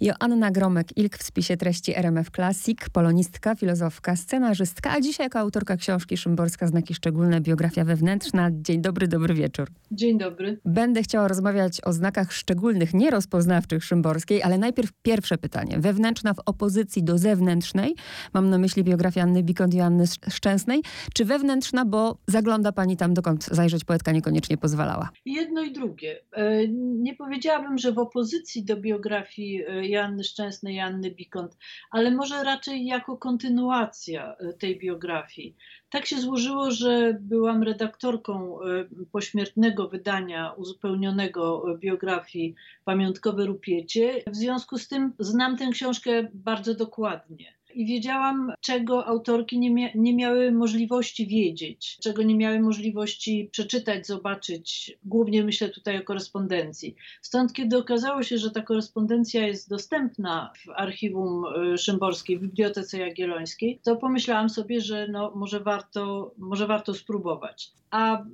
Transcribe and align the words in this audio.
Joanna 0.00 0.50
Gromek-Ilk 0.50 1.18
w 1.18 1.22
spisie 1.22 1.56
treści 1.56 1.96
RMF 1.96 2.30
Classic, 2.30 2.78
polonistka, 2.92 3.54
filozofka, 3.54 4.16
scenarzystka, 4.16 4.90
a 4.90 5.00
dzisiaj 5.00 5.26
jako 5.26 5.38
autorka 5.38 5.76
książki 5.76 6.16
Szymborska 6.16 6.66
Znaki 6.66 6.94
Szczególne, 6.94 7.40
biografia 7.40 7.84
wewnętrzna. 7.84 8.50
Dzień 8.52 8.80
dobry, 8.80 9.08
dobry 9.08 9.34
wieczór. 9.34 9.68
Dzień 9.90 10.18
dobry. 10.18 10.60
Będę 10.64 11.02
chciała 11.02 11.28
rozmawiać 11.28 11.80
o 11.84 11.92
znakach 11.92 12.32
szczególnych, 12.32 12.94
nierozpoznawczych 12.94 13.84
Szymborskiej, 13.84 14.42
ale 14.42 14.58
najpierw 14.58 14.92
pierwsze 15.02 15.38
pytanie. 15.38 15.78
Wewnętrzna 15.78 16.34
w 16.34 16.38
opozycji 16.46 17.04
do 17.04 17.18
zewnętrznej, 17.18 17.94
mam 18.34 18.50
na 18.50 18.58
myśli 18.58 18.84
biografię 18.84 19.22
Anny 19.22 19.42
Bikont 19.42 19.74
i 19.74 19.80
Anny 19.80 20.04
Szczęsnej, 20.28 20.82
czy 21.14 21.24
wewnętrzna, 21.24 21.84
bo 21.84 22.18
zagląda 22.26 22.72
pani 22.72 22.96
tam, 22.96 23.14
dokąd 23.14 23.44
zajrzeć 23.44 23.84
poetka 23.84 24.12
niekoniecznie 24.12 24.56
pozwalała? 24.56 25.10
Jedno 25.24 25.62
i 25.62 25.72
drugie. 25.72 26.20
E, 26.32 26.68
nie 26.78 27.14
powiedziałabym, 27.14 27.78
że 27.78 27.92
w 27.92 27.98
opozycji 27.98 28.64
do 28.64 28.76
biografii 28.76 29.62
e, 29.66 29.87
Janny 29.88 30.24
Szczęsnej, 30.24 30.74
Janny 30.76 31.10
Bikont, 31.10 31.56
ale 31.90 32.10
może 32.10 32.44
raczej 32.44 32.86
jako 32.86 33.16
kontynuacja 33.16 34.36
e, 34.36 34.52
tej 34.52 34.78
biografii. 34.78 35.56
Tak 35.90 36.06
się 36.06 36.20
złożyło, 36.20 36.70
że 36.70 37.18
byłam 37.20 37.62
redaktorką 37.62 38.62
e, 38.62 38.84
pośmiertnego 39.12 39.88
wydania 39.88 40.52
uzupełnionego 40.52 41.64
biografii 41.78 42.54
Pamiątkowe 42.84 43.46
Rupiecie. 43.46 44.22
W 44.26 44.36
związku 44.36 44.78
z 44.78 44.88
tym 44.88 45.12
znam 45.18 45.56
tę 45.56 45.68
książkę 45.72 46.28
bardzo 46.34 46.74
dokładnie 46.74 47.57
i 47.74 47.86
wiedziałam, 47.86 48.52
czego 48.60 49.06
autorki 49.06 49.58
nie, 49.58 49.70
mia 49.70 49.88
nie 49.94 50.16
miały 50.16 50.52
możliwości 50.52 51.26
wiedzieć, 51.26 51.98
czego 52.02 52.22
nie 52.22 52.36
miały 52.36 52.60
możliwości 52.60 53.48
przeczytać, 53.52 54.06
zobaczyć. 54.06 54.98
Głównie 55.04 55.44
myślę 55.44 55.68
tutaj 55.68 55.98
o 55.98 56.04
korespondencji. 56.04 56.96
Stąd, 57.22 57.52
kiedy 57.52 57.76
okazało 57.76 58.22
się, 58.22 58.38
że 58.38 58.50
ta 58.50 58.62
korespondencja 58.62 59.46
jest 59.46 59.68
dostępna 59.68 60.52
w 60.66 60.70
archiwum 60.70 61.44
y, 61.74 61.78
Szymborskiej, 61.78 62.38
w 62.38 62.42
Bibliotece 62.42 62.98
Jagiellońskiej, 62.98 63.80
to 63.82 63.96
pomyślałam 63.96 64.50
sobie, 64.50 64.80
że 64.80 65.08
no, 65.08 65.32
może, 65.34 65.60
warto, 65.60 66.34
może 66.38 66.66
warto 66.66 66.94
spróbować. 66.94 67.72
A 67.90 68.22
y, 68.22 68.24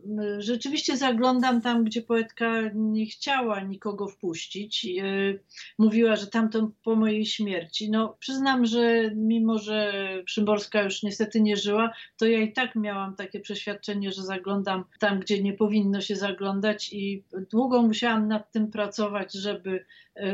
rzeczywiście 0.43 0.97
zaglądam 0.97 1.61
tam, 1.61 1.85
gdzie 1.85 2.03
poetka 2.03 2.61
nie 2.75 3.07
chciała 3.07 3.61
nikogo 3.61 4.09
wpuścić. 4.09 4.87
Y, 4.99 5.41
mówiła, 5.79 6.17
że 6.17 6.27
tamto 6.27 6.71
po 6.85 6.97
mojej 6.97 7.27
śmierci. 7.27 7.91
No, 7.91 8.17
przyznam, 8.19 8.67
że 8.67 9.11
mimo 9.25 9.59
że 9.59 9.93
Szymborska 10.27 10.83
już 10.83 11.03
niestety 11.03 11.41
nie 11.41 11.57
żyła, 11.57 11.91
to 12.17 12.27
ja 12.27 12.39
i 12.39 12.53
tak 12.53 12.77
miałam 12.77 13.17
takie 13.17 13.41
przeświadczenie, 13.41 14.13
że 14.13 14.23
zaglądam 14.23 14.85
tam, 14.99 15.21
gdzie 15.21 15.43
nie 15.43 15.53
powinno 15.53 16.01
się 16.01 16.17
zaglądać 16.17 16.93
i 16.93 17.23
długo 17.51 17.83
musiałam 17.83 18.29
nad 18.29 18.53
tym 18.53 18.71
pracować, 18.71 19.33
żeby, 19.33 19.85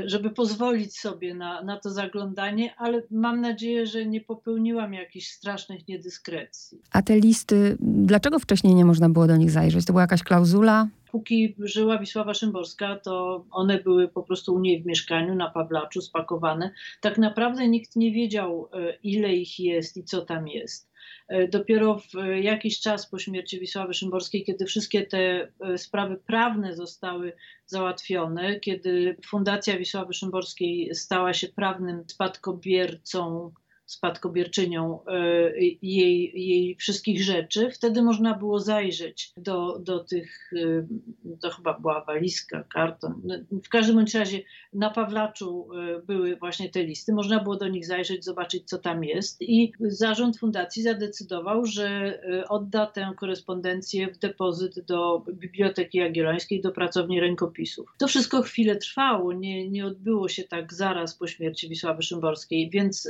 żeby 0.05 0.31
pozwolić 0.31 0.99
sobie 0.99 1.35
na, 1.35 1.63
na 1.63 1.77
to 1.77 1.91
zaglądanie, 1.91 2.75
ale 2.77 3.03
mam 3.11 3.41
nadzieję, 3.41 3.87
że 3.87 4.07
nie 4.07 4.21
popełniłam 4.21 4.95
jakichś 4.95 5.27
strasznych 5.27 5.89
niedyskrecji. 5.89 6.79
A 6.93 7.03
te 7.03 7.21
listy, 7.21 7.77
dlaczego 7.81 8.39
wcześniej 8.39 8.75
nie 8.75 8.85
można 8.85 9.09
było 9.09 9.27
do 9.27 9.37
nich 9.37 9.51
zajrzeć? 9.51 9.87
To 9.87 9.93
była 9.93 10.03
jakaś 10.03 10.23
klauzula? 10.23 10.89
Póki 11.13 11.55
żyła 11.59 11.99
Wisława 11.99 12.35
Szymborska, 12.35 12.97
to 12.97 13.45
one 13.51 13.79
były 13.79 14.09
po 14.09 14.23
prostu 14.23 14.55
u 14.55 14.61
niej 14.61 14.83
w 14.83 14.87
mieszkaniu 14.87 15.35
na 15.35 15.51
Pawlaczu 15.51 16.01
spakowane. 16.01 16.71
Tak 17.01 17.19
naprawdę 17.19 17.69
nikt 17.69 17.97
nie 17.97 18.13
wiedział, 18.13 18.69
e, 18.73 18.95
ile 19.03 19.35
ich 19.35 19.61
jest 19.61 19.97
i 19.97 20.05
co 20.05 20.21
tam 20.21 20.49
jest. 20.49 20.91
E, 21.29 21.49
dopiero 21.49 21.99
w 21.99 22.43
jakiś 22.43 22.81
czas 22.81 23.07
po 23.07 23.19
śmierci 23.19 23.61
Wisławy 23.61 23.95
Szymborskiej, 23.95 24.45
kiedy 24.45 24.67
wszystkie 24.67 25.07
te 25.07 25.49
e, 25.61 25.79
sprawy 25.79 26.17
prawne 26.17 26.77
zostały 26.77 27.33
załatwione, 27.67 28.61
kiedy 28.61 29.17
Fundacja 29.27 29.79
Wisławy 29.79 30.15
Szymborskiej 30.15 30.95
stała 30.95 31.35
się 31.35 31.49
prawnym 31.49 32.05
spadkobiercą 32.09 33.53
spadkobierczynią 33.91 35.05
e, 35.07 35.53
jej, 35.83 36.33
jej 36.35 36.77
wszystkich 36.77 37.23
rzeczy. 37.23 37.71
Wtedy 37.71 38.03
można 38.03 38.35
było 38.35 38.61
zajrzeć 38.61 39.33
do, 39.37 39.79
do 39.79 40.05
tych, 40.05 40.53
e, 40.57 40.87
to 41.41 41.51
chyba 41.51 41.79
była 41.79 42.05
walizka, 42.05 42.65
karton. 42.75 43.21
No, 43.25 43.35
w 43.65 43.69
każdym 43.69 44.05
razie 44.15 44.41
na 44.73 44.91
Pawlaczu 44.91 45.69
e, 45.75 46.03
były 46.03 46.37
właśnie 46.37 46.69
te 46.69 46.83
listy. 46.83 47.13
Można 47.13 47.43
było 47.43 47.57
do 47.57 47.69
nich 47.69 47.87
zajrzeć, 47.87 48.25
zobaczyć, 48.25 48.69
co 48.69 48.79
tam 48.79 49.05
jest. 49.05 49.43
I 49.43 49.73
zarząd 49.81 50.39
fundacji 50.39 50.83
zadecydował, 50.83 51.67
że 51.67 52.21
odda 52.49 52.87
tę 52.87 53.13
korespondencję 53.17 54.13
w 54.13 54.19
depozyt 54.19 54.81
do 54.87 55.25
Biblioteki 55.33 55.99
Jagiellońskiej, 55.99 56.61
do 56.61 56.73
pracowni 56.73 57.21
rękopisów. 57.21 57.95
To 57.99 58.09
wszystko 58.09 58.43
chwilę 58.43 58.77
trwało, 58.77 59.33
nie, 59.33 59.69
nie 59.69 59.87
odbyło 59.87 60.29
się 60.29 60.45
tak 60.45 60.75
zaraz 60.75 61.15
po 61.15 61.27
śmierci 61.27 61.69
Wisławy 61.69 62.03
Szymborskiej, 62.03 62.71
więc 62.71 63.09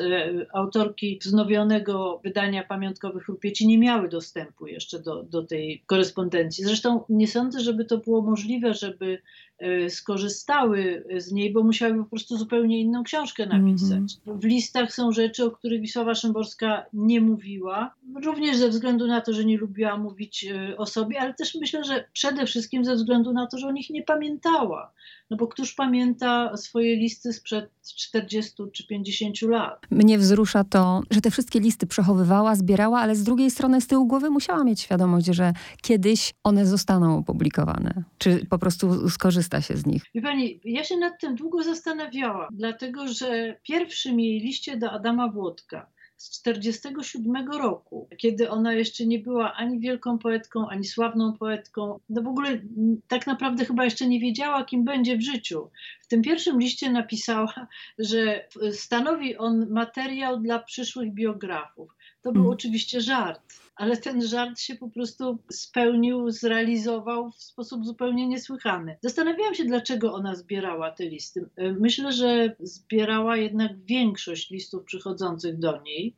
autorki 0.70 1.19
wznowionego 1.22 2.20
wydania 2.25 2.64
pamiątkowych 2.64 3.28
rupieci 3.28 3.66
nie 3.66 3.78
miały 3.78 4.08
dostępu 4.08 4.66
jeszcze 4.66 4.98
do, 4.98 5.22
do 5.22 5.42
tej 5.42 5.82
korespondencji. 5.86 6.64
Zresztą 6.64 7.04
nie 7.08 7.28
sądzę, 7.28 7.60
żeby 7.60 7.84
to 7.84 7.98
było 7.98 8.22
możliwe, 8.22 8.75
żeby 8.75 9.19
e, 9.58 9.91
skorzystały 9.91 11.04
z 11.16 11.32
niej, 11.32 11.53
bo 11.53 11.62
musiały 11.62 11.98
po 11.98 12.04
prostu 12.04 12.36
zupełnie 12.36 12.81
inną 12.81 13.04
książkę 13.04 13.47
napisać. 13.47 14.00
-hmm. 14.00 14.41
W 14.41 14.44
listach 14.44 14.94
są 14.94 15.12
rzeczy, 15.12 15.44
o 15.44 15.50
których 15.50 15.81
Wisława 15.81 16.14
Szymborska 16.14 16.87
nie 16.92 17.20
mówiła, 17.20 17.94
również 18.25 18.56
ze 18.56 18.69
względu 18.69 19.06
na 19.06 19.20
to, 19.20 19.32
że 19.32 19.44
nie 19.44 19.58
lubiła 19.58 19.97
mówić 19.97 20.44
e, 20.44 20.76
o 20.76 20.87
sobie, 20.87 21.20
ale 21.20 21.34
też 21.34 21.54
myślę, 21.54 21.84
że 21.84 22.04
przede 22.12 22.47
wszystkim 22.47 22.84
ze 22.84 22.94
względu 22.94 23.32
na 23.32 23.47
to, 23.47 23.58
że 23.58 23.66
o 23.66 23.72
nich 23.72 23.91
nie 23.91 24.02
pamiętała. 24.02 24.92
No 25.30 25.36
bo 25.36 25.48
któż 25.48 25.74
pamięta 25.74 26.56
swoje 26.56 26.96
listy 26.96 27.32
sprzed 27.32 27.70
40 27.96 28.52
czy 28.72 28.86
50 28.86 29.42
lat? 29.42 29.86
Mnie 29.91 30.18
wzrusza 30.18 30.64
to, 30.64 31.02
że 31.10 31.20
te 31.20 31.30
wszystkie 31.30 31.60
listy 31.60 31.86
przechowywała, 31.86 32.54
zbierała, 32.54 33.00
ale 33.00 33.16
z 33.16 33.24
drugiej 33.24 33.50
strony 33.50 33.80
z 33.80 33.86
tyłu 33.86 34.06
głowy 34.06 34.30
musiała 34.30 34.64
mieć 34.64 34.80
świadomość, 34.80 35.26
że 35.26 35.52
kiedyś 35.82 36.34
one 36.44 36.66
zostaną 36.66 37.19
opublikowane. 37.19 38.04
Czy 38.19 38.46
po 38.46 38.58
prostu 38.58 39.10
skorzysta 39.10 39.60
się 39.60 39.76
z 39.76 39.86
nich? 39.86 40.02
Wie 40.14 40.22
pani, 40.22 40.60
ja 40.64 40.84
się 40.84 40.96
nad 40.96 41.20
tym 41.20 41.34
długo 41.34 41.62
zastanawiałam, 41.62 42.48
dlatego 42.52 43.08
że 43.08 43.56
pierwszym 43.62 44.20
jej 44.20 44.40
liście 44.40 44.76
do 44.76 44.90
Adama 44.90 45.28
Włodka 45.28 45.86
z 46.20 46.42
1947 46.42 47.60
roku, 47.60 48.08
kiedy 48.16 48.50
ona 48.50 48.72
jeszcze 48.72 49.06
nie 49.06 49.19
była 49.19 49.54
ani 49.54 49.81
wielką 49.81 50.19
poetką, 50.19 50.69
ani 50.69 50.84
sławną 50.84 51.32
poetką. 51.32 52.00
No 52.08 52.22
w 52.22 52.26
ogóle 52.26 52.60
tak 53.08 53.26
naprawdę 53.26 53.64
chyba 53.64 53.84
jeszcze 53.84 54.08
nie 54.08 54.20
wiedziała, 54.20 54.64
kim 54.64 54.84
będzie 54.84 55.16
w 55.16 55.22
życiu. 55.22 55.70
W 56.00 56.06
tym 56.06 56.22
pierwszym 56.22 56.60
liście 56.60 56.91
napisała, 56.92 57.66
że 57.98 58.48
stanowi 58.72 59.36
on 59.36 59.70
materiał 59.70 60.41
dla 60.41 60.58
przyszłych 60.58 61.14
biografów. 61.14 61.91
To 62.22 62.32
był 62.32 62.42
hmm. 62.42 62.52
oczywiście 62.52 63.00
żart, 63.00 63.41
ale 63.80 63.96
ten 63.96 64.22
żart 64.22 64.60
się 64.60 64.74
po 64.76 64.91
prostu 64.91 65.38
spełnił, 65.50 66.30
zrealizował 66.30 67.30
w 67.30 67.42
sposób 67.42 67.86
zupełnie 67.86 68.28
niesłychany. 68.28 68.96
Zastanawiałam 69.02 69.54
się, 69.54 69.64
dlaczego 69.64 70.12
ona 70.12 70.34
zbierała 70.34 70.91
te 70.91 71.04
listy. 71.04 71.48
Myślę, 71.80 72.12
że 72.12 72.56
zbierała 72.60 73.36
jednak 73.36 73.84
większość 73.84 74.50
listów 74.50 74.84
przychodzących 74.84 75.58
do 75.58 75.82
niej 75.82 76.16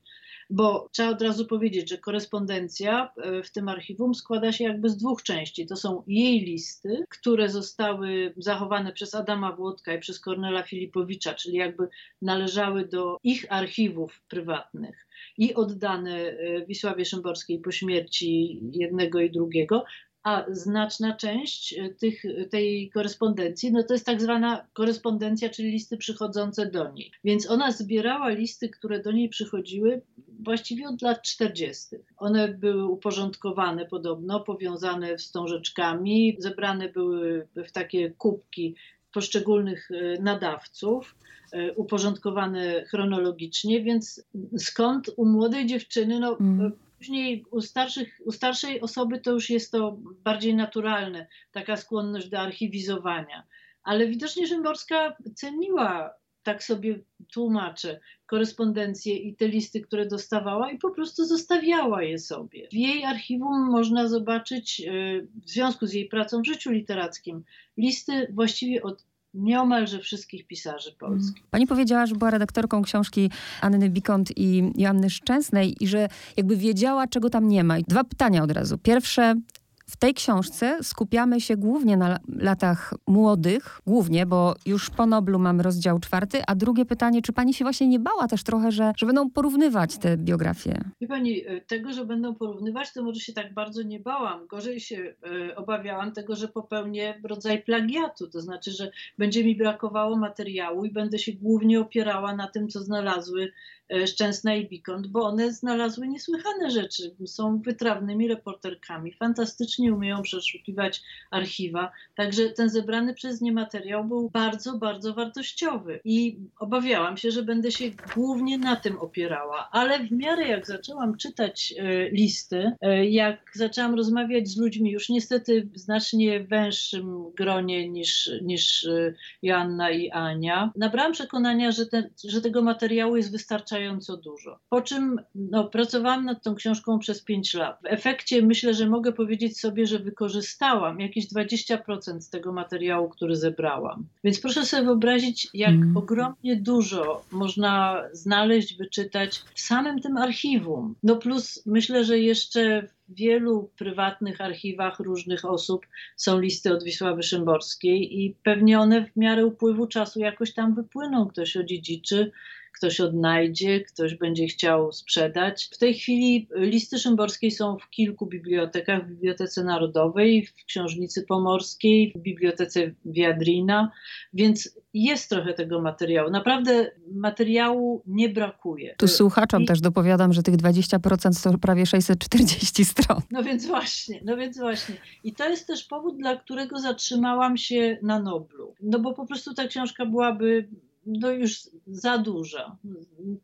bo 0.50 0.88
trzeba 0.92 1.10
od 1.10 1.22
razu 1.22 1.46
powiedzieć, 1.46 1.90
że 1.90 1.98
korespondencja 1.98 3.12
e, 3.16 3.42
w 3.42 3.50
tym 3.52 3.68
archiwum 3.68 4.14
składa 4.14 4.52
się 4.52 4.64
jakby 4.64 4.88
z 4.88 4.96
dwóch 4.96 5.22
części. 5.22 5.66
To 5.66 5.76
są 5.76 6.02
jej 6.06 6.40
listy, 6.40 7.04
które 7.08 7.48
zostały 7.48 8.34
zachowane 8.36 8.92
przez 8.92 9.14
Adama 9.14 9.52
Włodka 9.52 9.94
i 9.94 10.00
przez 10.00 10.20
Kornela 10.20 10.62
Filipowicza, 10.62 11.34
czyli 11.34 11.56
jakby 11.56 11.88
należały 12.22 12.88
do 12.88 13.16
ich 13.24 13.46
archiwów 13.48 14.22
prywatnych 14.28 15.06
i 15.38 15.54
oddane 15.54 16.16
e, 16.16 16.66
Wisławie 16.66 17.04
Szymborskiej 17.04 17.58
po 17.58 17.72
śmierci 17.72 18.60
jednego 18.72 19.20
i 19.20 19.30
drugiego, 19.30 19.84
a 20.22 20.44
znaczna 20.48 21.16
część 21.16 21.78
e, 21.78 21.88
tych, 21.88 22.22
tej 22.50 22.90
korespondencji, 22.90 23.72
no 23.72 23.82
to 23.82 23.92
jest 23.92 24.06
tak 24.06 24.22
zwana 24.22 24.66
korespondencja, 24.72 25.48
czyli 25.48 25.70
listy 25.70 25.96
przychodzące 25.96 26.66
do 26.66 26.92
niej. 26.92 27.10
Więc 27.24 27.50
ona 27.50 27.72
zbierała 27.72 28.28
listy, 28.28 28.68
które 28.68 29.02
do 29.02 29.12
niej 29.12 29.28
przychodziły 29.28 30.02
właściwie 30.42 30.88
od 30.88 31.02
lat 31.02 31.22
40. 31.22 31.96
One 32.16 32.48
były 32.48 32.86
uporządkowane 32.86 33.86
podobno, 33.86 34.40
powiązane 34.40 35.16
wstążeczkami, 35.16 36.36
zebrane 36.38 36.88
były 36.88 37.48
w 37.56 37.72
takie 37.72 38.10
kubki 38.10 38.74
poszczególnych 39.12 39.90
e, 39.90 40.22
nadawców, 40.22 41.14
e, 41.52 41.72
uporządkowane 41.72 42.84
chronologicznie, 42.84 43.82
więc 43.82 44.24
skąd 44.58 45.10
u 45.16 45.26
młodej 45.26 45.66
dziewczyny, 45.66 46.20
no 46.20 46.36
mm 46.40 46.72
Później 47.02 47.44
u, 47.50 47.60
starszych, 47.60 48.20
u 48.24 48.32
starszej 48.32 48.80
osoby 48.80 49.20
to 49.20 49.32
już 49.32 49.50
jest 49.50 49.72
to 49.72 49.96
bardziej 50.00 50.54
naturalne, 50.54 51.26
taka 51.52 51.76
skłonność 51.76 52.28
do 52.28 52.38
archiwizowania. 52.38 53.46
Ale 53.82 54.06
widocznie 54.06 54.46
Rzymborska 54.46 55.16
ceniła, 55.34 56.14
tak 56.42 56.64
sobie 56.64 57.00
tłumaczę, 57.32 58.00
korespondencje 58.26 59.16
i 59.16 59.36
te 59.36 59.48
listy, 59.48 59.80
które 59.80 60.06
dostawała 60.06 60.70
i 60.70 60.78
po 60.78 60.90
prostu 60.90 61.24
zostawiała 61.24 62.02
je 62.02 62.18
sobie. 62.18 62.68
W 62.68 62.74
jej 62.74 63.04
archiwum 63.04 63.70
można 63.70 64.08
zobaczyć, 64.08 64.80
e, 64.80 64.92
w 65.22 65.50
związku 65.50 65.86
z 65.86 65.92
jej 65.92 66.08
pracą 66.08 66.42
w 66.42 66.46
życiu 66.46 66.70
literackim, 66.70 67.44
listy 67.76 68.32
właściwie 68.34 68.82
od 68.82 69.04
nieomalże 69.34 69.98
wszystkich 69.98 70.46
pisarzy 70.46 70.92
polskich. 70.92 71.44
Pani 71.50 71.66
powiedziała, 71.66 72.06
że 72.06 72.14
była 72.14 72.30
redaktorką 72.30 72.82
książki 72.82 73.30
Anny 73.60 73.90
Bikont 73.90 74.38
i 74.38 74.72
Joanny 74.76 75.10
Szczęsnej 75.10 75.74
i 75.80 75.86
że 75.86 76.08
jakby 76.36 76.56
wiedziała, 76.56 77.06
czego 77.06 77.30
tam 77.30 77.48
nie 77.48 77.64
ma. 77.64 77.78
I 77.78 77.84
dwa 77.84 78.04
pytania 78.04 78.42
od 78.42 78.52
razu. 78.52 78.78
Pierwsze, 78.78 79.34
w 79.86 79.96
tej 79.96 80.14
książce 80.14 80.78
skupiamy 80.82 81.40
się 81.40 81.56
głównie 81.56 81.96
na 81.96 82.18
latach 82.28 82.94
młodych, 83.06 83.80
głównie, 83.86 84.26
bo 84.26 84.54
już 84.66 84.90
po 84.90 85.06
Noblu 85.06 85.38
mamy 85.38 85.62
rozdział 85.62 85.98
czwarty, 85.98 86.42
a 86.46 86.54
drugie 86.54 86.84
pytanie, 86.84 87.22
czy 87.22 87.32
pani 87.32 87.54
się 87.54 87.64
właśnie 87.64 87.88
nie 87.88 87.98
bała 87.98 88.28
też 88.28 88.42
trochę, 88.42 88.72
że, 88.72 88.92
że 88.96 89.06
będą 89.06 89.30
porównywać 89.30 89.98
te 89.98 90.16
biografie? 90.16 90.80
Wie 91.00 91.08
pani, 91.08 91.46
e, 91.46 91.60
tego, 91.60 91.92
że 91.92 92.04
będą 92.04 92.34
porównywać, 92.34 92.92
to 92.92 93.02
może 93.02 93.20
się 93.20 93.32
tak 93.32 93.54
bardzo 93.54 93.82
nie 93.82 94.00
bałam. 94.00 94.46
Gorzej 94.46 94.80
się 94.80 94.96
y, 94.96 95.56
obawiałam 95.56 96.12
tego, 96.12 96.36
że 96.36 96.48
popełnię 96.48 97.20
rodzaj 97.24 97.62
plagiatu, 97.62 98.26
to 98.28 98.40
znaczy, 98.40 98.70
że 98.70 98.90
będzie 99.18 99.44
mi 99.44 99.56
brakowało 99.56 100.16
materiału 100.16 100.84
i 100.84 100.92
będę 100.92 101.18
się 101.18 101.32
głównie 101.32 101.80
opierała 101.80 102.36
na 102.36 102.48
tym, 102.48 102.68
co 102.68 102.80
znalazły 102.80 103.52
E, 103.92 104.06
Szczęsna 104.06 104.54
i 104.54 104.68
Bikont, 104.68 105.06
bo 105.06 105.22
one 105.22 105.52
znalazły 105.52 106.08
niesłychane 106.08 106.70
rzeczy. 106.70 107.16
Są 107.26 107.60
wytrawnymi 107.60 108.28
reporterkami, 108.28 109.12
fantastycznie 109.72 109.94
umieją 109.94 110.22
przeszukiwać 110.22 111.02
archiwa. 111.30 111.92
Także 112.14 112.48
ten 112.48 112.68
zebrany 112.68 113.14
przez 113.14 113.40
nie 113.40 113.52
materiał 113.52 114.04
był 114.04 114.30
bardzo, 114.30 114.78
bardzo 114.78 115.14
wartościowy. 115.14 116.00
I 116.04 116.38
obawiałam 116.58 117.16
się, 117.16 117.30
że 117.30 117.42
będę 117.42 117.72
się 117.72 117.84
głównie 118.14 118.58
na 118.58 118.76
tym 118.76 118.98
opierała. 118.98 119.68
Ale 119.72 119.98
w 119.98 120.12
miarę 120.12 120.48
jak 120.48 120.66
zaczęłam 120.66 121.16
czytać 121.16 121.74
e, 121.78 122.10
listy, 122.10 122.72
e, 122.80 123.06
jak 123.06 123.50
zaczęłam 123.54 123.94
rozmawiać 123.94 124.48
z 124.48 124.56
ludźmi, 124.56 124.90
już 124.90 125.08
niestety 125.08 125.68
w 125.74 125.78
znacznie 125.78 126.44
węższym 126.44 127.32
gronie 127.36 127.88
niż, 127.88 128.30
niż 128.42 128.88
Joanna 129.42 129.90
i 129.90 130.10
Ania, 130.10 130.72
nabrałam 130.76 131.12
przekonania, 131.12 131.72
że, 131.72 131.86
ten, 131.86 132.10
że 132.28 132.40
tego 132.40 132.62
materiału 132.62 133.16
jest 133.16 133.32
wystarczająco 133.32 134.16
dużo. 134.16 134.58
Po 134.68 134.82
czym 134.82 135.20
no, 135.34 135.64
pracowałam 135.64 136.24
nad 136.24 136.42
tą 136.42 136.54
książką 136.54 136.98
przez 136.98 137.22
5 137.22 137.54
lat. 137.54 137.78
W 137.82 137.86
efekcie 137.86 138.42
myślę, 138.42 138.74
że 138.74 138.88
mogę 138.88 139.12
powiedzieć 139.12 139.60
sobie, 139.62 139.86
że 139.86 139.98
wykorzystałam 139.98 141.00
jakieś 141.00 141.26
20% 141.26 142.30
tego 142.30 142.52
materiału, 142.52 143.08
który 143.08 143.36
zebrałam. 143.36 144.06
Więc 144.24 144.40
proszę 144.40 144.66
sobie 144.66 144.84
wyobrazić, 144.84 145.48
jak 145.54 145.74
mm. 145.74 145.96
ogromnie 145.96 146.56
dużo 146.56 147.24
można 147.30 148.02
znaleźć, 148.12 148.76
wyczytać 148.76 149.42
w 149.54 149.60
samym 149.60 150.00
tym 150.00 150.16
archiwum. 150.16 150.94
No 151.02 151.16
plus 151.16 151.62
myślę, 151.66 152.04
że 152.04 152.18
jeszcze 152.18 152.82
w 153.08 153.14
wielu 153.14 153.70
prywatnych 153.78 154.40
archiwach 154.40 155.00
różnych 155.00 155.44
osób 155.44 155.86
są 156.16 156.40
listy 156.40 156.72
od 156.72 156.84
Wisławy 156.84 157.22
Szymborskiej 157.22 158.20
i 158.20 158.36
pewnie 158.42 158.80
one 158.80 159.04
w 159.04 159.16
miarę 159.16 159.46
upływu 159.46 159.86
czasu 159.86 160.20
jakoś 160.20 160.54
tam 160.54 160.74
wypłyną, 160.74 161.26
ktoś 161.26 161.56
odziedziczy, 161.56 162.32
ktoś 162.72 163.00
odnajdzie, 163.00 163.80
ktoś 163.80 164.14
będzie 164.14 164.46
chciał 164.46 164.92
sprzedać. 164.92 165.68
W 165.72 165.78
tej 165.78 165.94
chwili 165.94 166.48
listy 166.54 166.98
szymborskiej 166.98 167.50
są 167.50 167.76
w 167.78 167.90
kilku 167.90 168.26
bibliotekach, 168.26 169.06
w 169.06 169.10
Bibliotece 169.10 169.64
Narodowej, 169.64 170.46
w 170.46 170.64
Książnicy 170.66 171.22
Pomorskiej, 171.28 172.12
w 172.16 172.18
Bibliotece 172.18 172.94
Wiadrina, 173.04 173.90
więc 174.32 174.78
jest 174.94 175.30
trochę 175.30 175.54
tego 175.54 175.80
materiału. 175.80 176.30
Naprawdę 176.30 176.90
materiału 177.14 178.02
nie 178.06 178.28
brakuje. 178.28 178.94
Tu 178.98 179.08
słuchaczom 179.08 179.62
I... 179.62 179.66
też 179.66 179.80
dopowiadam, 179.80 180.32
że 180.32 180.42
tych 180.42 180.56
20% 180.56 181.52
to 181.52 181.58
prawie 181.58 181.86
640 181.86 182.84
stron. 182.84 183.20
No 183.30 183.42
więc 183.42 183.66
właśnie, 183.66 184.20
no 184.24 184.36
więc 184.36 184.58
właśnie. 184.58 184.94
I 185.24 185.34
to 185.34 185.48
jest 185.48 185.66
też 185.66 185.84
powód, 185.84 186.18
dla 186.18 186.36
którego 186.36 186.78
zatrzymałam 186.78 187.56
się 187.56 187.98
na 188.02 188.22
Noblu. 188.22 188.74
No 188.80 188.98
bo 188.98 189.14
po 189.14 189.26
prostu 189.26 189.54
ta 189.54 189.66
książka 189.66 190.06
byłaby 190.06 190.68
no 191.06 191.30
już 191.30 191.60
za 191.86 192.18
duża. 192.18 192.76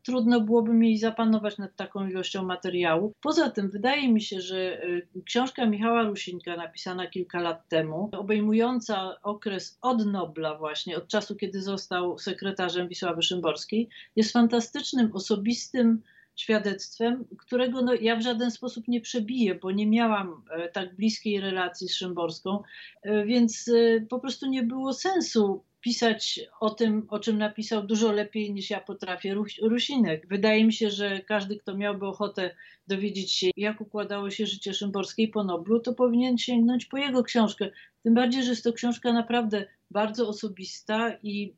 Trudno 0.02 0.40
byłoby 0.40 0.72
mi 0.72 0.98
zapanować 0.98 1.58
nad 1.58 1.76
taką 1.76 2.08
ilością 2.08 2.44
materiału. 2.44 3.12
Poza 3.20 3.50
tym 3.50 3.70
wydaje 3.70 4.12
mi 4.12 4.20
się, 4.20 4.40
że 4.40 4.84
y, 4.84 5.08
książka 5.24 5.66
Michała 5.66 6.02
Rusinka, 6.02 6.56
napisana 6.56 7.06
kilka 7.06 7.40
lat 7.40 7.68
temu, 7.68 8.10
obejmująca 8.12 9.16
okres 9.22 9.78
od 9.82 10.06
Nobla 10.06 10.58
właśnie, 10.58 10.96
od 10.96 11.08
czasu, 11.08 11.36
kiedy 11.36 11.62
został 11.62 12.18
sekretarzem 12.18 12.88
Wisławy 12.88 13.22
Szymborskiej, 13.22 13.88
jest 14.16 14.32
fantastycznym, 14.32 15.10
osobistym 15.12 16.02
świadectwem, 16.38 17.24
którego 17.38 17.82
no, 17.82 17.94
ja 17.94 18.16
w 18.16 18.22
żaden 18.22 18.50
sposób 18.50 18.88
nie 18.88 19.00
przebiję, 19.00 19.54
bo 19.54 19.70
nie 19.70 19.86
miałam 19.86 20.42
e, 20.50 20.68
tak 20.68 20.96
bliskiej 20.96 21.40
relacji 21.40 21.88
z 21.88 21.94
Szymborską, 21.94 22.62
e, 23.02 23.24
więc 23.24 23.68
e, 23.68 24.00
po 24.00 24.20
prostu 24.20 24.46
nie 24.46 24.62
było 24.62 24.92
sensu 24.92 25.64
pisać 25.80 26.40
o 26.60 26.70
tym, 26.70 27.06
o 27.08 27.18
czym 27.18 27.38
napisał 27.38 27.82
dużo 27.82 28.12
lepiej 28.12 28.52
niż 28.52 28.70
ja 28.70 28.80
potrafię 28.80 29.36
Rusinek. 29.62 30.28
Wydaje 30.28 30.64
mi 30.64 30.72
się, 30.72 30.90
że 30.90 31.20
każdy, 31.20 31.56
kto 31.56 31.76
miałby 31.76 32.06
ochotę 32.06 32.54
dowiedzieć 32.86 33.32
się, 33.32 33.50
jak 33.56 33.80
układało 33.80 34.30
się 34.30 34.46
życie 34.46 34.74
Szymborskiej 34.74 35.28
po 35.28 35.44
Noblu, 35.44 35.80
to 35.80 35.94
powinien 35.94 36.38
sięgnąć 36.38 36.86
po 36.86 36.96
jego 36.96 37.22
książkę. 37.22 37.70
Tym 38.02 38.14
bardziej, 38.14 38.42
że 38.42 38.50
jest 38.50 38.64
to 38.64 38.72
książka 38.72 39.12
naprawdę 39.12 39.66
bardzo 39.90 40.28
osobista 40.28 41.12
i 41.22 41.54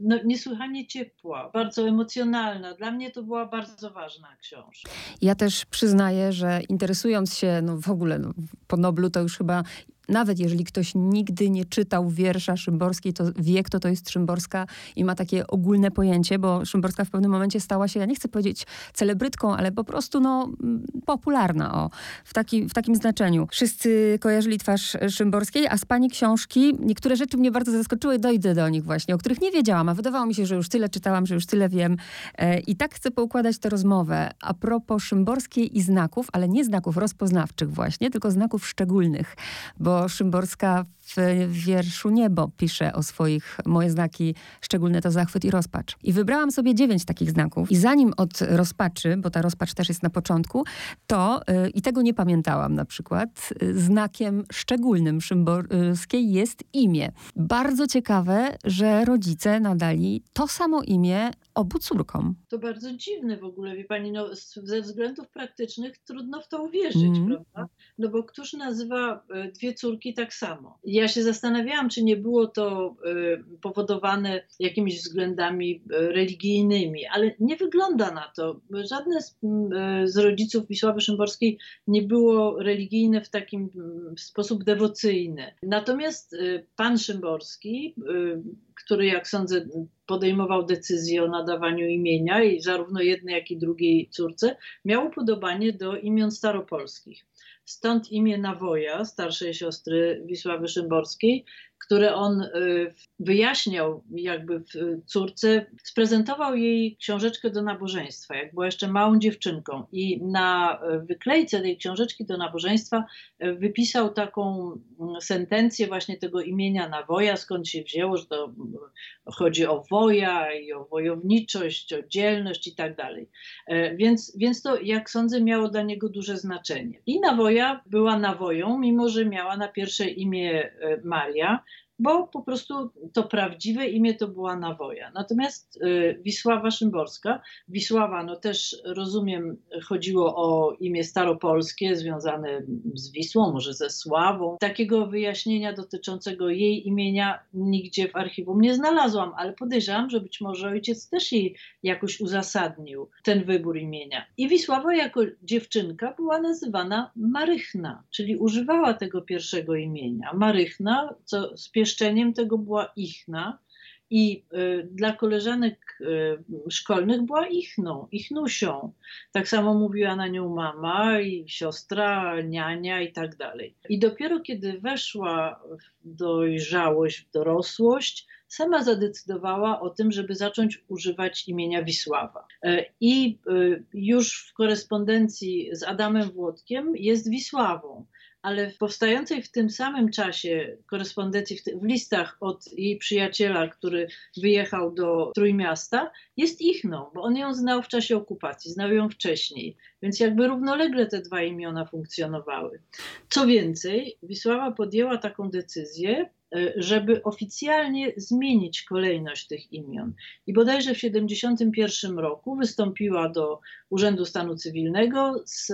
no, 0.00 0.18
niesłychanie 0.24 0.86
ciepła, 0.86 1.50
bardzo 1.54 1.88
emocjonalna. 1.88 2.74
Dla 2.74 2.90
mnie 2.90 3.10
to 3.10 3.22
była 3.22 3.46
bardzo 3.46 3.90
ważna 3.90 4.36
książka. 4.36 4.90
Ja 5.22 5.34
też 5.34 5.66
przyznaję, 5.66 6.32
że 6.32 6.60
interesując 6.68 7.38
się 7.38 7.60
no, 7.62 7.80
w 7.80 7.90
ogóle 7.90 8.18
no, 8.18 8.32
po 8.66 8.76
Noblu, 8.76 9.10
to 9.10 9.20
już 9.20 9.38
chyba 9.38 9.62
nawet 10.08 10.38
jeżeli 10.38 10.64
ktoś 10.64 10.92
nigdy 10.94 11.50
nie 11.50 11.64
czytał 11.64 12.10
wiersza 12.10 12.56
Szymborskiej, 12.56 13.12
to 13.12 13.24
wie, 13.36 13.62
kto 13.62 13.80
to 13.80 13.88
jest 13.88 14.10
Szymborska 14.10 14.66
i 14.96 15.04
ma 15.04 15.14
takie 15.14 15.46
ogólne 15.46 15.90
pojęcie, 15.90 16.38
bo 16.38 16.64
Szymborska 16.64 17.04
w 17.04 17.10
pewnym 17.10 17.30
momencie 17.30 17.60
stała 17.60 17.88
się, 17.88 18.00
ja 18.00 18.06
nie 18.06 18.14
chcę 18.14 18.28
powiedzieć 18.28 18.66
celebrytką, 18.92 19.56
ale 19.56 19.72
po 19.72 19.84
prostu 19.84 20.20
no, 20.20 20.50
popularna 21.06 21.74
o, 21.74 21.90
w, 22.24 22.34
taki, 22.34 22.68
w 22.68 22.74
takim 22.74 22.96
znaczeniu. 22.96 23.46
Wszyscy 23.50 24.18
kojarzyli 24.20 24.58
twarz 24.58 24.96
Szymborskiej, 25.08 25.66
a 25.66 25.78
z 25.78 25.84
pani 25.84 26.10
książki 26.10 26.74
niektóre 26.80 27.16
rzeczy 27.16 27.36
mnie 27.36 27.50
bardzo 27.50 27.72
zaskoczyły, 27.72 28.18
dojdę 28.18 28.54
do 28.54 28.68
nich 28.68 28.84
właśnie, 28.84 29.14
o 29.14 29.18
których 29.18 29.40
nie 29.40 29.50
wiedziałam, 29.50 29.88
a 29.88 29.94
wydawało 29.94 30.26
mi 30.26 30.34
się, 30.34 30.46
że 30.46 30.54
już 30.54 30.68
tyle 30.68 30.88
czytałam, 30.88 31.26
że 31.26 31.34
już 31.34 31.46
tyle 31.46 31.68
wiem. 31.68 31.96
E, 32.38 32.60
I 32.60 32.76
tak 32.76 32.94
chcę 32.94 33.10
poukładać 33.10 33.58
tę 33.58 33.68
rozmowę 33.68 34.30
a 34.42 34.54
propos 34.54 35.02
Szymborskiej 35.02 35.78
i 35.78 35.82
znaków, 35.82 36.28
ale 36.32 36.48
nie 36.48 36.64
znaków 36.64 36.96
rozpoznawczych 36.96 37.72
właśnie, 37.72 38.10
tylko 38.10 38.30
znaków 38.30 38.68
szczególnych, 38.68 39.36
bo 39.80 39.97
Szymborska 40.08 40.84
w 41.48 41.52
wierszu 41.52 42.10
Niebo 42.10 42.50
pisze 42.56 42.92
o 42.92 43.02
swoich, 43.02 43.58
moje 43.66 43.90
znaki 43.90 44.34
szczególne 44.60 45.00
to 45.00 45.10
zachwyt 45.10 45.44
i 45.44 45.50
rozpacz. 45.50 45.96
I 46.02 46.12
wybrałam 46.12 46.50
sobie 46.50 46.74
dziewięć 46.74 47.04
takich 47.04 47.30
znaków. 47.30 47.70
I 47.70 47.76
zanim 47.76 48.12
od 48.16 48.40
rozpaczy, 48.40 49.16
bo 49.16 49.30
ta 49.30 49.42
rozpacz 49.42 49.74
też 49.74 49.88
jest 49.88 50.02
na 50.02 50.10
początku, 50.10 50.64
to, 51.06 51.40
yy, 51.48 51.70
i 51.70 51.82
tego 51.82 52.02
nie 52.02 52.14
pamiętałam 52.14 52.74
na 52.74 52.84
przykład, 52.84 53.50
yy, 53.62 53.80
znakiem 53.80 54.44
szczególnym 54.52 55.20
Szymborskiej 55.20 56.32
jest 56.32 56.64
imię. 56.72 57.12
Bardzo 57.36 57.86
ciekawe, 57.86 58.56
że 58.64 59.04
rodzice 59.04 59.60
nadali 59.60 60.22
to 60.32 60.48
samo 60.48 60.82
imię 60.82 61.30
obu 61.54 61.78
córkom. 61.78 62.34
To 62.48 62.58
bardzo 62.58 62.92
dziwne 62.92 63.36
w 63.36 63.44
ogóle, 63.44 63.76
wie 63.76 63.84
pani, 63.84 64.12
no, 64.12 64.28
ze 64.62 64.82
względów 64.82 65.28
praktycznych 65.28 65.98
trudno 65.98 66.40
w 66.40 66.48
to 66.48 66.62
uwierzyć, 66.62 67.18
mm. 67.18 67.26
prawda? 67.26 67.74
No 67.98 68.08
bo 68.08 68.24
któż 68.24 68.52
nazywa 68.52 69.24
e, 69.30 69.52
dwie 69.52 69.74
córki 69.74 70.14
tak 70.14 70.34
samo? 70.34 70.78
Ja 70.98 71.08
się 71.08 71.22
zastanawiałam, 71.22 71.88
czy 71.88 72.04
nie 72.04 72.16
było 72.16 72.46
to 72.46 72.96
e, 73.04 73.14
powodowane 73.62 74.42
jakimiś 74.58 74.98
względami 74.98 75.82
e, 75.92 75.98
religijnymi, 75.98 77.06
ale 77.06 77.34
nie 77.40 77.56
wygląda 77.56 78.10
na 78.10 78.32
to. 78.36 78.60
Żadne 78.70 79.22
z, 79.22 79.38
z 80.04 80.16
rodziców 80.16 80.68
Wisławy 80.68 81.00
Szymborskiej 81.00 81.58
nie 81.86 82.02
było 82.02 82.62
religijne 82.62 83.20
w 83.20 83.30
takim 83.30 83.70
sposób 84.16 84.64
dewocyjny. 84.64 85.54
Natomiast 85.62 86.36
pan 86.76 86.98
Szymborski 86.98 87.94
który, 88.84 89.06
jak 89.06 89.28
sądzę, 89.28 89.66
podejmował 90.06 90.66
decyzję 90.66 91.24
o 91.24 91.28
nadawaniu 91.28 91.86
imienia 91.86 92.42
i 92.42 92.60
zarówno 92.60 93.00
jednej, 93.00 93.34
jak 93.34 93.50
i 93.50 93.58
drugiej 93.58 94.08
córce, 94.10 94.56
miał 94.84 95.06
upodobanie 95.06 95.72
do 95.72 95.96
imion 95.96 96.30
staropolskich. 96.30 97.26
Stąd 97.68 98.12
imię 98.12 98.38
Nawoja, 98.38 99.04
starszej 99.04 99.54
siostry 99.54 100.22
Wisławy 100.26 100.68
Szymborskiej, 100.68 101.44
które 101.78 102.14
on 102.14 102.42
y, 102.42 102.94
wyjaśniał 103.18 104.04
jakby 104.10 104.60
w 104.60 105.04
córce, 105.06 105.66
sprezentował 105.82 106.56
jej 106.56 106.96
książeczkę 106.96 107.50
do 107.50 107.62
nabożeństwa, 107.62 108.36
jak 108.36 108.54
była 108.54 108.66
jeszcze 108.66 108.88
małą 108.88 109.18
dziewczynką 109.18 109.86
i 109.92 110.24
na 110.24 110.80
wyklejce 111.08 111.60
tej 111.60 111.76
książeczki 111.76 112.24
do 112.26 112.36
nabożeństwa 112.36 113.04
y, 113.44 113.54
wypisał 113.54 114.12
taką 114.12 114.72
mm, 115.00 115.20
sentencję 115.20 115.86
właśnie 115.86 116.16
tego 116.16 116.40
imienia 116.40 116.88
Nawoja, 116.88 117.36
skąd 117.36 117.68
się 117.68 117.82
wzięło, 117.82 118.16
że 118.16 118.26
to 118.26 118.46
y, 118.46 119.32
chodzi 119.32 119.66
o 119.66 119.84
woja 119.90 120.52
i 120.52 120.72
o 120.72 120.84
wojowniczość, 120.84 121.92
o 121.92 122.02
dzielność 122.02 122.66
i 122.66 122.74
tak 122.74 122.96
dalej. 122.96 123.28
Więc, 123.96 124.36
więc 124.36 124.62
to, 124.62 124.80
jak 124.80 125.10
sądzę, 125.10 125.40
miało 125.40 125.68
dla 125.68 125.82
niego 125.82 126.08
duże 126.08 126.36
znaczenie. 126.36 127.00
I 127.06 127.20
Nawoja 127.20 127.82
była 127.86 128.18
Nawoją, 128.18 128.78
mimo 128.78 129.08
że 129.08 129.24
miała 129.24 129.56
na 129.56 129.68
pierwsze 129.68 130.08
imię 130.08 130.70
Maria, 131.04 131.64
bo 131.98 132.26
po 132.26 132.42
prostu 132.42 132.90
to 133.12 133.22
prawdziwe 133.22 133.86
imię 133.86 134.14
to 134.14 134.28
była 134.28 134.56
Nawoja. 134.56 135.10
Natomiast 135.14 135.76
y, 135.76 136.20
Wisława 136.22 136.70
Szymborska, 136.70 137.42
Wisława, 137.68 138.24
no 138.24 138.36
też 138.36 138.76
rozumiem, 138.84 139.56
chodziło 139.84 140.36
o 140.36 140.72
imię 140.80 141.04
staropolskie 141.04 141.96
związane 141.96 142.62
z 142.94 143.12
Wisłą, 143.12 143.52
może 143.52 143.74
ze 143.74 143.90
Sławą. 143.90 144.56
Takiego 144.60 145.06
wyjaśnienia 145.06 145.72
dotyczącego 145.72 146.50
jej 146.50 146.88
imienia 146.88 147.38
nigdzie 147.54 148.08
w 148.08 148.16
archiwum 148.16 148.60
nie 148.60 148.74
znalazłam, 148.74 149.32
ale 149.36 149.52
podejrzewam, 149.52 150.10
że 150.10 150.20
być 150.20 150.40
może 150.40 150.68
ojciec 150.68 151.08
też 151.08 151.32
jej 151.32 151.56
jakoś 151.82 152.20
uzasadnił 152.20 153.08
ten 153.24 153.44
wybór 153.44 153.78
imienia. 153.78 154.26
I 154.36 154.48
Wisława 154.48 154.94
jako 154.94 155.20
dziewczynka 155.42 156.14
była 156.16 156.40
nazywana 156.40 157.10
Marychna, 157.16 158.02
czyli 158.10 158.36
używała 158.36 158.94
tego 158.94 159.22
pierwszego 159.22 159.74
imienia. 159.74 160.30
Marychna, 160.34 161.14
co 161.24 161.56
spieszczeniem 161.88 162.32
tego 162.32 162.58
była 162.58 162.92
Ichna, 162.96 163.58
i 164.10 164.44
y, 164.52 164.88
dla 164.92 165.12
koleżanek 165.12 165.98
y, 166.00 166.70
szkolnych 166.70 167.22
była 167.22 167.46
Ichną, 167.46 168.08
Ichnusią. 168.12 168.92
Tak 169.32 169.48
samo 169.48 169.74
mówiła 169.74 170.16
na 170.16 170.28
nią 170.28 170.54
mama 170.54 171.20
i 171.20 171.44
siostra, 171.48 172.40
niania 172.42 173.00
i 173.00 173.12
tak 173.12 173.36
dalej. 173.36 173.74
I 173.88 173.98
dopiero 173.98 174.40
kiedy 174.40 174.80
weszła 174.80 175.60
w 176.04 176.14
dojrzałość, 176.14 177.20
w 177.20 177.30
dorosłość, 177.30 178.26
sama 178.48 178.84
zadecydowała 178.84 179.80
o 179.80 179.90
tym, 179.90 180.12
żeby 180.12 180.34
zacząć 180.34 180.84
używać 180.88 181.48
imienia 181.48 181.82
Wisława. 181.82 182.46
E, 182.62 182.84
I 183.00 183.38
y, 183.50 183.84
już 183.94 184.48
w 184.50 184.54
korespondencji 184.54 185.70
z 185.72 185.82
Adamem 185.82 186.30
Włodkiem 186.30 186.96
jest 186.96 187.30
Wisławą 187.30 188.06
ale 188.42 188.70
w 188.70 188.78
powstającej 188.78 189.42
w 189.42 189.50
tym 189.50 189.70
samym 189.70 190.10
czasie 190.10 190.76
korespondencji 190.86 191.56
w, 191.58 191.64
w, 191.64 191.84
listach 191.84 192.36
od 192.40 192.72
jej 192.72 192.98
przyjaciela, 192.98 193.68
który 193.68 194.08
wyjechał 194.36 194.94
do 194.94 195.32
Trójmiasta, 195.34 196.10
jest 196.36 196.60
Ichną, 196.60 197.10
bo 197.14 197.22
on 197.22 197.36
ją 197.36 197.54
znał 197.54 197.82
w 197.82 197.88
czasie 197.88 198.16
okupacji, 198.16 198.72
znał 198.72 198.92
ją 198.92 199.08
wcześniej, 199.08 199.76
więc 200.02 200.20
jakby 200.20 200.46
równolegle 200.46 201.06
te 201.06 201.20
dwa 201.22 201.42
imiona 201.42 201.84
funkcjonowały. 201.84 202.82
Co 203.28 203.46
więcej, 203.46 204.18
Wisława 204.22 204.72
podjęła 204.72 205.18
taką 205.18 205.50
decyzję, 205.50 206.30
żeby 206.76 207.22
oficjalnie 207.22 208.12
zmienić 208.16 208.82
kolejność 208.82 209.46
tych 209.46 209.72
imion. 209.72 210.12
I 210.46 210.52
bodajże 210.52 210.90
w 210.90 211.00
1971 211.00 212.18
roku 212.18 212.56
wystąpiła 212.56 213.28
do 213.28 213.60
Urzędu 213.90 214.24
Stanu 214.24 214.56
Cywilnego 214.56 215.42
z 215.44 215.72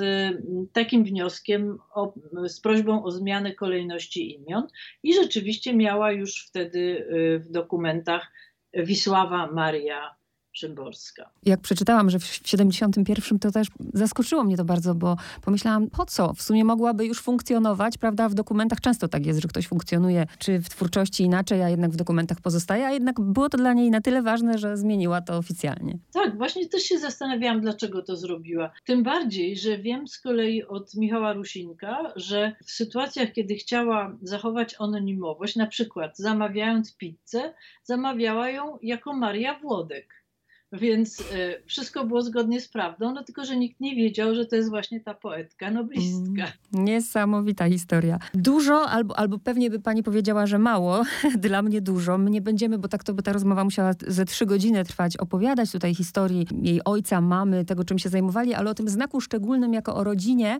takim 0.72 1.04
wnioskiem, 1.04 1.78
o, 1.94 2.14
z 2.46 2.60
prośbą 2.60 3.04
o 3.04 3.10
zmianę 3.10 3.54
kolejności 3.54 4.34
imion 4.34 4.66
i 5.02 5.14
rzeczywiście 5.14 5.74
miała 5.74 6.12
już 6.12 6.46
wtedy 6.46 7.06
e, 7.08 7.38
w 7.38 7.50
dokumentach 7.50 8.32
Wisława 8.74 9.46
Maria 9.46 10.14
Szymborska. 10.54 11.30
Jak 11.46 11.60
przeczytałam, 11.60 12.10
że 12.10 12.18
w 12.18 12.24
71 12.24 13.38
to 13.38 13.50
też 13.50 13.68
zaskoczyło 13.94 14.44
mnie 14.44 14.56
to 14.56 14.64
bardzo, 14.64 14.94
bo 14.94 15.16
pomyślałam, 15.42 15.90
po 15.90 16.06
co? 16.06 16.32
W 16.32 16.42
sumie 16.42 16.64
mogłaby 16.64 17.06
już 17.06 17.22
funkcjonować, 17.22 17.98
prawda? 17.98 18.28
W 18.28 18.34
dokumentach 18.34 18.80
często 18.80 19.08
tak 19.08 19.26
jest, 19.26 19.40
że 19.40 19.48
ktoś 19.48 19.68
funkcjonuje, 19.68 20.26
czy 20.38 20.60
w 20.60 20.68
twórczości 20.68 21.22
inaczej, 21.22 21.62
a 21.62 21.68
jednak 21.68 21.90
w 21.90 21.96
dokumentach 21.96 22.40
pozostaje, 22.40 22.86
a 22.86 22.92
jednak 22.92 23.20
było 23.20 23.48
to 23.48 23.58
dla 23.58 23.72
niej 23.72 23.90
na 23.90 24.00
tyle 24.00 24.22
ważne, 24.22 24.58
że 24.58 24.76
zmieniła 24.76 25.20
to 25.20 25.36
oficjalnie. 25.36 25.98
Tak, 26.12 26.38
właśnie 26.38 26.68
też 26.68 26.82
się 26.82 26.98
zastanawiałam, 26.98 27.60
dlaczego 27.60 28.02
to 28.02 28.16
zrobiła. 28.16 28.70
Tym 28.84 29.02
bardziej, 29.02 29.56
że 29.56 29.78
wiem 29.78 30.08
z 30.08 30.20
kolei 30.20 30.64
od 30.64 30.94
Michała 30.94 31.32
Rusinka, 31.32 32.12
że 32.16 32.56
w 32.64 32.70
sytuacjach, 32.70 33.32
kiedy 33.32 33.54
chciała 33.54 34.16
zachować 34.22 34.74
anonimowość, 34.78 35.56
na 35.56 35.66
przykład 35.66 36.18
zamawiając 36.18 36.96
pizzę, 36.96 37.54
zamawiała 37.82 38.50
ją 38.50 38.78
jako 38.82 39.12
Maria 39.12 39.58
Włodek. 39.58 40.23
Więc 40.80 41.20
y, 41.20 41.24
wszystko 41.66 42.04
było 42.04 42.22
zgodnie 42.22 42.60
z 42.60 42.68
prawdą, 42.68 43.12
no 43.12 43.24
tylko, 43.24 43.44
że 43.44 43.56
nikt 43.56 43.80
nie 43.80 43.96
wiedział, 43.96 44.34
że 44.34 44.46
to 44.46 44.56
jest 44.56 44.68
właśnie 44.68 45.00
ta 45.00 45.14
poetka, 45.14 45.70
noblistka. 45.70 46.42
Mm, 46.42 46.52
niesamowita 46.72 47.68
historia. 47.68 48.18
Dużo, 48.34 48.88
albo, 48.88 49.18
albo 49.18 49.38
pewnie 49.38 49.70
by 49.70 49.80
pani 49.80 50.02
powiedziała, 50.02 50.46
że 50.46 50.58
mało, 50.58 51.02
dla 51.38 51.62
mnie 51.62 51.80
dużo. 51.80 52.18
My 52.18 52.30
nie 52.30 52.40
będziemy, 52.40 52.78
bo 52.78 52.88
tak 52.88 53.04
to 53.04 53.14
by 53.14 53.22
ta 53.22 53.32
rozmowa 53.32 53.64
musiała 53.64 53.92
ze 54.06 54.24
trzy 54.24 54.46
godziny 54.46 54.84
trwać, 54.84 55.16
opowiadać 55.16 55.72
tutaj 55.72 55.94
historii 55.94 56.46
jej 56.62 56.80
ojca, 56.84 57.20
mamy, 57.20 57.64
tego 57.64 57.84
czym 57.84 57.98
się 57.98 58.08
zajmowali, 58.08 58.54
ale 58.54 58.70
o 58.70 58.74
tym 58.74 58.88
znaku 58.88 59.20
szczególnym 59.20 59.74
jako 59.74 59.96
o 59.96 60.04
rodzinie 60.04 60.58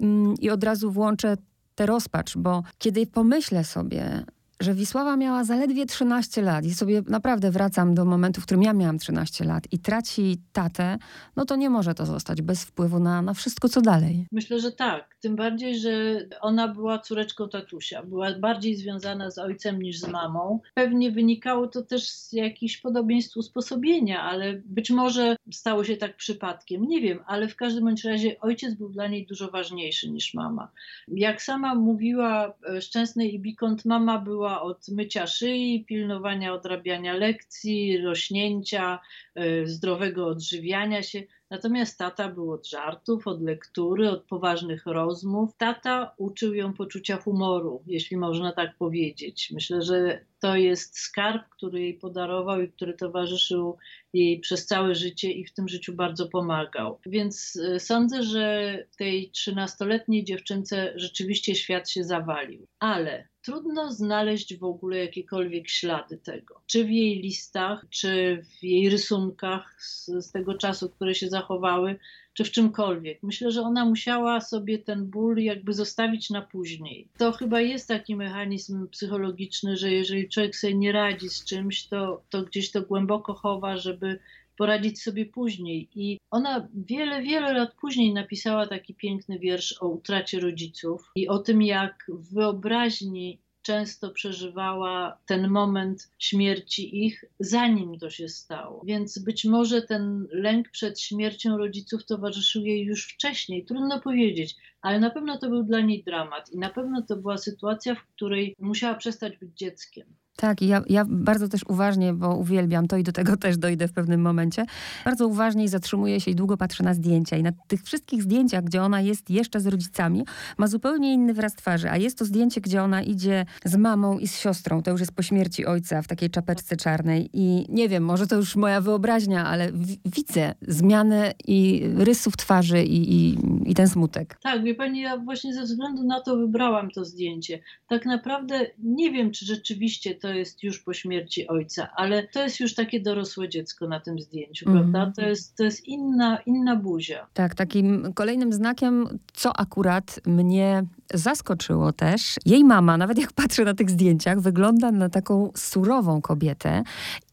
mm, 0.00 0.34
i 0.40 0.50
od 0.50 0.64
razu 0.64 0.90
włączę 0.90 1.36
tę 1.74 1.86
rozpacz, 1.86 2.36
bo 2.36 2.62
kiedy 2.78 3.06
pomyślę 3.06 3.64
sobie, 3.64 4.24
że 4.64 4.74
Wisława 4.74 5.16
miała 5.16 5.44
zaledwie 5.44 5.86
13 5.86 6.42
lat 6.42 6.64
i 6.64 6.74
sobie 6.74 7.02
naprawdę 7.08 7.50
wracam 7.50 7.94
do 7.94 8.04
momentu, 8.04 8.40
w 8.40 8.44
którym 8.44 8.62
ja 8.62 8.72
miałam 8.72 8.98
13 8.98 9.44
lat 9.44 9.64
i 9.72 9.78
traci 9.78 10.38
tatę, 10.52 10.98
no 11.36 11.44
to 11.44 11.56
nie 11.56 11.70
może 11.70 11.94
to 11.94 12.06
zostać 12.06 12.42
bez 12.42 12.64
wpływu 12.64 13.00
na, 13.00 13.22
na 13.22 13.34
wszystko, 13.34 13.68
co 13.68 13.80
dalej. 13.80 14.26
Myślę, 14.32 14.60
że 14.60 14.72
tak. 14.72 15.16
Tym 15.20 15.36
bardziej, 15.36 15.78
że 15.78 16.20
ona 16.40 16.68
była 16.68 16.98
córeczką 16.98 17.48
tatusia. 17.48 18.02
Była 18.02 18.38
bardziej 18.38 18.76
związana 18.76 19.30
z 19.30 19.38
ojcem 19.38 19.82
niż 19.82 19.98
z 19.98 20.08
mamą. 20.08 20.60
Pewnie 20.74 21.10
wynikało 21.10 21.68
to 21.68 21.82
też 21.82 22.08
z 22.08 22.32
jakichś 22.32 22.76
podobieństw 22.76 23.36
usposobienia, 23.36 24.22
ale 24.22 24.62
być 24.64 24.90
może 24.90 25.36
stało 25.52 25.84
się 25.84 25.96
tak 25.96 26.16
przypadkiem. 26.16 26.82
Nie 26.82 27.00
wiem, 27.00 27.18
ale 27.26 27.48
w 27.48 27.56
każdym 27.56 27.84
bądź 27.84 28.04
razie 28.04 28.40
ojciec 28.40 28.74
był 28.74 28.88
dla 28.88 29.08
niej 29.08 29.26
dużo 29.26 29.48
ważniejszy 29.50 30.10
niż 30.10 30.34
mama. 30.34 30.70
Jak 31.08 31.42
sama 31.42 31.74
mówiła 31.74 32.54
e, 32.68 32.80
Szczęsnej 32.80 33.34
i 33.34 33.40
Bikont, 33.40 33.84
mama 33.84 34.18
była 34.18 34.53
od 34.62 34.88
mycia 34.88 35.26
szyi, 35.26 35.84
pilnowania 35.88 36.54
odrabiania 36.54 37.14
lekcji, 37.14 37.98
rośnięcia, 37.98 39.00
e, 39.34 39.66
zdrowego 39.66 40.26
odżywiania 40.26 41.02
się. 41.02 41.22
Natomiast 41.50 41.98
tata 41.98 42.28
był 42.28 42.52
od 42.52 42.68
żartów, 42.68 43.26
od 43.26 43.42
lektury, 43.42 44.10
od 44.10 44.24
poważnych 44.24 44.86
rozmów. 44.86 45.56
Tata 45.56 46.14
uczył 46.18 46.54
ją 46.54 46.72
poczucia 46.72 47.16
humoru, 47.16 47.82
jeśli 47.86 48.16
można 48.16 48.52
tak 48.52 48.76
powiedzieć. 48.76 49.50
Myślę, 49.54 49.82
że 49.82 50.24
to 50.40 50.56
jest 50.56 50.98
skarb, 50.98 51.48
który 51.48 51.80
jej 51.80 51.94
podarował 51.94 52.60
i 52.60 52.72
który 52.72 52.94
towarzyszył 52.94 53.76
jej 54.12 54.40
przez 54.40 54.66
całe 54.66 54.94
życie 54.94 55.32
i 55.32 55.46
w 55.46 55.54
tym 55.54 55.68
życiu 55.68 55.94
bardzo 55.94 56.28
pomagał. 56.28 57.00
Więc 57.06 57.56
e, 57.56 57.80
sądzę, 57.80 58.22
że 58.22 58.78
tej 58.98 59.30
trzynastoletniej 59.30 60.24
dziewczynce 60.24 60.92
rzeczywiście 60.96 61.54
świat 61.54 61.90
się 61.90 62.04
zawalił. 62.04 62.66
Ale 62.78 63.28
trudno 63.44 63.92
znaleźć 63.92 64.56
w 64.56 64.64
ogóle 64.64 64.98
jakiekolwiek 64.98 65.68
ślady 65.68 66.18
tego. 66.18 66.60
Czy 66.66 66.84
w 66.84 66.90
jej 66.90 67.20
listach, 67.20 67.86
czy 67.90 68.42
w 68.60 68.64
jej 68.64 68.90
rysunkach 68.90 69.82
z, 69.82 70.06
z, 70.06 70.32
tego 70.32 70.54
czasu, 70.54 70.90
które 70.90 71.14
się 71.14 71.28
zachowały, 71.28 71.98
czy 72.34 72.44
w 72.44 72.50
czymkolwiek. 72.50 73.22
Myślę, 73.22 73.50
że 73.50 73.62
ona 73.62 73.84
musiała 73.84 74.40
sobie 74.40 74.78
ten 74.78 75.06
ból 75.06 75.38
jakby 75.38 75.72
zostawić 75.72 76.30
na 76.30 76.42
później. 76.42 77.08
To 77.18 77.32
chyba 77.32 77.60
jest 77.60 77.88
taki 77.88 78.16
mechanizm 78.16 78.88
psychologiczny, 78.88 79.76
że 79.76 79.90
jeżeli 79.90 80.28
człowiek 80.28 80.56
sobie 80.56 80.74
nie 80.74 80.92
radzi 80.92 81.28
z 81.28 81.44
czymś, 81.44 81.86
to, 81.86 82.22
to 82.30 82.42
gdzieś 82.42 82.70
to 82.70 82.82
głęboko 82.82 83.34
chowa, 83.34 83.76
żeby 83.76 84.18
poradzić 84.56 85.02
sobie 85.02 85.26
później. 85.26 85.88
I 85.94 86.18
ona 86.30 86.68
wiele, 86.74 87.22
wiele 87.22 87.52
lat 87.52 87.74
później 87.80 88.12
napisała 88.12 88.66
taki 88.66 88.94
piękny 88.94 89.38
wiersz 89.38 89.82
o 89.82 89.88
utracie 89.88 90.40
rodziców 90.40 91.10
i 91.16 91.28
o 91.28 91.38
tym, 91.38 91.62
jak 91.62 92.06
w 92.08 92.34
wyobraźni 92.34 93.38
często 93.64 94.10
przeżywała 94.10 95.18
ten 95.26 95.48
moment 95.48 96.12
śmierci 96.18 97.04
ich, 97.06 97.24
zanim 97.40 97.98
to 97.98 98.10
się 98.10 98.28
stało. 98.28 98.82
Więc 98.84 99.18
być 99.18 99.44
może 99.44 99.82
ten 99.82 100.26
lęk 100.32 100.70
przed 100.70 101.00
śmiercią 101.00 101.56
rodziców 101.56 102.06
towarzyszył 102.06 102.64
jej 102.64 102.84
już 102.84 103.06
wcześniej. 103.06 103.64
Trudno 103.64 104.00
powiedzieć, 104.00 104.56
ale 104.80 105.00
na 105.00 105.10
pewno 105.10 105.38
to 105.38 105.48
był 105.48 105.62
dla 105.62 105.80
niej 105.80 106.04
dramat 106.04 106.52
i 106.52 106.58
na 106.58 106.70
pewno 106.70 107.02
to 107.02 107.16
była 107.16 107.38
sytuacja, 107.38 107.94
w 107.94 108.06
której 108.06 108.54
musiała 108.58 108.94
przestać 108.94 109.36
być 109.36 109.58
dzieckiem. 109.58 110.06
Tak, 110.36 110.62
ja, 110.62 110.82
ja 110.88 111.04
bardzo 111.08 111.48
też 111.48 111.60
uważnie, 111.68 112.12
bo 112.12 112.36
uwielbiam 112.36 112.88
to 112.88 112.96
i 112.96 113.02
do 113.02 113.12
tego 113.12 113.36
też 113.44 113.56
dojdę 113.56 113.88
w 113.88 113.92
pewnym 113.92 114.20
momencie, 114.20 114.64
bardzo 115.04 115.28
uważnie 115.28 115.68
zatrzymuję 115.68 116.20
się 116.20 116.30
i 116.30 116.34
długo 116.34 116.56
patrzę 116.56 116.84
na 116.84 116.94
zdjęcia. 116.94 117.36
I 117.36 117.42
na 117.42 117.52
tych 117.68 117.82
wszystkich 117.82 118.22
zdjęciach, 118.22 118.64
gdzie 118.64 118.82
ona 118.82 119.00
jest 119.00 119.30
jeszcze 119.30 119.60
z 119.60 119.66
rodzicami, 119.66 120.24
ma 120.58 120.66
zupełnie 120.66 121.12
inny 121.12 121.34
wyraz 121.34 121.54
twarzy. 121.54 121.90
A 121.90 121.96
jest 121.96 122.18
to 122.18 122.24
zdjęcie, 122.24 122.60
gdzie 122.60 122.82
ona 122.82 123.02
idzie 123.02 123.46
z 123.64 123.76
mamą 123.76 124.18
i 124.18 124.28
z 124.28 124.38
siostrą. 124.38 124.82
To 124.82 124.90
już 124.90 125.00
jest 125.00 125.12
po 125.12 125.22
śmierci 125.22 125.66
ojca 125.66 126.02
w 126.02 126.06
takiej 126.06 126.30
czapeczce 126.30 126.76
czarnej. 126.76 127.30
I 127.32 127.66
nie 127.68 127.88
wiem, 127.88 128.04
może 128.04 128.26
to 128.26 128.36
już 128.36 128.56
moja 128.56 128.80
wyobraźnia, 128.80 129.46
ale 129.46 129.72
widzę 130.04 130.54
zmianę 130.62 131.32
i 131.46 131.82
rysów 131.96 132.36
twarzy 132.36 132.82
i, 132.82 133.14
i, 133.14 133.36
i 133.70 133.74
ten 133.74 133.88
smutek. 133.88 134.38
Tak, 134.42 134.62
wie 134.62 134.74
pani, 134.74 135.00
ja 135.00 135.16
właśnie 135.16 135.54
ze 135.54 135.62
względu 135.62 136.04
na 136.04 136.20
to 136.20 136.36
wybrałam 136.36 136.90
to 136.90 137.04
zdjęcie. 137.04 137.60
Tak 137.88 138.06
naprawdę 138.06 138.66
nie 138.78 139.12
wiem, 139.12 139.30
czy 139.30 139.46
rzeczywiście 139.46 140.14
to 140.24 140.34
jest 140.34 140.62
już 140.62 140.78
po 140.78 140.94
śmierci 140.94 141.48
ojca, 141.48 141.88
ale 141.96 142.28
to 142.28 142.42
jest 142.42 142.60
już 142.60 142.74
takie 142.74 143.00
dorosłe 143.00 143.48
dziecko 143.48 143.88
na 143.88 144.00
tym 144.00 144.20
zdjęciu, 144.20 144.70
mm. 144.70 144.92
prawda? 144.92 145.12
To 145.16 145.28
jest, 145.28 145.56
to 145.56 145.64
jest 145.64 145.84
inna, 145.84 146.38
inna 146.46 146.76
buzia. 146.76 147.26
Tak, 147.34 147.54
takim 147.54 148.12
kolejnym 148.14 148.52
znakiem, 148.52 149.18
co 149.32 149.56
akurat 149.56 150.20
mnie 150.26 150.84
zaskoczyło 151.14 151.92
też, 151.92 152.36
jej 152.46 152.64
mama, 152.64 152.96
nawet 152.96 153.18
jak 153.18 153.32
patrzę 153.32 153.64
na 153.64 153.74
tych 153.74 153.90
zdjęciach, 153.90 154.40
wygląda 154.40 154.92
na 154.92 155.08
taką 155.08 155.50
surową 155.56 156.22
kobietę. 156.22 156.82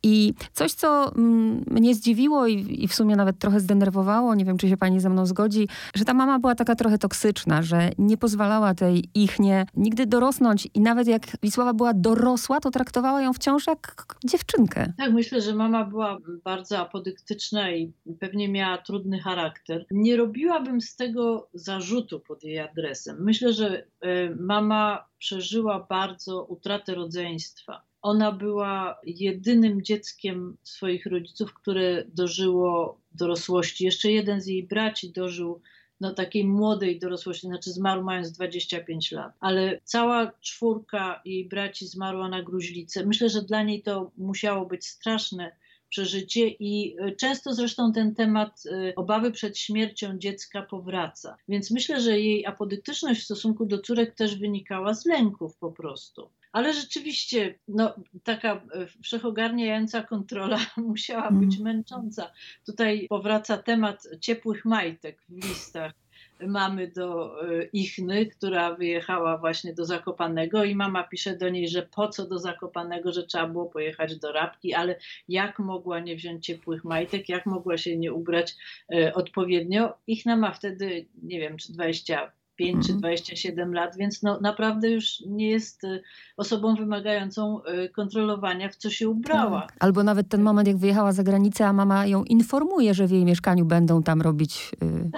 I 0.03 0.33
coś, 0.53 0.73
co 0.73 1.15
mm, 1.15 1.63
mnie 1.67 1.95
zdziwiło 1.95 2.47
i, 2.47 2.83
i, 2.83 2.87
w 2.87 2.93
sumie 2.93 3.15
nawet 3.15 3.39
trochę 3.39 3.59
zdenerwowało, 3.59 4.35
nie 4.35 4.45
wiem, 4.45 4.57
czy 4.57 4.69
się 4.69 4.77
pani 4.77 4.99
ze 4.99 5.09
mną 5.09 5.25
zgodzi, 5.25 5.67
że 5.95 6.05
ta 6.05 6.13
mama 6.13 6.39
była 6.39 6.55
taka 6.55 6.75
trochę 6.75 6.97
toksyczna, 6.97 7.61
że 7.61 7.89
nie 7.97 8.17
pozwalała 8.17 8.73
tej 8.73 9.09
ich 9.13 9.39
nie 9.39 9.65
nigdy 9.77 10.05
dorosnąć 10.05 10.67
i 10.73 10.81
nawet 10.81 11.07
jak 11.07 11.21
Wisława 11.43 11.73
była 11.73 11.93
dorosła, 11.93 12.59
to 12.59 12.71
traktowała 12.71 13.21
ją 13.21 13.33
wciąż 13.33 13.67
jak 13.67 14.05
dziewczynkę. 14.25 14.93
Tak, 14.97 15.13
myślę, 15.13 15.41
że 15.41 15.55
mama 15.55 15.85
była 15.85 16.17
bardzo 16.43 16.79
apodyktyczna 16.79 17.71
i 17.71 17.93
pewnie 18.19 18.49
miała 18.49 18.77
trudny 18.77 19.19
charakter. 19.19 19.85
Nie 19.91 20.17
robiłabym 20.17 20.81
z 20.81 20.95
tego 20.95 21.49
zarzutu 21.53 22.19
pod 22.19 22.43
jej 22.43 22.59
adresem. 22.59 23.17
Myślę, 23.19 23.53
że 23.53 23.70
y, 23.73 24.35
mama 24.39 25.07
przeżyła 25.17 25.85
bardzo 25.89 26.43
utratę 26.43 26.95
rodzeństwa 26.95 27.91
ona 28.01 28.31
była 28.31 28.99
jedynym 29.03 29.81
dzieckiem 29.81 30.57
swoich 30.63 31.05
rodziców, 31.05 31.53
które 31.53 32.03
dożyło 32.05 33.01
dorosłości. 33.11 33.85
Jeszcze 33.85 34.11
jeden 34.11 34.41
z 34.41 34.47
jej 34.47 34.67
braci 34.67 35.11
dożył 35.11 35.61
no, 35.99 36.13
takiej 36.13 36.45
młodej 36.45 36.99
dorosłości, 36.99 37.47
znaczy 37.47 37.71
zmarł 37.71 38.03
mając 38.03 38.31
25 38.31 39.11
lat. 39.11 39.33
Ale 39.39 39.79
cała 39.83 40.31
czwórka 40.41 41.21
jej 41.25 41.49
braci 41.49 41.87
zmarła 41.87 42.29
na 42.29 42.43
gruźlicę. 42.43 43.05
Myślę, 43.05 43.29
że 43.29 43.41
dla 43.41 43.63
niej 43.63 43.81
to 43.81 44.11
musiało 44.17 44.65
być 44.65 44.85
straszne 44.85 45.55
przeżycie 45.91 46.47
i 46.47 46.95
e, 46.99 47.11
często 47.15 47.53
zresztą 47.53 47.93
ten 47.93 48.15
temat 48.15 48.63
e, 48.65 48.95
obawy 48.95 49.31
przed 49.31 49.57
śmiercią 49.57 50.17
dziecka 50.17 50.61
powraca. 50.61 51.37
Więc 51.47 51.71
myślę, 51.71 52.01
że 52.01 52.19
jej 52.19 52.45
apodyktyczność 52.45 53.21
w 53.21 53.25
stosunku 53.25 53.65
do 53.65 53.79
córek 53.79 54.15
też 54.15 54.35
wynikała 54.35 54.93
z 54.93 55.05
lęków 55.05 55.57
po 55.57 55.71
prostu. 55.71 56.29
Ale 56.51 56.73
rzeczywiście, 56.73 57.59
no, 57.67 57.93
taka 58.23 58.53
e, 58.53 58.61
wszechogarniająca 59.03 60.03
kontrola 60.03 60.59
musiała 60.77 61.31
być 61.31 61.57
mhm. 61.57 61.63
męcząca. 61.63 62.31
Tutaj 62.65 63.07
powraca 63.09 63.57
temat 63.57 64.07
ciepłych 64.21 64.65
majtek 64.65 65.21
w 65.29 65.45
listach 65.45 66.00
mamy 66.47 66.87
do 66.87 67.41
e, 67.41 67.63
Ichny, 67.63 68.25
która 68.25 68.75
wyjechała 68.75 69.37
właśnie 69.37 69.73
do 69.73 69.85
Zakopanego 69.85 70.63
i 70.63 70.75
mama 70.75 71.03
pisze 71.03 71.37
do 71.37 71.49
niej, 71.49 71.67
że 71.67 71.81
po 71.95 72.07
co 72.07 72.27
do 72.27 72.39
Zakopanego, 72.39 73.11
że 73.11 73.23
trzeba 73.23 73.47
było 73.47 73.65
pojechać 73.65 74.15
do 74.15 74.31
Rabki, 74.31 74.73
ale 74.73 74.95
jak 75.27 75.59
mogła 75.59 75.99
nie 75.99 76.15
wziąć 76.15 76.45
ciepłych 76.45 76.83
majtek, 76.83 77.29
jak 77.29 77.45
mogła 77.45 77.77
się 77.77 77.97
nie 77.97 78.13
ubrać 78.13 78.55
e, 78.93 79.13
odpowiednio. 79.13 79.93
Ichna 80.07 80.37
ma 80.37 80.51
wtedy, 80.51 81.05
nie 81.23 81.39
wiem, 81.39 81.57
czy 81.57 81.73
20 81.73 82.31
25 82.61 82.87
czy 82.87 82.93
27 82.93 83.59
mhm. 83.59 83.73
lat, 83.73 83.97
więc 83.97 84.23
no, 84.23 84.39
naprawdę 84.41 84.89
już 84.89 85.19
nie 85.27 85.49
jest 85.49 85.83
y, 85.83 86.01
osobą 86.37 86.75
wymagającą 86.75 87.61
y, 87.65 87.89
kontrolowania, 87.89 88.69
w 88.69 88.75
co 88.75 88.89
się 88.89 89.09
ubrała. 89.09 89.61
Tak. 89.61 89.75
Albo 89.79 90.03
nawet 90.03 90.29
ten 90.29 90.41
moment, 90.41 90.67
jak 90.67 90.77
wyjechała 90.77 91.11
za 91.11 91.23
granicę, 91.23 91.67
a 91.67 91.73
mama 91.73 92.05
ją 92.05 92.23
informuje, 92.23 92.93
że 92.93 93.07
w 93.07 93.11
jej 93.11 93.25
mieszkaniu 93.25 93.65
będą 93.65 94.03
tam 94.03 94.21
robić 94.21 94.71
yy, 94.81 95.11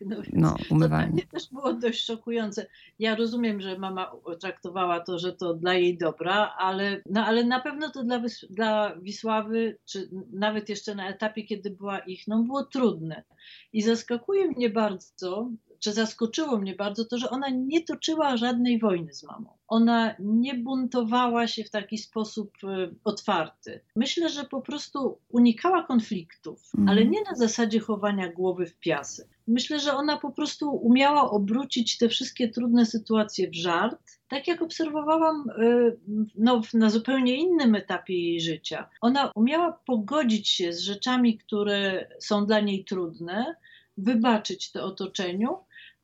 no, 0.08 0.16
no, 0.32 0.56
umywalnie. 0.70 1.22
To 1.22 1.28
też 1.28 1.48
było 1.52 1.72
dość 1.72 2.04
szokujące. 2.04 2.66
Ja 2.98 3.14
rozumiem, 3.14 3.60
że 3.60 3.78
mama 3.78 4.12
traktowała 4.40 5.00
to, 5.00 5.18
że 5.18 5.32
to 5.32 5.54
dla 5.54 5.74
jej 5.74 5.98
dobra, 5.98 6.54
ale, 6.58 7.02
no, 7.10 7.24
ale 7.24 7.44
na 7.44 7.60
pewno 7.60 7.90
to 7.90 8.04
dla, 8.04 8.22
dla 8.50 8.96
Wisławy, 8.96 9.78
czy 9.84 10.08
nawet 10.32 10.68
jeszcze 10.68 10.94
na 10.94 11.08
etapie, 11.08 11.44
kiedy 11.44 11.70
była 11.70 11.98
ich, 11.98 12.28
no 12.28 12.42
było 12.42 12.64
trudne. 12.64 13.24
I 13.72 13.82
zaskakuje 13.82 14.48
mnie 14.48 14.70
bardzo, 14.70 15.50
czy 15.80 15.92
zaskoczyło 15.92 16.58
mnie 16.58 16.74
bardzo 16.74 17.04
to, 17.04 17.18
że 17.18 17.30
ona 17.30 17.48
nie 17.48 17.84
toczyła 17.84 18.36
żadnej 18.36 18.78
wojny 18.78 19.14
z 19.14 19.24
mamą. 19.24 19.58
Ona 19.68 20.14
nie 20.18 20.54
buntowała 20.54 21.46
się 21.46 21.64
w 21.64 21.70
taki 21.70 21.98
sposób 21.98 22.52
e, 22.64 22.90
otwarty. 23.04 23.80
Myślę, 23.96 24.28
że 24.28 24.44
po 24.44 24.60
prostu 24.60 25.18
unikała 25.28 25.82
konfliktów, 25.82 26.70
mm. 26.78 26.88
ale 26.88 27.04
nie 27.04 27.20
na 27.30 27.36
zasadzie 27.36 27.80
chowania 27.80 28.32
głowy 28.32 28.66
w 28.66 28.78
piasek. 28.78 29.28
Myślę, 29.46 29.80
że 29.80 29.94
ona 29.94 30.16
po 30.16 30.30
prostu 30.30 30.70
umiała 30.70 31.30
obrócić 31.30 31.98
te 31.98 32.08
wszystkie 32.08 32.48
trudne 32.48 32.86
sytuacje 32.86 33.50
w 33.50 33.54
żart, 33.54 34.18
tak 34.28 34.48
jak 34.48 34.62
obserwowałam 34.62 35.50
e, 35.50 35.92
no, 36.34 36.62
na 36.74 36.90
zupełnie 36.90 37.36
innym 37.36 37.74
etapie 37.74 38.14
jej 38.14 38.40
życia. 38.40 38.88
Ona 39.00 39.32
umiała 39.34 39.72
pogodzić 39.86 40.48
się 40.48 40.72
z 40.72 40.80
rzeczami, 40.80 41.38
które 41.38 42.08
są 42.20 42.46
dla 42.46 42.60
niej 42.60 42.84
trudne, 42.84 43.54
wybaczyć 43.96 44.72
to 44.72 44.84
otoczeniu, 44.84 45.56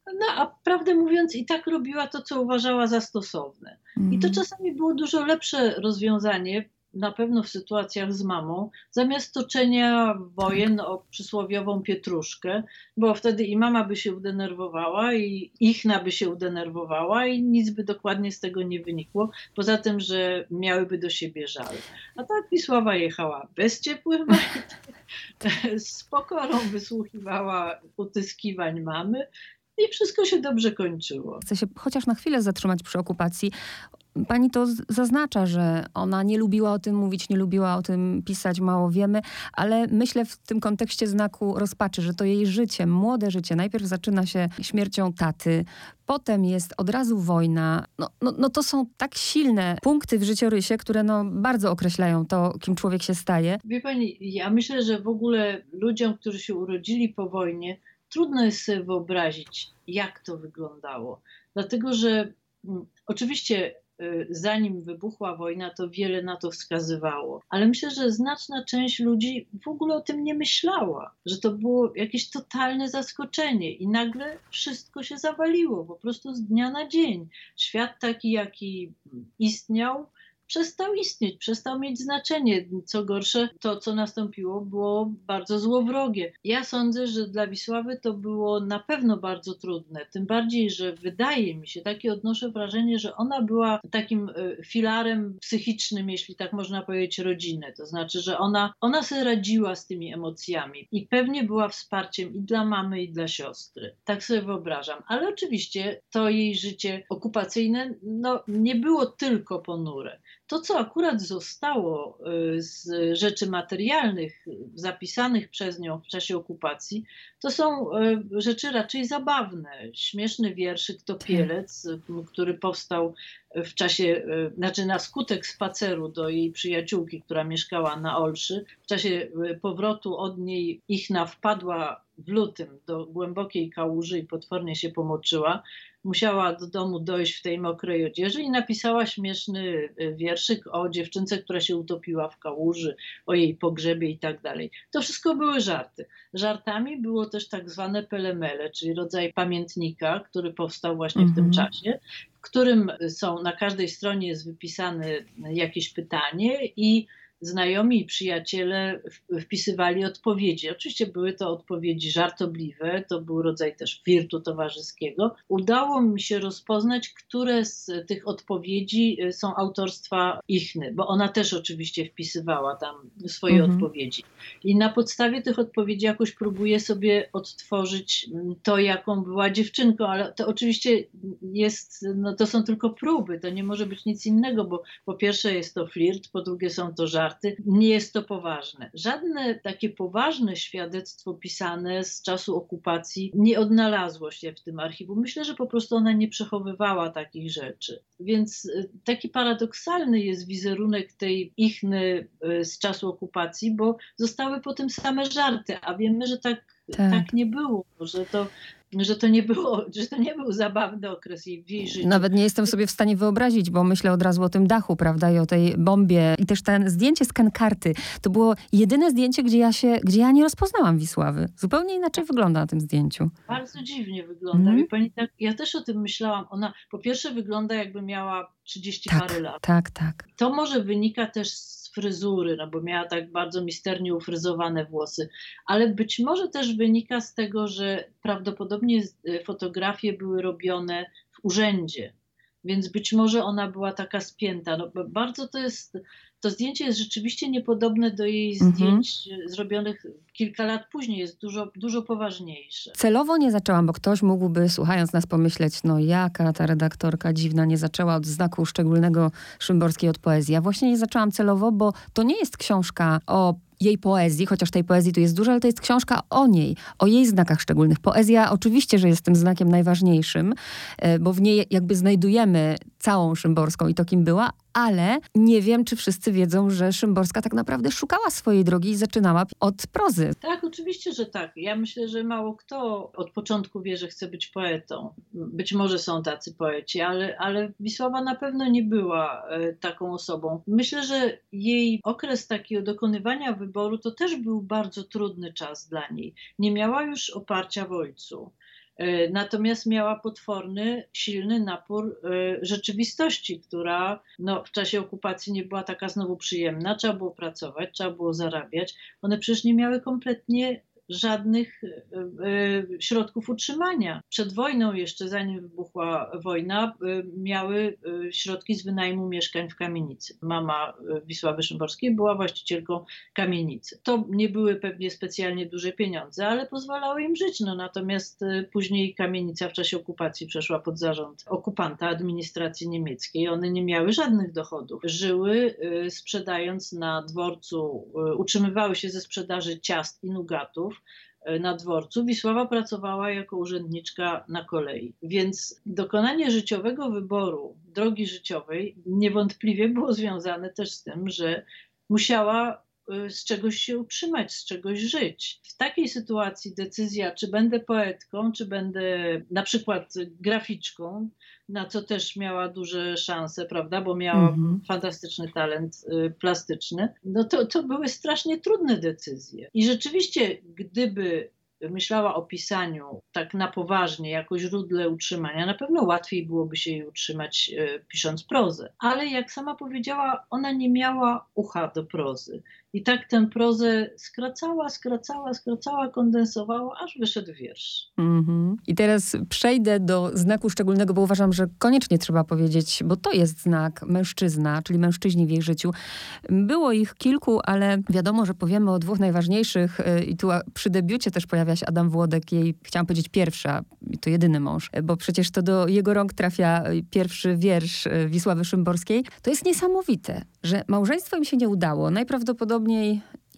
no 0.07 0.27
a 0.37 0.47
prawdę 0.65 0.95
mówiąc, 0.95 1.35
i 1.35 1.45
tak 1.45 1.67
robiła 1.67 2.07
to, 2.07 2.23
co 2.23 2.43
uważała 2.43 2.87
za 2.87 3.01
stosowne. 3.01 3.79
Mm. 3.97 4.15
I 4.15 4.19
to 4.19 4.29
mhm. 4.29 4.35
czasami 4.35 4.73
było 4.73 4.95
dużo 4.95 5.25
lepsze 5.25 5.75
rozwiązanie, 5.81 6.69
na 6.95 7.13
pewno 7.13 7.43
w 7.43 7.49
sytuacjach 7.49 8.13
z 8.13 8.23
mamą, 8.23 8.71
zamiast 8.91 9.35
toczenia 9.35 10.19
wojen 10.35 10.81
o 10.81 11.05
przysłowiową 11.11 11.83
pietruszkę, 11.83 12.63
bo 12.97 13.15
wtedy 13.15 13.45
i 13.45 13.57
mama 13.57 13.85
by 13.85 13.97
się 13.97 14.15
udenerwowała, 14.15 15.15
i 15.15 15.53
ichna 15.61 16.05
by 16.05 16.13
się 16.13 16.29
udenerwowała, 16.31 17.27
i 17.27 17.43
nic 17.43 17.71
by 17.71 17.85
dokładnie 17.85 18.33
z 18.33 18.41
tego 18.41 18.63
nie 18.63 18.81
wynikło, 18.81 19.31
poza 19.55 19.79
tym, 19.79 20.01
że 20.01 20.47
miałyby 20.51 20.99
do 20.99 21.11
siebie 21.11 21.49
żal. 21.49 21.75
A 22.17 22.25
tak 22.25 22.45
Wisława 22.53 22.97
jechała 22.97 23.49
bez 23.57 23.81
ciepłych 23.81 24.27
majtek, 24.27 24.79
z 25.77 26.05
pokorą 26.05 26.59
wysłuchiwała 26.59 27.81
utyskiwań 27.97 28.81
mamy, 28.81 29.27
i 29.79 29.89
wszystko 29.89 30.25
się 30.25 30.41
dobrze 30.41 30.73
kończyło. 30.73 31.39
Chcę 31.43 31.57
się 31.57 31.67
chociaż 31.77 32.07
na 32.07 32.15
chwilę 32.15 32.43
zatrzymać 32.43 32.83
przy 32.83 32.99
okupacji. 32.99 33.53
Pani 34.29 34.51
to 34.51 34.67
zaznacza, 34.89 35.47
że 35.47 35.87
ona 35.95 36.23
nie 36.23 36.39
lubiła 36.39 36.73
o 36.73 36.79
tym 36.79 36.97
mówić, 36.97 37.29
nie 37.29 37.37
lubiła 37.37 37.77
o 37.77 37.83
tym 37.83 38.23
pisać, 38.27 38.61
mało 38.61 38.91
wiemy, 38.91 39.21
ale 39.53 39.87
myślę 39.87 40.25
w 40.25 40.37
tym 40.37 40.61
kontekście 40.61 41.07
znaku 41.07 41.59
rozpaczy, 41.59 42.03
że 42.03 42.15
to 42.15 42.25
jej 42.25 42.47
życie, 42.47 42.87
młode 42.87 43.31
życie, 43.31 43.57
najpierw 43.57 43.85
zaczyna 43.85 44.27
się 44.27 44.49
śmiercią 44.63 45.13
taty, 45.13 45.65
potem 46.07 46.45
jest 46.45 46.75
od 46.77 46.91
razu 46.91 47.19
wojna. 47.19 47.85
No, 47.99 48.09
no, 48.23 48.33
no 48.39 48.51
to 48.51 48.63
są 48.63 48.87
tak 48.97 49.15
silne 49.15 49.79
punkty 49.83 50.19
w 50.19 50.23
życiorysie, 50.23 50.77
które 50.77 51.03
no 51.03 51.25
bardzo 51.25 51.71
określają 51.71 52.27
to, 52.27 52.59
kim 52.61 52.75
człowiek 52.75 53.03
się 53.03 53.15
staje. 53.15 53.59
Wie 53.65 53.81
pani, 53.81 54.17
ja 54.21 54.51
myślę, 54.51 54.83
że 54.83 55.01
w 55.01 55.09
ogóle 55.09 55.63
ludziom, 55.73 56.15
którzy 56.15 56.39
się 56.39 56.55
urodzili 56.55 57.09
po 57.09 57.29
wojnie, 57.29 57.81
trudno 58.15 58.45
jest 58.45 58.65
sobie 58.65 58.83
wyobrazić, 58.83 59.71
jak 59.87 60.21
to 60.21 60.39
wyglądało. 60.39 61.23
Dlatego, 61.55 61.95
że 61.95 62.33
mm, 62.65 62.87
oczywiście 63.07 63.75
y, 64.03 64.27
zanim 64.31 64.83
wybuchła 64.83 65.37
wojna, 65.37 65.71
to 65.71 65.91
wiele 65.91 66.23
na 66.23 66.37
to 66.37 66.51
wskazywało. 66.51 67.43
Ale 67.49 67.67
myślę, 67.67 67.91
że 67.91 68.13
znaczna 68.13 68.65
część 68.65 69.01
ludzi 69.01 69.49
w 69.65 69.69
ogóle 69.69 69.95
o 69.95 70.01
tym 70.01 70.25
nie 70.25 70.35
myślała, 70.35 71.15
że 71.27 71.39
to 71.39 71.51
było 71.51 71.93
jakieś 71.97 72.31
totalne 72.31 72.89
zaskoczenie 72.89 73.73
i 73.73 73.89
nagle 73.89 74.39
wszystko 74.51 75.03
się 75.03 75.19
zawaliło, 75.19 75.85
po 75.85 75.95
prostu 75.95 76.35
z 76.35 76.43
dnia 76.43 76.71
na 76.71 76.89
dzień. 76.89 77.29
Świat 77.57 78.01
taki, 78.01 78.31
jaki 78.31 78.93
istniał, 79.39 80.07
przestał 80.47 80.95
istnieć, 80.95 81.37
przestał 81.37 81.79
mieć 81.79 81.99
znaczenie. 81.99 82.69
Co 82.85 83.05
gorsze, 83.05 83.49
to 83.61 83.77
co 83.77 83.95
nastąpiło 83.95 84.61
było 84.61 85.13
bardzo 85.27 85.59
złowrogie. 85.59 86.33
Ja 86.45 86.65
sądzę, 86.65 87.07
że 87.07 87.29
dla 87.29 87.47
Wisławy 87.47 87.99
to 88.03 88.13
było 88.13 88.61
na 88.61 88.79
pewno 88.79 89.17
bardzo 89.17 89.55
trudne, 89.55 90.07
tym 90.13 90.27
bardziej, 90.27 90.71
że 90.71 90.93
wydaje 90.93 91.57
mi 91.57 91.69
się, 91.69 91.81
takie 91.81 92.13
odnoszę 92.13 92.49
wrażenie, 92.49 92.99
że 92.99 93.17
ona 93.17 93.43
była 93.43 93.81
takim 93.91 94.29
e, 94.29 94.65
filarem 94.65 95.39
psychicznym, 95.41 96.11
jeśli 96.11 96.37
tak 96.37 96.53
można 96.53 96.83
powiedzieć, 96.83 97.19
rodziny. 97.19 97.73
To 97.77 97.87
znaczy, 97.87 98.21
że 98.21 98.39
ona, 98.39 98.73
ona 98.81 99.03
sobie 99.03 99.25
radziła 99.25 99.75
z 99.75 99.87
tymi 99.87 100.15
emocjami 100.15 100.89
i 100.93 101.07
pewnie 101.07 101.45
była 101.45 101.69
wsparciem 101.69 102.35
i 102.35 102.41
dla 102.41 102.65
mamy, 102.65 103.03
i 103.03 103.13
dla 103.13 103.29
siostry. 103.29 103.97
Tak 104.05 104.25
sobie 104.25 104.43
wyobrażam. 104.43 105.03
Ale 105.07 105.29
oczywiście 105.29 106.03
to 106.11 106.29
jej 106.29 106.55
życie 106.55 107.07
okupacyjne 107.09 107.95
no, 108.03 108.43
nie 108.49 108.75
było 108.75 109.07
tylko 109.07 109.59
ponure. 109.59 110.21
To, 110.55 110.61
co 110.61 110.79
akurat 110.79 111.23
zostało 111.23 112.19
y, 112.55 112.63
z 112.63 112.89
rzeczy 113.19 113.51
materialnych 113.51 114.47
zapisanych 114.75 115.49
przez 115.49 115.79
nią 115.79 116.01
w 116.01 116.07
czasie 116.07 116.37
okupacji, 116.37 117.05
to 117.41 117.51
są 117.51 117.97
y, 117.99 118.23
rzeczy 118.43 118.73
raczej 118.73 119.07
zabawne. 119.07 119.71
Śmieszny 119.95 120.55
wierszyk 120.55 121.03
Topielec, 121.03 121.89
który 122.27 122.55
powstał 122.55 123.15
w 123.55 123.75
czasie, 123.75 124.05
y, 124.05 124.53
znaczy 124.57 124.87
na 124.87 124.99
skutek 124.99 125.47
spaceru 125.47 126.09
do 126.09 126.29
jej 126.29 126.53
przyjaciółki, 126.53 127.23
która 127.23 127.45
mieszkała 127.45 127.97
na 127.97 128.19
Olszy. 128.19 128.65
W 128.83 128.87
czasie 128.87 129.29
powrotu 129.63 130.17
od 130.17 130.39
niej 130.39 130.81
Ichna 130.89 131.27
wpadła 131.27 132.05
w 132.19 132.29
lutym 132.29 132.79
do 132.87 133.07
głębokiej 133.07 133.71
kałuży 133.71 134.19
i 134.19 134.27
potwornie 134.27 134.77
się 134.77 134.91
pomoczyła 134.91 135.63
musiała 136.05 136.53
do 136.53 136.67
domu 136.67 137.01
dojść 137.01 137.39
w 137.39 137.43
tej 137.43 137.59
mokrej 137.59 138.07
odzieży 138.07 138.43
i 138.43 138.51
napisała 138.51 139.07
śmieszny 139.07 139.89
e, 139.99 140.13
wierszyk 140.13 140.65
o 140.73 140.89
dziewczynce, 140.89 141.39
która 141.39 141.61
się 141.61 141.77
utopiła 141.77 142.29
w 142.29 142.39
kałuży, 142.39 142.97
o 143.27 143.35
jej 143.35 143.55
pogrzebie 143.55 144.11
i 144.11 144.19
tak 144.19 144.43
dalej. 144.43 144.71
To 144.91 145.01
wszystko 145.01 145.37
były 145.37 145.61
żarty. 145.61 146.07
Żartami 146.35 147.03
było 147.03 147.27
też 147.27 147.49
tak 147.49 147.71
zwane 147.71 148.03
pelemele, 148.03 148.71
czyli 148.71 148.95
rodzaj 148.95 149.33
pamiętnika, 149.33 150.21
który 150.21 150.53
powstał 150.53 150.97
właśnie 150.97 151.25
w 151.25 151.35
tym 151.35 151.45
mhm. 151.45 151.53
czasie, 151.53 151.99
w 152.39 152.41
którym 152.41 152.93
są 153.09 153.43
na 153.43 153.53
każdej 153.53 153.89
stronie 153.89 154.29
jest 154.29 154.47
wypisane 154.47 155.09
jakieś 155.51 155.93
pytanie 155.93 156.59
i 156.77 157.07
znajomi 157.47 158.01
i 158.01 158.05
przyjaciele 158.05 159.03
wpisywali 159.41 160.05
odpowiedzi. 160.05 160.71
Oczywiście 160.71 161.07
były 161.07 161.33
to 161.33 161.51
odpowiedzi 161.51 162.11
żartobliwe, 162.11 163.05
to 163.09 163.21
był 163.21 163.43
rodzaj 163.43 163.77
też 163.77 164.03
flirtu 164.05 164.41
towarzyskiego. 164.41 165.35
Udało 165.49 166.03
mi 166.03 166.21
się 166.21 166.39
rozpoznać, 166.39 167.09
które 167.09 167.65
z 167.65 167.91
tych 168.07 168.29
odpowiedzi 168.29 169.23
y, 169.23 169.33
są 169.33 169.57
autorstwa 169.57 170.41
Ichny, 170.49 170.93
bo 170.95 171.07
ona 171.07 171.29
też 171.29 171.53
oczywiście 171.53 172.07
wpisywała 172.07 172.77
tam 172.77 173.11
swoje 173.27 173.55
mhm. 173.55 173.73
odpowiedzi. 173.73 174.23
I 174.65 174.77
na 174.77 174.89
podstawie 174.89 175.43
tych 175.43 175.59
odpowiedzi 175.59 176.07
jakoś 176.07 176.33
próbuję 176.33 176.81
sobie 176.81 177.29
odtworzyć 177.33 178.31
mm, 178.35 178.55
to, 178.63 178.79
jaką 178.79 179.23
była 179.23 179.51
dziewczynką, 179.51 180.07
ale 180.07 180.33
to 180.33 180.47
oczywiście 180.47 181.05
jest, 181.43 182.07
no 182.17 182.35
to 182.35 182.47
są 182.47 182.63
tylko 182.63 182.91
próby, 182.91 183.41
to 183.41 183.51
nie 183.51 183.65
może 183.65 183.87
być 183.87 184.05
nic 184.05 184.27
innego, 184.27 184.65
bo 184.65 184.83
po 185.05 185.15
pierwsze 185.15 185.55
jest 185.55 185.75
to 185.75 185.87
flirt, 185.87 186.29
po 186.33 186.43
drugie 186.43 186.71
są 186.71 186.95
to 186.95 187.07
żarty, 187.07 187.34
nie 187.67 187.89
jest 187.89 188.13
to 188.13 188.23
poważne. 188.23 188.91
Żadne 188.95 189.55
takie 189.55 189.91
poważne 189.91 190.57
świadectwo 190.57 191.35
pisane 191.35 192.05
z 192.05 192.23
czasu 192.23 192.57
okupacji 192.57 193.31
nie 193.35 193.59
odnalazło 193.59 194.31
się 194.31 194.53
w 194.53 194.61
tym 194.61 194.81
archiwum. 194.81 195.21
Myślę, 195.21 195.45
że 195.45 195.55
po 195.55 195.67
prostu 195.67 195.97
ona 195.97 196.13
nie 196.13 196.29
przechowywała 196.29 197.11
takich 197.11 197.51
rzeczy. 197.51 198.03
Więc 198.21 198.65
y, 198.65 198.91
taki 199.05 199.29
paradoksalny 199.29 200.21
jest 200.21 200.47
wizerunek 200.47 201.13
tej 201.13 201.53
Ichny 201.57 202.29
y, 202.61 202.65
z 202.65 202.79
czasu 202.79 203.09
okupacji, 203.09 203.75
bo 203.77 203.97
zostały 204.17 204.61
potem 204.61 204.91
same 204.91 205.27
żarty, 205.27 205.81
a 205.81 205.95
wiemy, 205.95 206.27
że 206.27 206.39
tak 206.39 206.75
tak. 206.93 207.11
tak. 207.11 207.33
nie 207.33 207.47
było, 207.47 207.85
że 208.01 208.27
to 208.27 208.47
że 209.01 209.17
to 209.17 209.29
nie 209.29 209.43
było, 209.43 209.85
że 209.97 210.07
to 210.07 210.17
nie 210.17 210.35
był 210.35 210.53
zabawny 210.53 211.11
okres 211.11 211.47
jej, 211.47 211.63
w 211.63 211.71
jej 211.71 211.89
życiu. 211.89 212.09
Nawet 212.09 212.33
nie 212.33 212.43
jestem 212.43 212.67
sobie 212.67 212.87
w 212.87 212.91
stanie 212.91 213.17
wyobrazić, 213.17 213.71
bo 213.71 213.85
myślę 213.85 214.13
od 214.13 214.23
razu 214.23 214.43
o 214.43 214.49
tym 214.49 214.67
dachu, 214.67 214.97
prawda, 214.97 215.31
i 215.31 215.39
o 215.39 215.47
tej 215.47 215.75
bombie. 215.79 216.19
I 216.39 216.47
też 216.47 216.63
ten 216.63 216.91
zdjęcie 216.91 217.25
z 217.25 217.33
kankarty. 217.33 217.95
To 218.23 218.31
było 218.31 218.55
jedyne 218.73 219.11
zdjęcie, 219.11 219.43
gdzie 219.43 219.59
ja 219.59 219.73
się, 219.73 219.99
gdzie 220.05 220.21
ja 220.21 220.31
nie 220.31 220.43
rozpoznałam 220.43 220.99
Wisławy. 220.99 221.49
Zupełnie 221.57 221.95
inaczej 221.95 222.25
wygląda 222.25 222.61
na 222.61 222.67
tym 222.67 222.81
zdjęciu. 222.81 223.31
Bardzo 223.49 223.83
dziwnie 223.83 224.27
wygląda. 224.27 224.71
Mm. 224.71 224.87
Pani, 224.87 225.11
tak, 225.11 225.31
ja 225.41 225.55
też 225.55 225.75
o 225.75 225.81
tym 225.81 226.01
myślałam. 226.01 226.47
Ona 226.51 226.73
po 226.91 226.99
pierwsze 226.99 227.31
wygląda 227.31 227.75
jakby 227.75 228.03
miała 228.03 228.53
30 228.65 229.11
tak, 229.11 229.21
parę 229.21 229.41
lat. 229.41 229.63
Tak, 229.63 229.91
tak. 229.91 230.29
To 230.37 230.51
może 230.51 230.81
wynika 230.81 231.27
też 231.27 231.51
z 231.51 231.84
fryzury, 231.95 232.57
no 232.57 232.67
bo 232.67 232.81
miała 232.81 233.09
tak 233.09 233.33
bardzo 233.33 233.65
misternie 233.65 234.15
ufryzowane 234.15 234.85
włosy, 234.85 235.29
ale 235.67 235.89
być 235.89 236.19
może 236.19 236.49
też 236.49 236.77
wynika 236.77 237.21
z 237.21 237.35
tego, 237.35 237.69
że 237.69 238.05
prawdopodobnie 238.23 239.03
e, 239.29 239.45
fotografie 239.45 240.13
były 240.13 240.43
robione 240.43 241.11
w 241.33 241.45
urzędzie, 241.45 242.13
więc 242.65 242.89
być 242.89 243.13
może 243.13 243.45
ona 243.45 243.71
była 243.71 243.93
taka 243.93 244.21
spięta. 244.21 244.77
No, 244.77 244.91
bardzo 245.09 245.49
to 245.49 245.59
jest 245.59 245.99
to 246.45 246.51
zdjęcie 246.51 246.85
jest 246.85 246.99
rzeczywiście 246.99 247.49
niepodobne 247.49 248.11
do 248.11 248.25
jej 248.25 248.53
mhm. 248.53 248.73
zdjęć 248.73 249.29
zrobionych 249.47 250.07
kilka 250.33 250.65
lat 250.65 250.83
później, 250.93 251.19
jest 251.19 251.41
dużo, 251.41 251.71
dużo 251.77 252.03
poważniejsze. 252.03 252.93
Celowo 252.97 253.37
nie 253.37 253.53
zaczęłam, 253.53 253.87
bo 253.87 253.93
ktoś 253.93 254.23
mógłby, 254.23 254.69
słuchając 254.69 255.13
nas, 255.13 255.27
pomyśleć, 255.27 255.83
no 255.85 255.99
jaka 255.99 256.53
ta 256.53 256.67
redaktorka 256.67 257.33
dziwna 257.33 257.65
nie 257.65 257.79
zaczęła 257.79 258.15
od 258.15 258.27
znaku 258.27 258.67
szczególnego 258.67 259.31
Szymborskiej 259.59 260.11
od 260.11 260.19
poezji. 260.19 260.55
Ja 260.55 260.61
właśnie 260.61 260.91
nie 260.91 260.99
zaczęłam 260.99 261.33
celowo, 261.33 261.73
bo 261.73 261.93
to 262.13 262.23
nie 262.23 262.39
jest 262.39 262.57
książka 262.57 263.21
o 263.27 263.55
jej 263.85 263.99
poezji, 263.99 264.47
chociaż 264.47 264.71
tej 264.71 264.85
poezji 264.85 265.13
tu 265.13 265.21
jest 265.21 265.37
dużo, 265.37 265.51
ale 265.51 265.61
to 265.61 265.69
jest 265.69 265.81
książka 265.81 266.21
o 266.31 266.47
niej, 266.47 266.77
o 266.99 267.07
jej 267.07 267.27
znakach 267.27 267.61
szczególnych. 267.61 268.01
Poezja 268.01 268.51
oczywiście, 268.51 268.99
że 268.99 269.09
jest 269.09 269.23
tym 269.23 269.37
znakiem 269.37 269.69
najważniejszym, 269.69 270.55
e, 270.99 271.19
bo 271.19 271.33
w 271.33 271.41
niej 271.41 271.67
jakby 271.71 271.97
znajdujemy 271.97 272.77
całą 272.99 273.35
Szymborską 273.35 273.89
i 273.89 273.95
to, 273.95 274.05
kim 274.05 274.25
była, 274.25 274.51
ale 274.73 275.19
nie 275.35 275.63
wiem, 275.63 275.85
czy 275.85 275.97
wszyscy 275.97 276.33
wiedzą, 276.33 276.71
że 276.71 276.93
Szymborska 276.93 277.43
tak 277.43 277.53
naprawdę 277.53 277.91
szukała 277.91 278.31
swojej 278.31 278.65
drogi 278.65 278.91
i 278.91 278.97
zaczynała 278.97 279.45
od 279.61 279.87
prozy. 279.93 280.31
Tak, 280.41 280.65
oczywiście, 280.65 281.13
że 281.13 281.27
tak. 281.27 281.53
Ja 281.57 281.77
myślę, 281.77 282.09
że 282.09 282.25
mało 282.25 282.55
kto 282.55 283.13
od 283.13 283.31
początku 283.31 283.83
wie, 283.83 283.97
że 283.97 284.09
chce 284.09 284.29
być 284.29 284.47
poetą. 284.47 285.15
Być 285.33 285.73
może 285.73 285.99
są 285.99 286.23
tacy 286.23 286.55
poeci, 286.55 287.01
ale, 287.01 287.39
ale 287.39 287.73
Wisława 287.81 288.23
na 288.23 288.35
pewno 288.35 288.69
nie 288.69 288.83
była 288.83 289.49
e, 289.49 289.73
taką 289.73 290.13
osobą. 290.13 290.63
Myślę, 290.67 291.03
że 291.03 291.39
jej 291.53 292.01
okres 292.05 292.47
takiego 292.47 292.83
dokonywania 292.83 293.53
wyboru 293.53 293.74
to 294.03 294.11
też 294.11 294.37
był 294.37 294.63
bardzo 294.63 295.05
trudny 295.05 295.53
czas 295.53 295.89
dla 295.89 296.09
niej. 296.09 296.35
Nie 296.59 296.71
miała 296.73 297.03
już 297.03 297.31
oparcia 297.31 297.87
w 297.87 297.93
ojcu. 297.93 298.53
E, 298.97 299.31
natomiast 299.31 299.87
miała 299.87 300.17
potworny, 300.19 301.05
silny 301.13 301.61
napór 301.61 302.21
e, 302.25 302.59
rzeczywistości, 302.63 303.61
która 303.61 304.23
no, 304.39 304.65
w 304.65 304.71
czasie 304.71 305.01
okupacji 305.01 305.53
nie 305.53 305.65
była 305.65 305.83
taka 305.83 306.09
znowu 306.09 306.37
przyjemna. 306.37 306.95
Trzeba 306.95 307.15
było 307.15 307.31
pracować, 307.31 307.91
trzeba 307.93 308.11
było 308.11 308.35
zarabiać. 308.35 308.95
One 309.23 309.39
przecież 309.39 309.65
nie 309.65 309.75
miały 309.75 310.01
kompletnie 310.01 310.81
żadnych 311.09 311.85
e, 311.85 311.89
e, 312.47 313.01
środków 313.01 313.49
utrzymania. 313.49 314.23
Przed 314.29 314.53
wojną, 314.53 314.93
jeszcze 314.93 315.29
zanim 315.29 315.61
wybuchła 315.61 316.31
wojna, 316.43 316.95
e, 317.03 317.23
miały 317.37 317.99
środki 318.31 318.75
z 318.75 318.85
wynajmu 318.85 319.29
mieszkań 319.29 319.71
w 319.71 319.77
kamienicy. 319.77 320.39
Mama 320.43 320.95
Wisławy 321.27 321.63
Szymborskiej 321.63 322.15
była 322.15 322.35
właścicielką 322.35 323.05
kamienicy. 323.33 324.01
To 324.03 324.25
nie 324.29 324.49
były 324.49 324.77
pewnie 324.77 325.11
specjalnie 325.11 325.67
duże 325.67 325.93
pieniądze, 325.93 326.49
ale 326.49 326.67
pozwalały 326.67 327.23
im 327.23 327.37
żyć. 327.37 327.61
No, 327.61 327.75
natomiast 327.75 328.41
później 328.73 329.15
kamienica 329.15 329.69
w 329.69 329.73
czasie 329.73 329.97
okupacji 329.97 330.47
przeszła 330.47 330.79
pod 330.81 330.99
zarząd 330.99 331.45
okupanta 331.47 332.09
administracji 332.09 332.89
niemieckiej. 332.89 333.49
One 333.49 333.71
nie 333.71 333.85
miały 333.85 334.13
żadnych 334.13 334.53
dochodów. 334.53 335.03
Żyły 335.05 335.77
sprzedając 336.09 336.93
na 336.93 337.23
dworcu, 337.23 338.13
utrzymywały 338.39 338.97
się 338.97 339.11
ze 339.11 339.21
sprzedaży 339.21 339.81
ciast 339.81 340.25
i 340.25 340.31
nugatów 340.31 340.94
E, 341.45 341.59
na 341.59 341.77
dworcu, 341.77 342.25
Wisława 342.25 342.67
pracowała 342.67 343.31
jako 343.31 343.57
urzędniczka 343.57 344.45
na 344.49 344.65
kolei. 344.65 345.15
Więc 345.23 345.81
dokonanie 345.87 346.51
życiowego 346.51 347.11
wyboru 347.11 347.77
drogi 347.85 348.27
życiowej 348.27 348.97
niewątpliwie 349.07 349.89
było 349.89 350.13
związane 350.13 350.71
też 350.71 350.91
z 350.91 351.03
tym, 351.03 351.29
że 351.29 351.65
musiała 352.09 352.84
z 353.29 353.45
czegoś 353.45 353.77
się 353.77 353.99
utrzymać, 353.99 354.53
z 354.53 354.65
czegoś 354.65 355.01
żyć. 355.01 355.61
W 355.63 355.77
takiej 355.77 356.09
sytuacji 356.09 356.75
decyzja, 356.75 357.33
czy 357.33 357.49
będę 357.49 357.81
poetką, 357.81 358.53
czy 358.53 358.67
będę 358.67 359.03
na 359.51 359.63
przykład 359.63 360.15
graficzką, 360.41 361.29
na 361.69 361.87
co 361.87 362.03
też 362.03 362.37
miała 362.37 362.69
duże 362.69 363.17
szanse, 363.17 363.67
prawda, 363.67 364.01
bo 364.01 364.17
miała 364.17 364.49
mm 364.49 364.55
-hmm. 364.55 364.87
fantastyczny 364.87 365.53
talent 365.55 365.97
y, 366.13 366.31
plastyczny, 366.41 367.09
no 367.25 367.45
to, 367.45 367.67
to 367.67 367.83
były 367.83 368.09
strasznie 368.09 368.61
trudne 368.61 368.99
decyzje. 368.99 369.71
I 369.75 369.87
rzeczywiście, 369.87 370.59
gdyby 370.65 371.51
myślała 371.91 372.35
o 372.35 372.43
pisaniu 372.43 373.23
tak 373.33 373.55
na 373.55 373.69
poważnie, 373.69 374.31
jako 374.31 374.59
źródle 374.59 375.09
utrzymania, 375.09 375.67
na 375.67 375.75
pewno 375.75 376.03
łatwiej 376.03 376.47
byłoby 376.47 376.77
się 376.77 376.91
jej 376.91 377.07
utrzymać 377.07 377.71
y, 377.79 378.05
pisząc 378.09 378.45
prozę. 378.45 378.93
Ale 378.99 379.27
jak 379.27 379.53
sama 379.53 379.75
powiedziała, 379.75 380.47
ona 380.51 380.73
nie 380.73 380.91
miała 380.91 381.47
ucha 381.55 381.93
do 381.95 382.05
prozy. 382.05 382.63
I 382.95 383.03
tak 383.03 383.29
tę 383.29 383.47
prozę 383.47 384.11
skracała, 384.17 384.89
skracała, 384.89 385.55
skracała, 385.55 386.09
kondensowała, 386.09 386.97
aż 387.05 387.19
wyszedł 387.21 387.53
wiersz. 387.53 388.09
Mm 388.19 388.45
-hmm. 388.45 388.75
I 388.87 388.95
teraz 388.95 389.37
przejdę 389.49 390.01
do 390.01 390.31
znaku 390.35 390.71
szczególnego, 390.71 391.15
bo 391.15 391.23
uważam, 391.23 391.53
że 391.53 391.67
koniecznie 391.79 392.19
trzeba 392.19 392.45
powiedzieć, 392.45 393.03
bo 393.05 393.17
to 393.17 393.33
jest 393.33 393.63
znak 393.63 394.03
mężczyzna, 394.03 394.83
czyli 394.83 394.99
mężczyźni 394.99 395.47
w 395.47 395.51
jej 395.51 395.63
życiu. 395.63 395.91
Było 396.49 396.93
ich 396.93 397.15
kilku, 397.15 397.61
ale 397.65 397.99
wiadomo, 398.11 398.47
że 398.47 398.55
powiemy 398.55 398.91
o 398.91 398.99
dwóch 398.99 399.19
najważniejszych. 399.19 400.01
Y, 400.01 400.25
I 400.25 400.37
tu 400.37 400.49
przy 400.75 400.91
debiucie 400.91 401.31
też 401.31 401.47
pojawia 401.47 401.77
się 401.77 401.87
Adam 401.87 402.11
Włodek, 402.11 402.53
jej, 402.53 402.75
chciałam 402.83 403.07
powiedzieć 403.07 403.29
pierwsza, 403.29 403.83
to 404.21 404.31
jedyny 404.31 404.61
mąż, 404.61 404.91
bo 405.05 405.17
przecież 405.17 405.51
to 405.51 405.63
do 405.63 405.89
jego 405.89 406.15
rąk 406.15 406.33
trafia 406.33 406.91
y, 406.91 407.03
pierwszy 407.11 407.57
wiersz 407.57 408.07
y, 408.07 408.29
Wisławy 408.29 408.65
Szymborskiej. 408.65 409.25
To 409.43 409.51
jest 409.51 409.65
niesamowite, 409.65 410.45
że 410.63 410.83
małżeństwo 410.89 411.37
im 411.37 411.45
się 411.45 411.57
nie 411.57 411.69
udało. 411.69 412.11
Najprawdopodobniej 412.11 412.84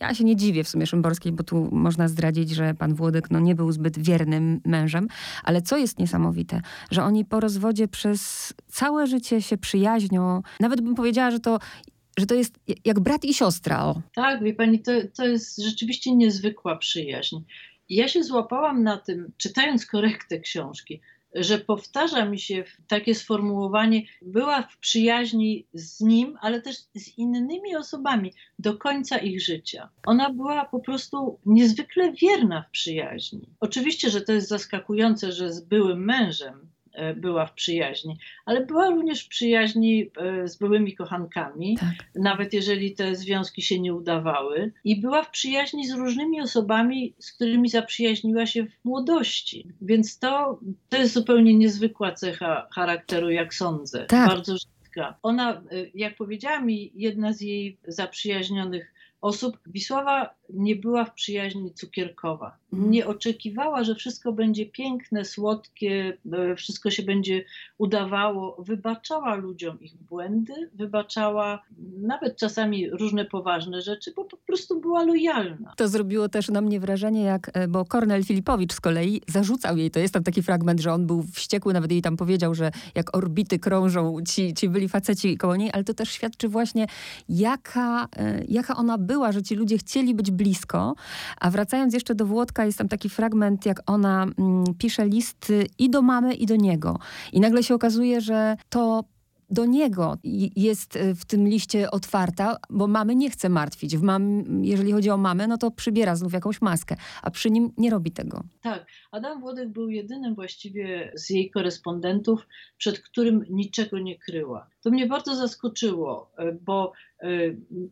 ja 0.00 0.14
się 0.14 0.24
nie 0.24 0.36
dziwię 0.36 0.64
w 0.64 0.68
sumie 0.68 0.86
Szymborskiej, 0.86 1.32
bo 1.32 1.44
tu 1.44 1.68
można 1.72 2.08
zdradzić, 2.08 2.50
że 2.50 2.74
pan 2.74 2.94
Włodek 2.94 3.30
no, 3.30 3.40
nie 3.40 3.54
był 3.54 3.72
zbyt 3.72 3.98
wiernym 3.98 4.60
mężem, 4.64 5.08
ale 5.44 5.62
co 5.62 5.76
jest 5.76 5.98
niesamowite, 5.98 6.60
że 6.90 7.04
oni 7.04 7.24
po 7.24 7.40
rozwodzie 7.40 7.88
przez 7.88 8.52
całe 8.68 9.06
życie 9.06 9.42
się 9.42 9.58
przyjaźnią. 9.58 10.42
Nawet 10.60 10.80
bym 10.80 10.94
powiedziała, 10.94 11.30
że 11.30 11.40
to 11.40 11.58
że 12.18 12.26
to 12.26 12.34
jest 12.34 12.58
jak 12.84 13.00
brat 13.00 13.24
i 13.24 13.34
siostra. 13.34 13.84
O. 13.84 14.02
Tak, 14.14 14.42
wie 14.42 14.54
pani, 14.54 14.82
to, 14.82 14.92
to 15.16 15.26
jest 15.26 15.62
rzeczywiście 15.62 16.14
niezwykła 16.14 16.76
przyjaźń. 16.76 17.36
Ja 17.88 18.08
się 18.08 18.22
złapałam 18.22 18.82
na 18.82 18.96
tym, 18.96 19.32
czytając 19.36 19.86
korektę 19.86 20.40
książki, 20.40 21.00
że 21.36 21.58
powtarza 21.58 22.24
mi 22.24 22.38
się 22.38 22.64
takie 22.88 23.14
sformułowanie, 23.14 24.02
była 24.22 24.62
w 24.62 24.78
przyjaźni 24.78 25.66
z 25.72 26.00
nim, 26.00 26.38
ale 26.40 26.62
też 26.62 26.76
z 26.94 27.18
innymi 27.18 27.76
osobami 27.76 28.32
do 28.58 28.76
końca 28.76 29.18
ich 29.18 29.42
życia. 29.42 29.88
Ona 30.06 30.32
była 30.32 30.64
po 30.64 30.80
prostu 30.80 31.40
niezwykle 31.46 32.12
wierna 32.12 32.62
w 32.62 32.70
przyjaźni. 32.70 33.48
Oczywiście, 33.60 34.10
że 34.10 34.20
to 34.20 34.32
jest 34.32 34.48
zaskakujące, 34.48 35.32
że 35.32 35.52
z 35.52 35.60
byłym 35.60 36.04
mężem 36.04 36.75
była 37.16 37.46
w 37.46 37.54
przyjaźni, 37.54 38.18
ale 38.44 38.66
była 38.66 38.90
również 38.90 39.24
w 39.24 39.28
przyjaźni 39.28 40.10
e, 40.16 40.48
z 40.48 40.56
byłymi 40.56 40.94
kochankami, 40.94 41.76
tak. 41.80 41.94
nawet 42.14 42.52
jeżeli 42.52 42.94
te 42.94 43.16
związki 43.16 43.62
się 43.62 43.80
nie 43.80 43.94
udawały, 43.94 44.72
i 44.84 45.00
była 45.00 45.22
w 45.22 45.30
przyjaźni 45.30 45.88
z 45.88 45.92
różnymi 45.92 46.40
osobami, 46.40 47.14
z 47.18 47.32
którymi 47.32 47.68
zaprzyjaźniła 47.68 48.46
się 48.46 48.64
w 48.64 48.84
młodości. 48.84 49.68
Więc 49.80 50.18
to, 50.18 50.60
to 50.88 50.96
jest 50.96 51.14
zupełnie 51.14 51.54
niezwykła 51.54 52.12
cecha 52.12 52.68
charakteru, 52.74 53.30
jak 53.30 53.54
sądzę. 53.54 54.06
Tak. 54.06 54.28
Bardzo 54.28 54.56
rzadka. 54.58 55.18
Ona, 55.22 55.52
e, 55.52 55.62
jak 55.94 56.16
powiedziała 56.16 56.60
mi 56.60 56.92
jedna 56.94 57.32
z 57.32 57.40
jej 57.40 57.78
zaprzyjaźnionych 57.88 58.92
osób. 59.20 59.58
Wisława 59.66 60.34
nie 60.50 60.76
była 60.76 61.04
w 61.04 61.14
przyjaźni 61.14 61.74
cukierkowa. 61.74 62.58
Nie 62.72 63.06
oczekiwała, 63.06 63.84
że 63.84 63.94
wszystko 63.94 64.32
będzie 64.32 64.66
piękne, 64.66 65.24
słodkie, 65.24 66.18
e, 66.32 66.56
wszystko 66.56 66.90
się 66.90 67.02
będzie 67.02 67.44
udawało. 67.78 68.56
Wybaczała 68.58 69.34
ludziom 69.34 69.80
ich 69.80 69.94
błędy, 69.96 70.70
wybaczała 70.74 71.62
nawet 71.98 72.36
czasami 72.36 72.90
różne 72.90 73.24
poważne 73.24 73.82
rzeczy, 73.82 74.12
bo 74.16 74.24
po 74.24 74.36
prostu 74.36 74.80
była 74.80 75.04
lojalna. 75.04 75.72
To 75.76 75.88
zrobiło 75.88 76.28
też 76.28 76.48
na 76.48 76.60
mnie 76.60 76.80
wrażenie, 76.80 77.22
jak, 77.22 77.50
e, 77.54 77.68
bo 77.68 77.84
Kornel 77.84 78.24
Filipowicz 78.24 78.72
z 78.72 78.80
kolei 78.80 79.22
zarzucał 79.28 79.76
jej, 79.76 79.90
to 79.90 80.00
jest 80.00 80.14
tam 80.14 80.24
taki 80.24 80.42
fragment, 80.42 80.80
że 80.80 80.92
on 80.92 81.06
był 81.06 81.22
wściekły, 81.22 81.72
nawet 81.72 81.92
jej 81.92 82.02
tam 82.02 82.16
powiedział, 82.16 82.54
że 82.54 82.70
jak 82.94 83.16
orbity 83.16 83.58
krążą 83.58 84.18
ci, 84.28 84.54
ci 84.54 84.68
byli 84.68 84.88
faceci 84.88 85.36
koło 85.36 85.56
niej, 85.56 85.70
ale 85.72 85.84
to 85.84 85.94
też 85.94 86.10
świadczy 86.10 86.48
właśnie, 86.48 86.86
jaka, 87.28 88.08
e, 88.16 88.44
jaka 88.48 88.76
ona 88.76 88.98
była, 88.98 89.32
że 89.32 89.42
ci 89.42 89.54
ludzie 89.54 89.78
chcieli 89.78 90.14
być 90.14 90.30
blisko. 90.30 90.94
A 91.40 91.50
wracając 91.50 91.94
jeszcze 91.94 92.14
do 92.14 92.26
Włodka, 92.26 92.55
jest 92.64 92.78
tam 92.78 92.88
taki 92.88 93.08
fragment, 93.08 93.66
jak 93.66 93.80
ona 93.86 94.26
mm, 94.38 94.64
pisze 94.78 95.06
listy 95.06 95.66
i 95.78 95.90
do 95.90 96.02
mamy, 96.02 96.34
i 96.34 96.46
do 96.46 96.56
niego. 96.56 96.98
I 97.32 97.40
nagle 97.40 97.62
się 97.62 97.74
okazuje, 97.74 98.20
że 98.20 98.56
to 98.68 99.04
do 99.50 99.64
niego 99.64 100.18
jest 100.56 100.96
e, 100.96 101.14
w 101.14 101.24
tym 101.24 101.48
liście 101.48 101.90
otwarta, 101.90 102.56
bo 102.70 102.86
mamy 102.86 103.14
nie 103.14 103.30
chce 103.30 103.48
martwić. 103.48 103.96
W 103.96 104.02
mam, 104.02 104.44
jeżeli 104.64 104.92
chodzi 104.92 105.10
o 105.10 105.16
mamę, 105.16 105.46
no 105.46 105.58
to 105.58 105.70
przybiera 105.70 106.16
znów 106.16 106.32
jakąś 106.32 106.60
maskę, 106.60 106.96
a 107.22 107.30
przy 107.30 107.50
nim 107.50 107.72
nie 107.78 107.90
robi 107.90 108.10
tego. 108.10 108.42
Tak, 108.62 108.86
Adam 109.10 109.40
Włodek 109.40 109.68
był 109.68 109.88
jedynym 109.88 110.34
właściwie 110.34 111.12
z 111.14 111.30
jej 111.30 111.50
korespondentów, 111.50 112.46
przed 112.78 112.98
którym 112.98 113.44
niczego 113.50 113.98
nie 113.98 114.18
kryła. 114.18 114.68
To 114.82 114.90
mnie 114.90 115.06
bardzo 115.06 115.36
zaskoczyło, 115.36 116.30
bo 116.60 116.92
e, 117.20 117.28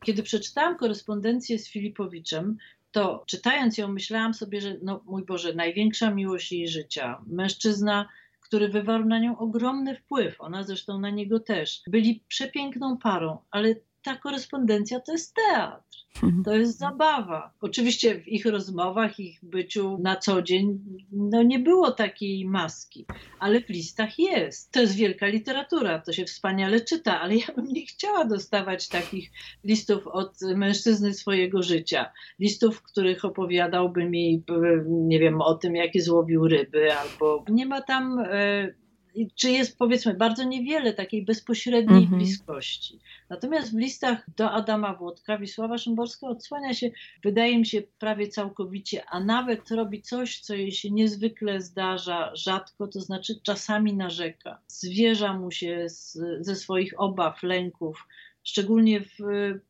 kiedy 0.04 0.22
przeczytałam 0.22 0.76
korespondencję 0.76 1.58
z 1.58 1.68
Filipowiczem, 1.68 2.56
to 2.94 3.24
czytając 3.26 3.78
ją 3.78 3.88
myślałam 3.88 4.34
sobie, 4.34 4.60
że 4.60 4.76
no 4.82 5.02
mój 5.06 5.24
Boże, 5.24 5.54
największa 5.54 6.10
miłość 6.10 6.52
jej 6.52 6.68
życia, 6.68 7.22
mężczyzna 7.26 8.08
który 8.40 8.68
wywarł 8.68 9.04
na 9.04 9.18
nią 9.18 9.38
ogromny 9.38 9.96
wpływ, 9.96 10.40
ona 10.40 10.62
zresztą 10.62 10.98
na 10.98 11.10
niego 11.10 11.40
też. 11.40 11.82
Byli 11.86 12.24
przepiękną 12.28 12.98
parą, 12.98 13.38
ale 13.50 13.74
ta 14.04 14.16
korespondencja 14.16 15.00
to 15.00 15.12
jest 15.12 15.34
teatr. 15.34 16.04
To 16.44 16.54
jest 16.54 16.78
zabawa. 16.78 17.52
Oczywiście 17.60 18.20
w 18.20 18.28
ich 18.28 18.46
rozmowach, 18.46 19.20
ich 19.20 19.38
byciu 19.42 19.98
na 20.02 20.16
co 20.16 20.42
dzień, 20.42 20.78
no 21.12 21.42
nie 21.42 21.58
było 21.58 21.92
takiej 21.92 22.46
maski, 22.46 23.06
ale 23.38 23.60
w 23.60 23.68
listach 23.68 24.18
jest. 24.18 24.72
To 24.72 24.80
jest 24.80 24.94
wielka 24.94 25.26
literatura, 25.26 25.98
to 25.98 26.12
się 26.12 26.24
wspaniale 26.24 26.80
czyta, 26.80 27.20
ale 27.20 27.36
ja 27.36 27.46
bym 27.56 27.66
nie 27.66 27.86
chciała 27.86 28.24
dostawać 28.24 28.88
takich 28.88 29.30
listów 29.64 30.06
od 30.06 30.40
mężczyzny 30.56 31.14
swojego 31.14 31.62
życia. 31.62 32.12
Listów, 32.38 32.76
w 32.76 32.82
których 32.82 33.24
opowiadałby 33.24 34.04
mi, 34.04 34.42
nie 34.88 35.18
wiem, 35.18 35.40
o 35.40 35.54
tym, 35.54 35.76
jakie 35.76 36.02
złowił 36.02 36.48
ryby, 36.48 36.94
albo 36.94 37.44
nie 37.48 37.66
ma 37.66 37.82
tam. 37.82 38.24
Czy 39.34 39.50
jest 39.50 39.78
powiedzmy 39.78 40.14
bardzo 40.14 40.44
niewiele 40.44 40.92
takiej 40.92 41.24
bezpośredniej 41.24 42.08
-hmm. 42.08 42.16
bliskości. 42.16 43.00
Natomiast 43.30 43.72
w 43.72 43.78
listach 43.78 44.30
do 44.36 44.50
Adama 44.50 44.94
Włodka 44.94 45.38
Wisława 45.38 45.78
Szymborska 45.78 46.26
odsłania 46.26 46.74
się, 46.74 46.90
wydaje 47.24 47.58
mi 47.58 47.66
się, 47.66 47.82
prawie 47.98 48.28
całkowicie, 48.28 49.04
a 49.08 49.20
nawet 49.20 49.70
robi 49.70 50.02
coś, 50.02 50.40
co 50.40 50.54
jej 50.54 50.72
się 50.72 50.90
niezwykle 50.90 51.60
zdarza 51.60 52.36
rzadko, 52.36 52.88
to 52.88 53.00
znaczy 53.00 53.40
czasami 53.42 53.94
narzeka. 53.94 54.58
Zwierza 54.68 55.32
mu 55.32 55.50
się 55.50 55.88
z, 55.88 56.18
ze 56.40 56.56
swoich 56.56 57.00
obaw, 57.00 57.42
lęków, 57.42 58.06
szczególnie 58.44 59.00
w 59.00 59.18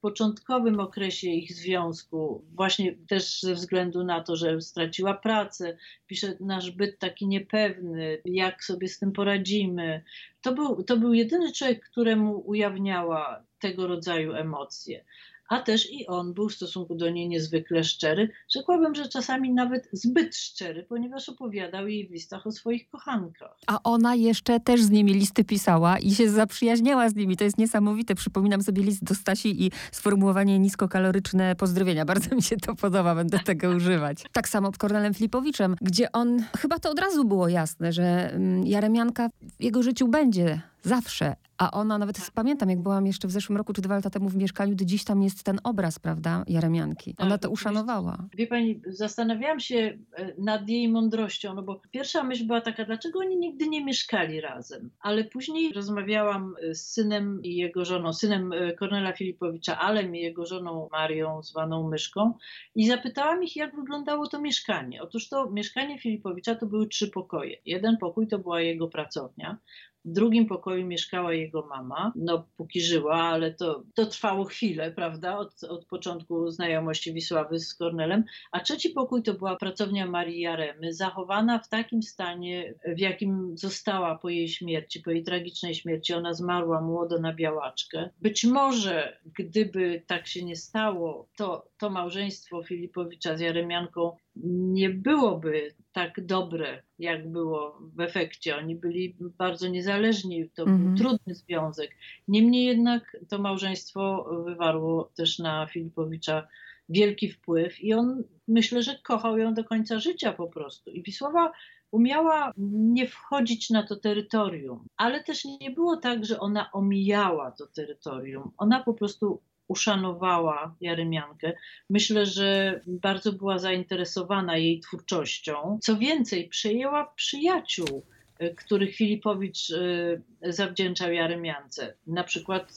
początkowym 0.00 0.80
okresie 0.80 1.28
ich 1.28 1.52
związku, 1.52 2.44
właśnie 2.54 2.96
też 3.08 3.40
ze 3.42 3.54
względu 3.54 4.04
na 4.04 4.20
to, 4.20 4.36
że 4.36 4.60
straciła 4.60 5.14
pracę, 5.14 5.76
pisze 6.06 6.36
nasz 6.40 6.70
byt 6.70 6.98
taki 6.98 7.26
niepewny, 7.26 8.18
jak 8.24 8.64
sobie 8.64 8.88
z 8.88 8.98
tym 8.98 9.12
poradzimy. 9.12 10.02
To 10.40 10.54
był, 10.54 10.82
to 10.82 10.96
był 10.96 11.14
jedyny 11.14 11.52
człowiek, 11.52 11.84
któremu 11.84 12.42
ujawniała 12.46 13.42
tego 13.58 13.86
rodzaju 13.86 14.32
emocje 14.32 15.04
a 15.48 15.60
też 15.60 15.92
i 15.92 16.06
on 16.06 16.34
był 16.34 16.48
w 16.48 16.54
stosunku 16.54 16.94
do 16.94 17.10
niej 17.10 17.28
niezwykle 17.28 17.84
szczery. 17.84 18.30
Rzekłabym, 18.54 18.94
że 18.94 19.08
czasami 19.08 19.52
nawet 19.52 19.88
zbyt 19.92 20.36
szczery, 20.36 20.86
ponieważ 20.88 21.28
opowiadał 21.28 21.88
jej 21.88 22.08
w 22.08 22.10
listach 22.10 22.46
o 22.46 22.52
swoich 22.52 22.88
kochankach. 22.88 23.56
A 23.66 23.78
ona 23.82 24.14
jeszcze 24.14 24.60
też 24.60 24.82
z 24.82 24.90
nimi 24.90 25.14
listy 25.14 25.44
pisała 25.44 25.98
i 25.98 26.10
się 26.10 26.30
zaprzyjaźniała 26.30 27.10
z 27.10 27.14
nimi. 27.14 27.36
To 27.36 27.44
jest 27.44 27.58
niesamowite. 27.58 28.14
Przypominam 28.14 28.62
sobie 28.62 28.82
list 28.82 29.04
do 29.04 29.14
Stasi 29.14 29.64
i 29.64 29.70
sformułowanie 29.92 30.58
niskokaloryczne 30.58 31.56
pozdrowienia. 31.56 32.04
Bardzo 32.04 32.34
mi 32.36 32.42
się 32.42 32.56
to 32.56 32.74
podoba, 32.74 33.14
będę 33.14 33.38
tego 33.38 33.70
używać. 33.70 34.24
Tak 34.32 34.48
samo 34.48 34.72
z 34.72 34.78
Kornelem 34.78 35.14
Filipowiczem, 35.14 35.76
gdzie 35.80 36.12
on, 36.12 36.44
chyba 36.58 36.78
to 36.78 36.90
od 36.90 36.98
razu 36.98 37.24
było 37.24 37.48
jasne, 37.48 37.92
że 37.92 38.32
mm, 38.32 38.66
Jaremianka 38.66 39.28
w 39.58 39.62
jego 39.62 39.82
życiu 39.82 40.08
będzie 40.08 40.60
zawsze. 40.82 41.36
A 41.58 41.70
ona, 41.70 41.98
nawet 41.98 42.30
pamiętam, 42.34 42.70
jak 42.70 42.82
byłam 42.82 43.06
jeszcze 43.06 43.28
w 43.28 43.30
zeszłym 43.30 43.58
roku 43.58 43.72
czy 43.72 43.82
dwa 43.82 43.94
lata 43.94 44.10
temu 44.10 44.28
w 44.28 44.36
mieszkaniu, 44.36 44.76
to 44.76 44.84
dziś 44.84 45.04
tam 45.04 45.22
jest 45.22 45.42
ten 45.42 45.58
obraz, 45.64 45.98
prawda, 45.98 46.44
Jaremianki. 46.48 47.14
Ona 47.18 47.30
tak, 47.30 47.42
to 47.42 47.50
uszanowała. 47.50 48.18
Wie 48.34 48.46
pani, 48.46 48.80
zastanawiałam 48.86 49.60
się 49.60 49.98
e, 50.16 50.34
nad 50.38 50.68
jej 50.68 50.88
mądrością, 50.88 51.54
no 51.54 51.62
bo 51.62 51.80
pierwsza 51.90 52.24
myśl 52.24 52.46
była 52.46 52.60
taka, 52.60 52.84
dlaczego 52.84 53.18
oni 53.18 53.36
nigdy 53.36 53.68
nie 53.68 53.84
mieszkali 53.84 54.40
razem? 54.40 54.90
Ale 55.00 55.24
później 55.24 55.72
rozmawiałam 55.72 56.54
e, 56.62 56.74
z 56.74 56.86
synem 56.86 57.42
i 57.42 57.56
jego 57.56 57.84
żoną, 57.84 58.12
synem 58.12 58.52
e, 58.52 58.72
Kornela 58.72 59.12
Filipowicza, 59.12 59.78
Alem 59.78 60.16
i 60.16 60.20
jego 60.20 60.46
żoną 60.46 60.88
Marią, 60.92 61.42
zwaną 61.42 61.88
Myszką 61.88 62.34
i 62.74 62.86
zapytałam 62.86 63.42
ich, 63.42 63.56
jak 63.56 63.76
wyglądało 63.76 64.28
to 64.28 64.40
mieszkanie. 64.40 65.02
Otóż 65.02 65.28
to 65.28 65.50
mieszkanie 65.50 65.98
Filipowicza 65.98 66.54
to 66.54 66.66
były 66.66 66.88
trzy 66.88 67.10
pokoje. 67.10 67.56
Jeden 67.66 67.96
pokój 67.96 68.28
to 68.28 68.38
była 68.38 68.60
jego 68.60 68.88
pracownia, 68.88 69.58
w 70.04 70.12
drugim 70.12 70.46
pokoju 70.46 70.86
mieszkała 70.86 71.32
jego 71.32 71.43
mama, 71.68 72.12
no 72.16 72.46
póki 72.56 72.80
żyła, 72.80 73.16
ale 73.16 73.54
to, 73.54 73.82
to 73.94 74.06
trwało 74.06 74.44
chwilę, 74.44 74.92
prawda, 74.92 75.38
od, 75.38 75.64
od 75.64 75.86
początku 75.86 76.50
znajomości 76.50 77.12
Wisławy 77.12 77.58
z 77.58 77.74
Kornelem. 77.74 78.24
A 78.52 78.60
trzeci 78.60 78.90
pokój 78.90 79.22
to 79.22 79.34
była 79.34 79.56
pracownia 79.56 80.06
Marii 80.06 80.40
Jaremy, 80.40 80.94
zachowana 80.94 81.58
w 81.58 81.68
takim 81.68 82.02
stanie, 82.02 82.74
w 82.86 82.98
jakim 82.98 83.58
została 83.58 84.18
po 84.18 84.28
jej 84.28 84.48
śmierci, 84.48 85.00
po 85.00 85.10
jej 85.10 85.24
tragicznej 85.24 85.74
śmierci. 85.74 86.14
Ona 86.14 86.34
zmarła 86.34 86.80
młodo 86.80 87.18
na 87.18 87.34
białaczkę. 87.34 88.10
Być 88.20 88.44
może, 88.44 89.18
gdyby 89.38 90.02
tak 90.06 90.26
się 90.26 90.44
nie 90.44 90.56
stało, 90.56 91.28
to, 91.36 91.68
to 91.78 91.90
małżeństwo 91.90 92.62
Filipowicza 92.62 93.36
z 93.36 93.40
Jaremianką 93.40 94.16
nie 94.36 94.90
byłoby 94.90 95.74
tak 95.92 96.26
dobre, 96.26 96.82
jak 96.98 97.30
było 97.30 97.78
w 97.94 98.00
efekcie. 98.00 98.56
Oni 98.56 98.76
byli 98.76 99.16
bardzo 99.20 99.68
niezależni, 99.68 100.50
to 100.50 100.64
był 100.64 100.74
mhm. 100.74 100.96
trudny 100.96 101.34
związek. 101.34 101.96
Niemniej 102.28 102.64
jednak 102.64 103.16
to 103.28 103.38
małżeństwo 103.38 104.30
wywarło 104.44 105.10
też 105.16 105.38
na 105.38 105.66
Filipowicza 105.66 106.48
wielki 106.88 107.30
wpływ 107.30 107.80
i 107.80 107.94
on 107.94 108.24
myślę, 108.48 108.82
że 108.82 108.98
kochał 108.98 109.38
ją 109.38 109.54
do 109.54 109.64
końca 109.64 109.98
życia 109.98 110.32
po 110.32 110.48
prostu. 110.48 110.90
I 110.90 111.02
Wisława 111.02 111.52
umiała 111.90 112.52
nie 112.72 113.08
wchodzić 113.08 113.70
na 113.70 113.82
to 113.82 113.96
terytorium, 113.96 114.86
ale 114.96 115.24
też 115.24 115.44
nie 115.44 115.70
było 115.70 115.96
tak, 115.96 116.24
że 116.24 116.40
ona 116.40 116.72
omijała 116.72 117.50
to 117.50 117.66
terytorium. 117.66 118.50
Ona 118.58 118.82
po 118.82 118.94
prostu 118.94 119.40
uszanowała 119.68 120.74
Jarymiankę. 120.80 121.52
Myślę, 121.90 122.26
że 122.26 122.80
bardzo 122.86 123.32
była 123.32 123.58
zainteresowana 123.58 124.56
jej 124.56 124.80
twórczością. 124.80 125.78
Co 125.82 125.96
więcej, 125.96 126.48
przejęła 126.48 127.12
przyjaciół 127.16 128.06
których 128.56 128.96
Filipowicz 128.96 129.72
zawdzięczał 130.42 131.12
Jaremiance. 131.12 131.94
Na 132.06 132.24
przykład 132.24 132.76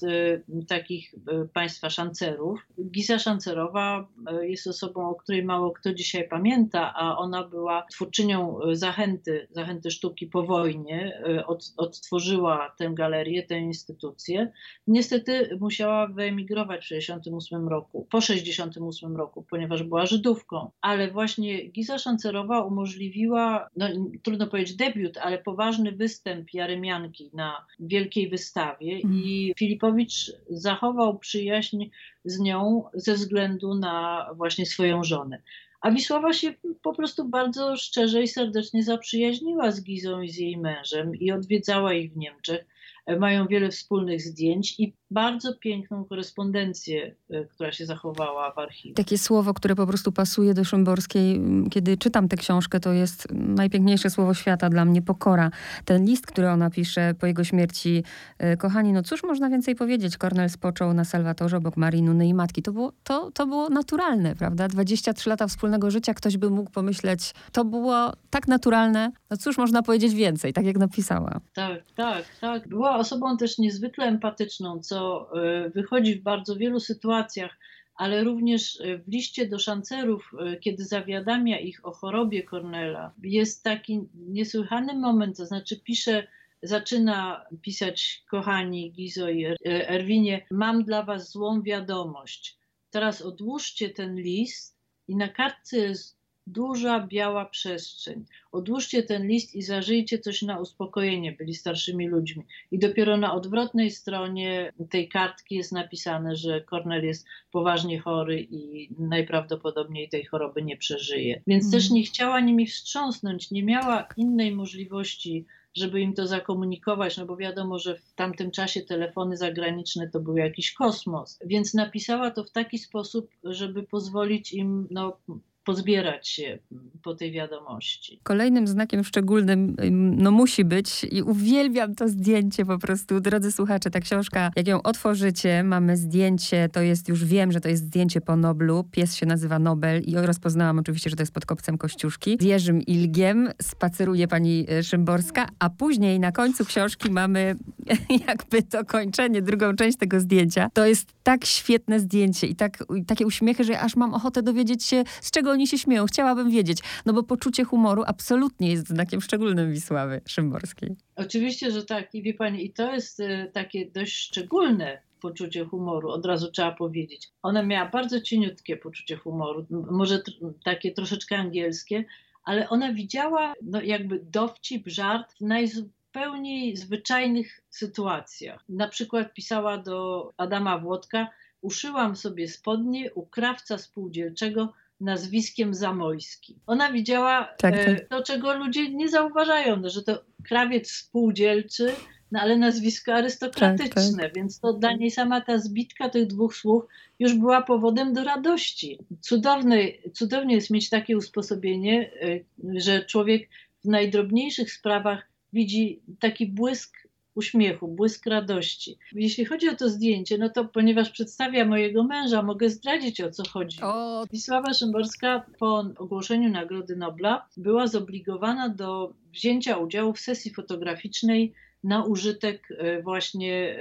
takich 0.67 1.15
państwa 1.54 1.89
szancerów. 1.89 2.67
Giza 2.91 3.20
Szancerowa 3.20 4.08
jest 4.41 4.67
osobą, 4.67 5.10
o 5.10 5.15
której 5.15 5.46
mało 5.46 5.72
kto 5.72 5.93
dzisiaj 5.93 6.28
pamięta, 6.30 6.93
a 6.96 7.17
ona 7.17 7.43
była 7.43 7.86
twórczynią 7.91 8.60
zachęty, 8.72 9.48
zachęty 9.52 9.91
sztuki 9.91 10.28
po 10.28 10.43
wojnie. 10.43 11.22
Od, 11.48 11.74
odtworzyła 11.78 12.76
tę 12.78 12.91
galerię, 12.93 13.43
tę 13.43 13.60
instytucję. 13.60 14.52
Niestety 14.88 15.58
musiała 15.60 16.08
wyemigrować 16.08 16.86
w 16.86 16.89
1968 16.89 17.67
roku, 17.67 18.08
po 18.10 18.17
1968 18.17 19.17
roku, 19.17 19.46
ponieważ 19.50 19.84
była 19.84 20.06
Żydówką. 20.06 20.72
Ale 20.82 21.12
właśnie 21.12 21.63
Giza 21.70 21.98
Szancerowa 21.98 22.62
umożliwiła, 22.62 23.70
no, 23.76 23.88
trudno 24.24 24.48
powiedzieć 24.48 24.76
debiut, 24.76 25.17
ale 25.17 25.38
poważny 25.48 25.92
występ 25.92 26.54
Jaremianki 26.54 27.30
na 27.34 27.66
wielkiej 27.80 28.30
wystawie 28.30 29.00
mm. 29.04 29.18
i 29.18 29.54
Filipowicz 29.60 30.32
zachował 30.50 31.20
przyjaźń 31.20 31.86
z 32.26 32.40
nią 32.40 32.84
ze 32.94 33.14
względu 33.14 33.76
na 33.76 34.28
właśnie 34.36 34.66
swoją 34.66 35.04
żonę. 35.04 35.42
A 35.82 35.92
Wisława 35.92 36.34
się 36.34 36.54
po 36.82 36.94
prostu 36.94 37.30
bardzo 37.30 37.78
szczerze 37.78 38.24
i 38.24 38.28
serdecznie 38.28 38.84
zaprzyjaźniła 38.84 39.72
z 39.72 39.84
Gizą 39.84 40.22
i 40.22 40.30
z 40.30 40.38
jej 40.38 40.58
mężem 40.58 41.16
i 41.16 41.32
odwiedzała 41.32 41.94
ich 41.94 42.14
w 42.14 42.18
Niemczech 42.18 42.66
mają 43.15 43.48
wiele 43.48 43.70
wspólnych 43.70 44.22
zdjęć 44.22 44.80
i 44.80 44.93
bardzo 45.12 45.54
piękną 45.54 46.06
korespondencję, 46.06 47.15
e, 47.30 47.46
która 47.46 47.72
się 47.72 47.86
zachowała 47.86 48.52
w 48.52 48.60
archiwum. 48.60 48.96
Takie 48.96 49.17
słowo, 49.17 49.54
które 49.54 49.76
po 49.76 49.88
prostu 49.88 50.12
pasuje 50.12 50.54
do 50.54 50.63
Szymborskiej. 50.63 51.41
Kiedy 51.72 51.98
czytam 51.98 52.28
tę 52.28 52.38
książkę, 52.38 52.80
to 52.80 52.93
jest 52.93 53.28
najpiękniejsze 53.32 54.10
słowo 54.10 54.34
świata 54.34 54.70
dla 54.70 54.86
mnie, 54.86 55.02
pokora. 55.02 55.52
Ten 55.86 56.06
list, 56.06 56.26
który 56.26 56.50
ona 56.50 56.70
pisze 56.70 57.13
po 57.20 57.28
jego 57.28 57.43
śmierci. 57.43 58.04
E, 58.38 58.58
kochani, 58.58 58.93
no 58.93 59.04
cóż 59.04 59.24
można 59.24 59.50
więcej 59.50 59.76
powiedzieć? 59.76 60.17
Kornel 60.17 60.50
spoczął 60.50 60.93
na 60.93 61.06
Salwatorze 61.06 61.58
obok 61.58 61.78
Marii 61.78 62.04
Nuny 62.04 62.28
i 62.28 62.34
matki. 62.34 62.62
To 62.62 62.72
było, 62.72 62.91
to, 63.04 63.32
to 63.32 63.48
było 63.48 63.70
naturalne, 63.70 64.36
prawda? 64.36 64.67
23 64.67 65.30
lata 65.30 65.48
wspólnego 65.48 65.91
życia, 65.91 66.13
ktoś 66.13 66.38
by 66.38 66.50
mógł 66.50 66.72
pomyśleć, 66.72 67.34
to 67.52 67.65
było 67.65 68.13
tak 68.30 68.48
naturalne. 68.48 69.12
No 69.30 69.38
cóż 69.38 69.58
można 69.58 69.84
powiedzieć 69.84 70.13
więcej, 70.13 70.54
tak 70.54 70.65
jak 70.65 70.78
napisała. 70.78 71.39
Tak, 71.54 71.84
tak, 71.96 72.26
tak. 72.41 72.67
Była 72.67 72.97
osobą 72.98 73.38
też 73.38 73.58
niezwykle 73.58 74.06
empatyczną, 74.06 74.80
co 74.80 75.30
e, 75.44 75.70
wychodzi 75.70 76.16
w 76.16 76.24
bardzo 76.24 76.56
wielu 76.56 76.80
sytuacjach, 76.80 77.58
ale 77.96 78.24
również 78.24 78.82
e, 78.82 78.98
w 78.98 79.08
liście 79.08 79.48
do 79.48 79.60
szancerów, 79.60 80.32
e, 80.40 80.58
kiedy 80.58 80.86
zawiadamia 80.86 81.60
ich 81.60 81.86
o 81.86 81.92
chorobie 81.92 82.44
Cornela, 82.44 83.14
jest 83.24 83.64
taki 83.64 84.02
niesłychany 84.14 84.94
moment, 84.94 85.38
to 85.38 85.46
znaczy 85.46 85.80
pisze, 85.80 86.28
zaczyna 86.64 87.46
pisać, 87.62 88.24
kochani 88.30 88.92
Gizo 88.92 89.30
i 89.30 89.46
Erwinie, 89.66 90.46
mam 90.52 90.84
dla 90.84 91.04
was 91.04 91.32
złą 91.32 91.62
wiadomość. 91.62 92.58
Teraz 92.90 93.22
odłóżcie 93.22 93.90
ten 93.90 94.16
list 94.16 94.78
i 95.08 95.16
na 95.16 95.28
kartce 95.28 95.78
jest 95.78 96.16
duża 96.48 97.08
biała 97.08 97.46
przestrzeń. 97.46 98.26
Odłóżcie 98.52 99.04
ten 99.04 99.28
list 99.28 99.56
i 99.56 99.62
zażyjcie 99.62 100.20
coś 100.20 100.42
na 100.42 100.60
uspokojenie, 100.60 101.32
byli 101.32 101.56
starszymi 101.56 102.08
ludźmi. 102.08 102.44
I 102.72 102.80
dopiero 102.80 103.18
na 103.18 103.34
odwrotnej 103.34 103.92
stronie 103.92 104.74
tej 104.90 105.10
kartki 105.10 105.56
jest 105.56 105.72
napisane, 105.72 106.36
że 106.36 106.62
Kornel 106.62 107.06
jest 107.06 107.26
poważnie 107.52 108.00
chory 108.00 108.48
i 108.52 108.90
najprawdopodobniej 109.00 110.10
tej 110.10 110.26
choroby 110.26 110.62
nie 110.62 110.78
przeżyje. 110.78 111.42
Więc 111.48 111.64
mm. 111.64 111.72
też 111.72 111.90
nie 111.90 112.04
chciała 112.04 112.40
nimi 112.40 112.68
wstrząsnąć, 112.68 113.52
nie 113.52 113.64
miała 113.64 114.08
innej 114.18 114.56
możliwości 114.56 115.46
żeby 115.78 116.02
im 116.02 116.14
to 116.14 116.28
zakomunikować, 116.28 117.18
no 117.18 117.26
bo 117.26 117.38
wiadomo, 117.38 117.80
że 117.80 117.96
w 117.96 118.14
tamtym 118.14 118.52
czasie 118.52 118.82
telefony 118.82 119.38
zagraniczne 119.38 120.10
to 120.10 120.20
był 120.20 120.38
jakiś 120.38 120.74
kosmos. 120.74 121.40
Więc 121.46 121.74
napisała 121.74 122.32
to 122.32 122.44
w 122.44 122.52
taki 122.52 122.78
sposób, 122.78 123.30
żeby 123.44 123.84
pozwolić 123.84 124.54
im 124.54 124.88
no, 124.92 125.18
pozbierać 125.67 126.27
się 126.27 126.60
po 127.03 127.15
tej 127.15 127.32
wiadomości. 127.32 128.19
Kolejnym 128.23 128.67
znakiem 128.67 129.03
szczególnym 129.03 129.75
no 130.17 130.32
musi 130.32 130.65
być 130.65 131.03
i 131.12 131.21
uwielbiam 131.21 131.95
to 131.95 132.08
zdjęcie 132.08 132.65
po 132.65 132.80
prostu, 132.80 133.19
drodzy 133.19 133.51
słuchacze, 133.51 133.89
ta 133.89 133.99
książka, 133.99 134.51
jak 134.56 134.67
ją 134.67 134.82
otworzycie, 134.82 135.63
mamy 135.63 135.97
zdjęcie, 135.97 136.69
to 136.71 136.82
jest, 136.82 137.10
już 137.10 137.25
wiem, 137.25 137.51
że 137.51 137.62
to 137.62 137.69
jest 137.69 137.84
zdjęcie 137.84 138.21
po 138.21 138.36
Noblu, 138.36 138.84
pies 138.91 139.15
się 139.15 139.25
nazywa 139.25 139.60
Nobel 139.60 140.01
i 140.01 140.15
rozpoznałam 140.15 140.80
oczywiście, 140.80 141.10
że 141.10 141.15
to 141.15 141.21
jest 141.21 141.34
pod 141.34 141.45
kopcem 141.45 141.77
Kościuszki. 141.77 142.38
Z 142.41 142.43
Jerzym 142.43 142.82
Ilgiem 142.82 143.49
spaceruje 143.62 144.27
pani 144.27 144.65
e, 144.69 144.84
Szymborska, 144.84 145.47
a 145.60 145.69
później 145.69 146.19
na 146.19 146.32
końcu 146.32 146.65
książki 146.65 147.12
mamy 147.12 147.56
jakby 148.27 148.63
to 148.63 148.86
kończenie, 148.86 149.41
drugą 149.41 149.75
część 149.75 149.97
tego 149.97 150.19
zdjęcia. 150.19 150.69
To 150.73 150.86
jest 150.86 151.13
tak 151.23 151.45
świetne 151.45 151.99
zdjęcie 151.99 152.47
i 152.47 152.56
tak, 152.56 152.84
i 152.95 153.06
takie 153.06 153.25
uśmiechy, 153.25 153.63
że 153.63 153.80
aż 153.80 153.95
mam 153.95 154.13
ochotę 154.13 154.43
dowiedzieć 154.43 154.84
się, 154.84 155.03
z 155.21 155.32
czego 155.32 155.57
oni 155.58 155.67
się 155.67 155.78
śmieją. 155.78 156.06
Chciałabym 156.06 156.50
wiedzieć, 156.50 156.80
no 157.06 157.13
bo 157.13 157.24
poczucie 157.24 157.63
humoru 157.63 158.04
absolutnie 158.08 158.72
jest 158.72 158.88
znakiem 158.88 159.22
szczególnym 159.22 159.74
Wisławy 159.74 160.22
Szymborskiej. 160.28 160.96
Oczywiście, 161.15 161.72
że 161.72 161.86
tak. 161.86 162.15
I 162.15 162.22
wie 162.22 162.34
pani, 162.34 162.65
i 162.65 162.74
to 162.74 162.93
jest 162.93 163.20
y, 163.20 163.52
takie 163.54 163.86
dość 163.86 164.15
szczególne 164.17 165.02
poczucie 165.22 165.65
humoru, 165.65 166.10
od 166.10 166.26
razu 166.26 166.52
trzeba 166.52 166.72
powiedzieć. 166.72 167.30
Ona 167.43 167.63
miała 167.63 167.89
bardzo 167.89 168.22
cieniutkie 168.22 168.78
poczucie 168.78 169.15
humoru, 169.15 169.65
może 169.91 170.22
takie 170.63 170.91
troszeczkę 170.91 171.38
angielskie, 171.38 172.06
ale 172.43 172.70
ona 172.70 172.93
widziała 172.93 173.54
no, 173.62 173.82
jakby 173.82 174.20
dowcip, 174.20 174.88
żart 174.88 175.34
w 175.34 175.41
najzupełniej 175.41 176.78
zwyczajnych 176.78 177.62
sytuacjach. 177.70 178.63
Na 178.70 178.88
przykład 178.88 179.34
pisała 179.34 179.78
do 179.78 180.30
Adama 180.38 180.78
Włodka, 180.78 181.28
uszyłam 181.62 182.15
sobie 182.15 182.48
spodnie 182.48 183.13
u 183.13 183.26
krawca 183.26 183.78
spółdzielczego 183.78 184.74
nazwiskiem 185.00 185.74
Zamojski. 185.74 186.60
Ona 186.68 186.92
widziała 186.92 187.54
tak, 187.58 187.74
e, 187.74 187.96
tak. 187.96 188.08
to, 188.08 188.24
czego 188.24 188.58
ludzie 188.58 188.90
nie 188.90 189.10
zauważają, 189.10 189.78
no, 189.78 189.90
że 189.90 190.04
to 190.04 190.24
krawiec 190.44 190.92
spółdzielczy, 190.92 191.94
no 192.32 192.40
ale 192.40 192.58
nazwisko 192.58 193.14
arystokratyczne, 193.14 194.12
tak, 194.12 194.22
tak. 194.22 194.36
więc 194.36 194.60
to 194.60 194.74
dla 194.74 194.94
niej 194.94 195.12
sama 195.12 195.42
ta 195.42 195.58
zbitka 195.58 196.10
tych 196.10 196.28
dwóch 196.28 196.56
słów 196.56 196.84
już 197.20 197.34
była 197.34 197.62
powodem 197.62 198.14
do 198.14 198.24
radości. 198.24 199.00
Cudowne, 199.22 199.78
cudownie 200.14 200.56
jest 200.56 200.70
mieć 200.70 200.90
takie 200.90 201.18
usposobienie, 201.18 202.12
e, 202.22 202.40
że 202.80 203.06
człowiek 203.06 203.50
w 203.84 203.88
najdrobniejszych 203.88 204.72
sprawach 204.72 205.30
widzi 205.54 206.02
taki 206.20 206.46
błysk 206.46 207.07
uśmiechu, 207.38 207.88
błysk 207.88 208.26
radości. 208.26 208.97
Jeśli 209.13 209.45
chodzi 209.45 209.69
o 209.69 209.76
to 209.76 209.89
zdjęcie, 209.89 210.38
no 210.38 210.50
to 210.50 210.65
ponieważ 210.65 211.10
przedstawia 211.10 211.65
mojego 211.65 212.04
męża, 212.04 212.41
mogę 212.41 212.69
zdradzić 212.69 213.21
o 213.21 213.32
co 213.32 213.43
chodzi. 213.50 213.82
O. 213.82 214.26
Wisława 214.32 214.73
Szymborska 214.73 215.45
po 215.60 215.86
ogłoszeniu 215.97 216.50
Nagrody 216.50 216.95
Nobla 216.95 217.47
była 217.58 217.88
zobligowana 217.88 218.69
do 218.69 219.13
wzięcia 219.34 219.78
udziału 219.78 220.13
w 220.13 220.19
sesji 220.19 220.54
fotograficznej 220.54 221.54
na 221.84 222.04
użytek 222.04 222.67
e, 222.71 223.02
właśnie 223.02 223.80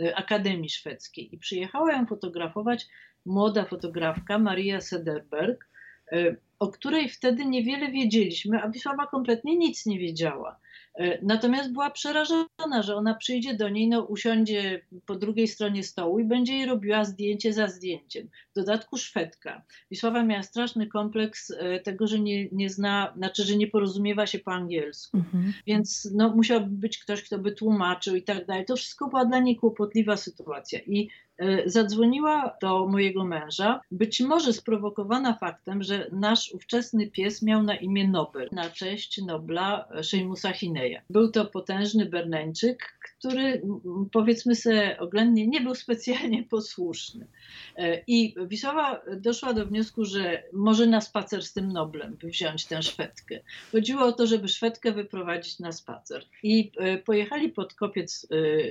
e, 0.00 0.16
Akademii 0.16 0.70
Szwedzkiej. 0.70 1.34
I 1.34 1.38
przyjechała 1.38 1.92
ją 1.92 2.06
fotografować 2.06 2.86
młoda 3.26 3.64
fotografka 3.64 4.38
Maria 4.38 4.80
Sederberg, 4.80 5.68
e, 6.12 6.36
o 6.58 6.68
której 6.68 7.08
wtedy 7.08 7.44
niewiele 7.44 7.90
wiedzieliśmy, 7.90 8.62
a 8.62 8.68
Wisława 8.68 9.06
kompletnie 9.06 9.56
nic 9.56 9.86
nie 9.86 9.98
wiedziała. 9.98 10.58
E, 10.96 11.18
natomiast 11.22 11.72
była 11.72 11.90
przerażona, 11.90 12.82
że 12.82 12.96
ona 12.96 13.14
przyjdzie 13.14 13.54
do 13.54 13.68
niej, 13.68 13.88
no 13.88 14.02
usiądzie 14.02 14.80
po 15.06 15.14
drugiej 15.14 15.48
stronie 15.48 15.82
stołu 15.82 16.18
i 16.18 16.24
będzie 16.24 16.56
jej 16.56 16.66
robiła 16.66 17.04
zdjęcie 17.04 17.52
za 17.52 17.68
zdjęciem. 17.68 18.28
W 18.50 18.54
dodatku 18.54 18.96
Szwedka. 18.96 19.62
Wisława 19.90 20.22
miała 20.22 20.42
straszny 20.42 20.86
kompleks 20.86 21.50
e, 21.50 21.80
tego, 21.80 22.06
że 22.06 22.20
nie, 22.20 22.48
nie 22.52 22.70
zna, 22.70 23.12
znaczy, 23.16 23.42
że 23.42 23.56
nie 23.56 23.66
porozumiewa 23.66 24.26
się 24.26 24.38
po 24.38 24.52
angielsku. 24.52 25.16
Mhm. 25.16 25.52
Więc 25.66 26.08
no, 26.14 26.28
musiałby 26.36 26.70
być 26.70 26.98
ktoś, 26.98 27.22
kto 27.22 27.38
by 27.38 27.52
tłumaczył 27.52 28.16
i 28.16 28.22
tak 28.22 28.46
dalej. 28.46 28.64
To 28.64 28.76
wszystko 28.76 29.08
była 29.08 29.24
dla 29.24 29.38
niej 29.38 29.56
kłopotliwa 29.56 30.16
sytuacja. 30.16 30.80
I 30.86 31.08
zadzwoniła 31.66 32.56
do 32.62 32.86
mojego 32.86 33.24
męża, 33.24 33.80
być 33.90 34.20
może 34.20 34.52
sprowokowana 34.52 35.34
faktem, 35.34 35.82
że 35.82 36.08
nasz 36.12 36.52
ówczesny 36.52 37.10
pies 37.10 37.42
miał 37.42 37.62
na 37.62 37.76
imię 37.76 38.08
Nobel, 38.08 38.48
na 38.52 38.70
cześć 38.70 39.22
Nobla 39.22 39.88
Seymusa 40.02 40.52
Hineya. 40.52 40.98
Był 41.10 41.30
to 41.30 41.44
potężny 41.44 42.06
Berneńczyk, 42.06 42.98
który 43.18 43.62
powiedzmy 44.12 44.54
sobie 44.54 44.98
oględnie 44.98 45.46
nie 45.46 45.60
był 45.60 45.74
specjalnie 45.74 46.44
posłuszny. 46.44 47.26
E, 47.76 48.02
I 48.06 48.34
Wisława 48.46 49.00
doszła 49.16 49.52
do 49.52 49.66
wniosku, 49.66 50.04
że 50.04 50.42
może 50.52 50.86
na 50.86 51.00
spacer 51.00 51.44
z 51.44 51.52
tym 51.52 51.72
Noblem 51.72 52.16
wziąć 52.22 52.66
tę 52.66 52.82
Szwedkę. 52.82 53.40
Chodziło 53.72 54.02
o 54.02 54.12
to, 54.12 54.26
żeby 54.26 54.48
Szwedkę 54.48 54.92
wyprowadzić 54.92 55.58
na 55.58 55.72
spacer. 55.72 56.24
I 56.42 56.72
e, 56.76 56.98
pojechali 56.98 57.48
pod 57.48 57.74
kopiec 57.74 58.26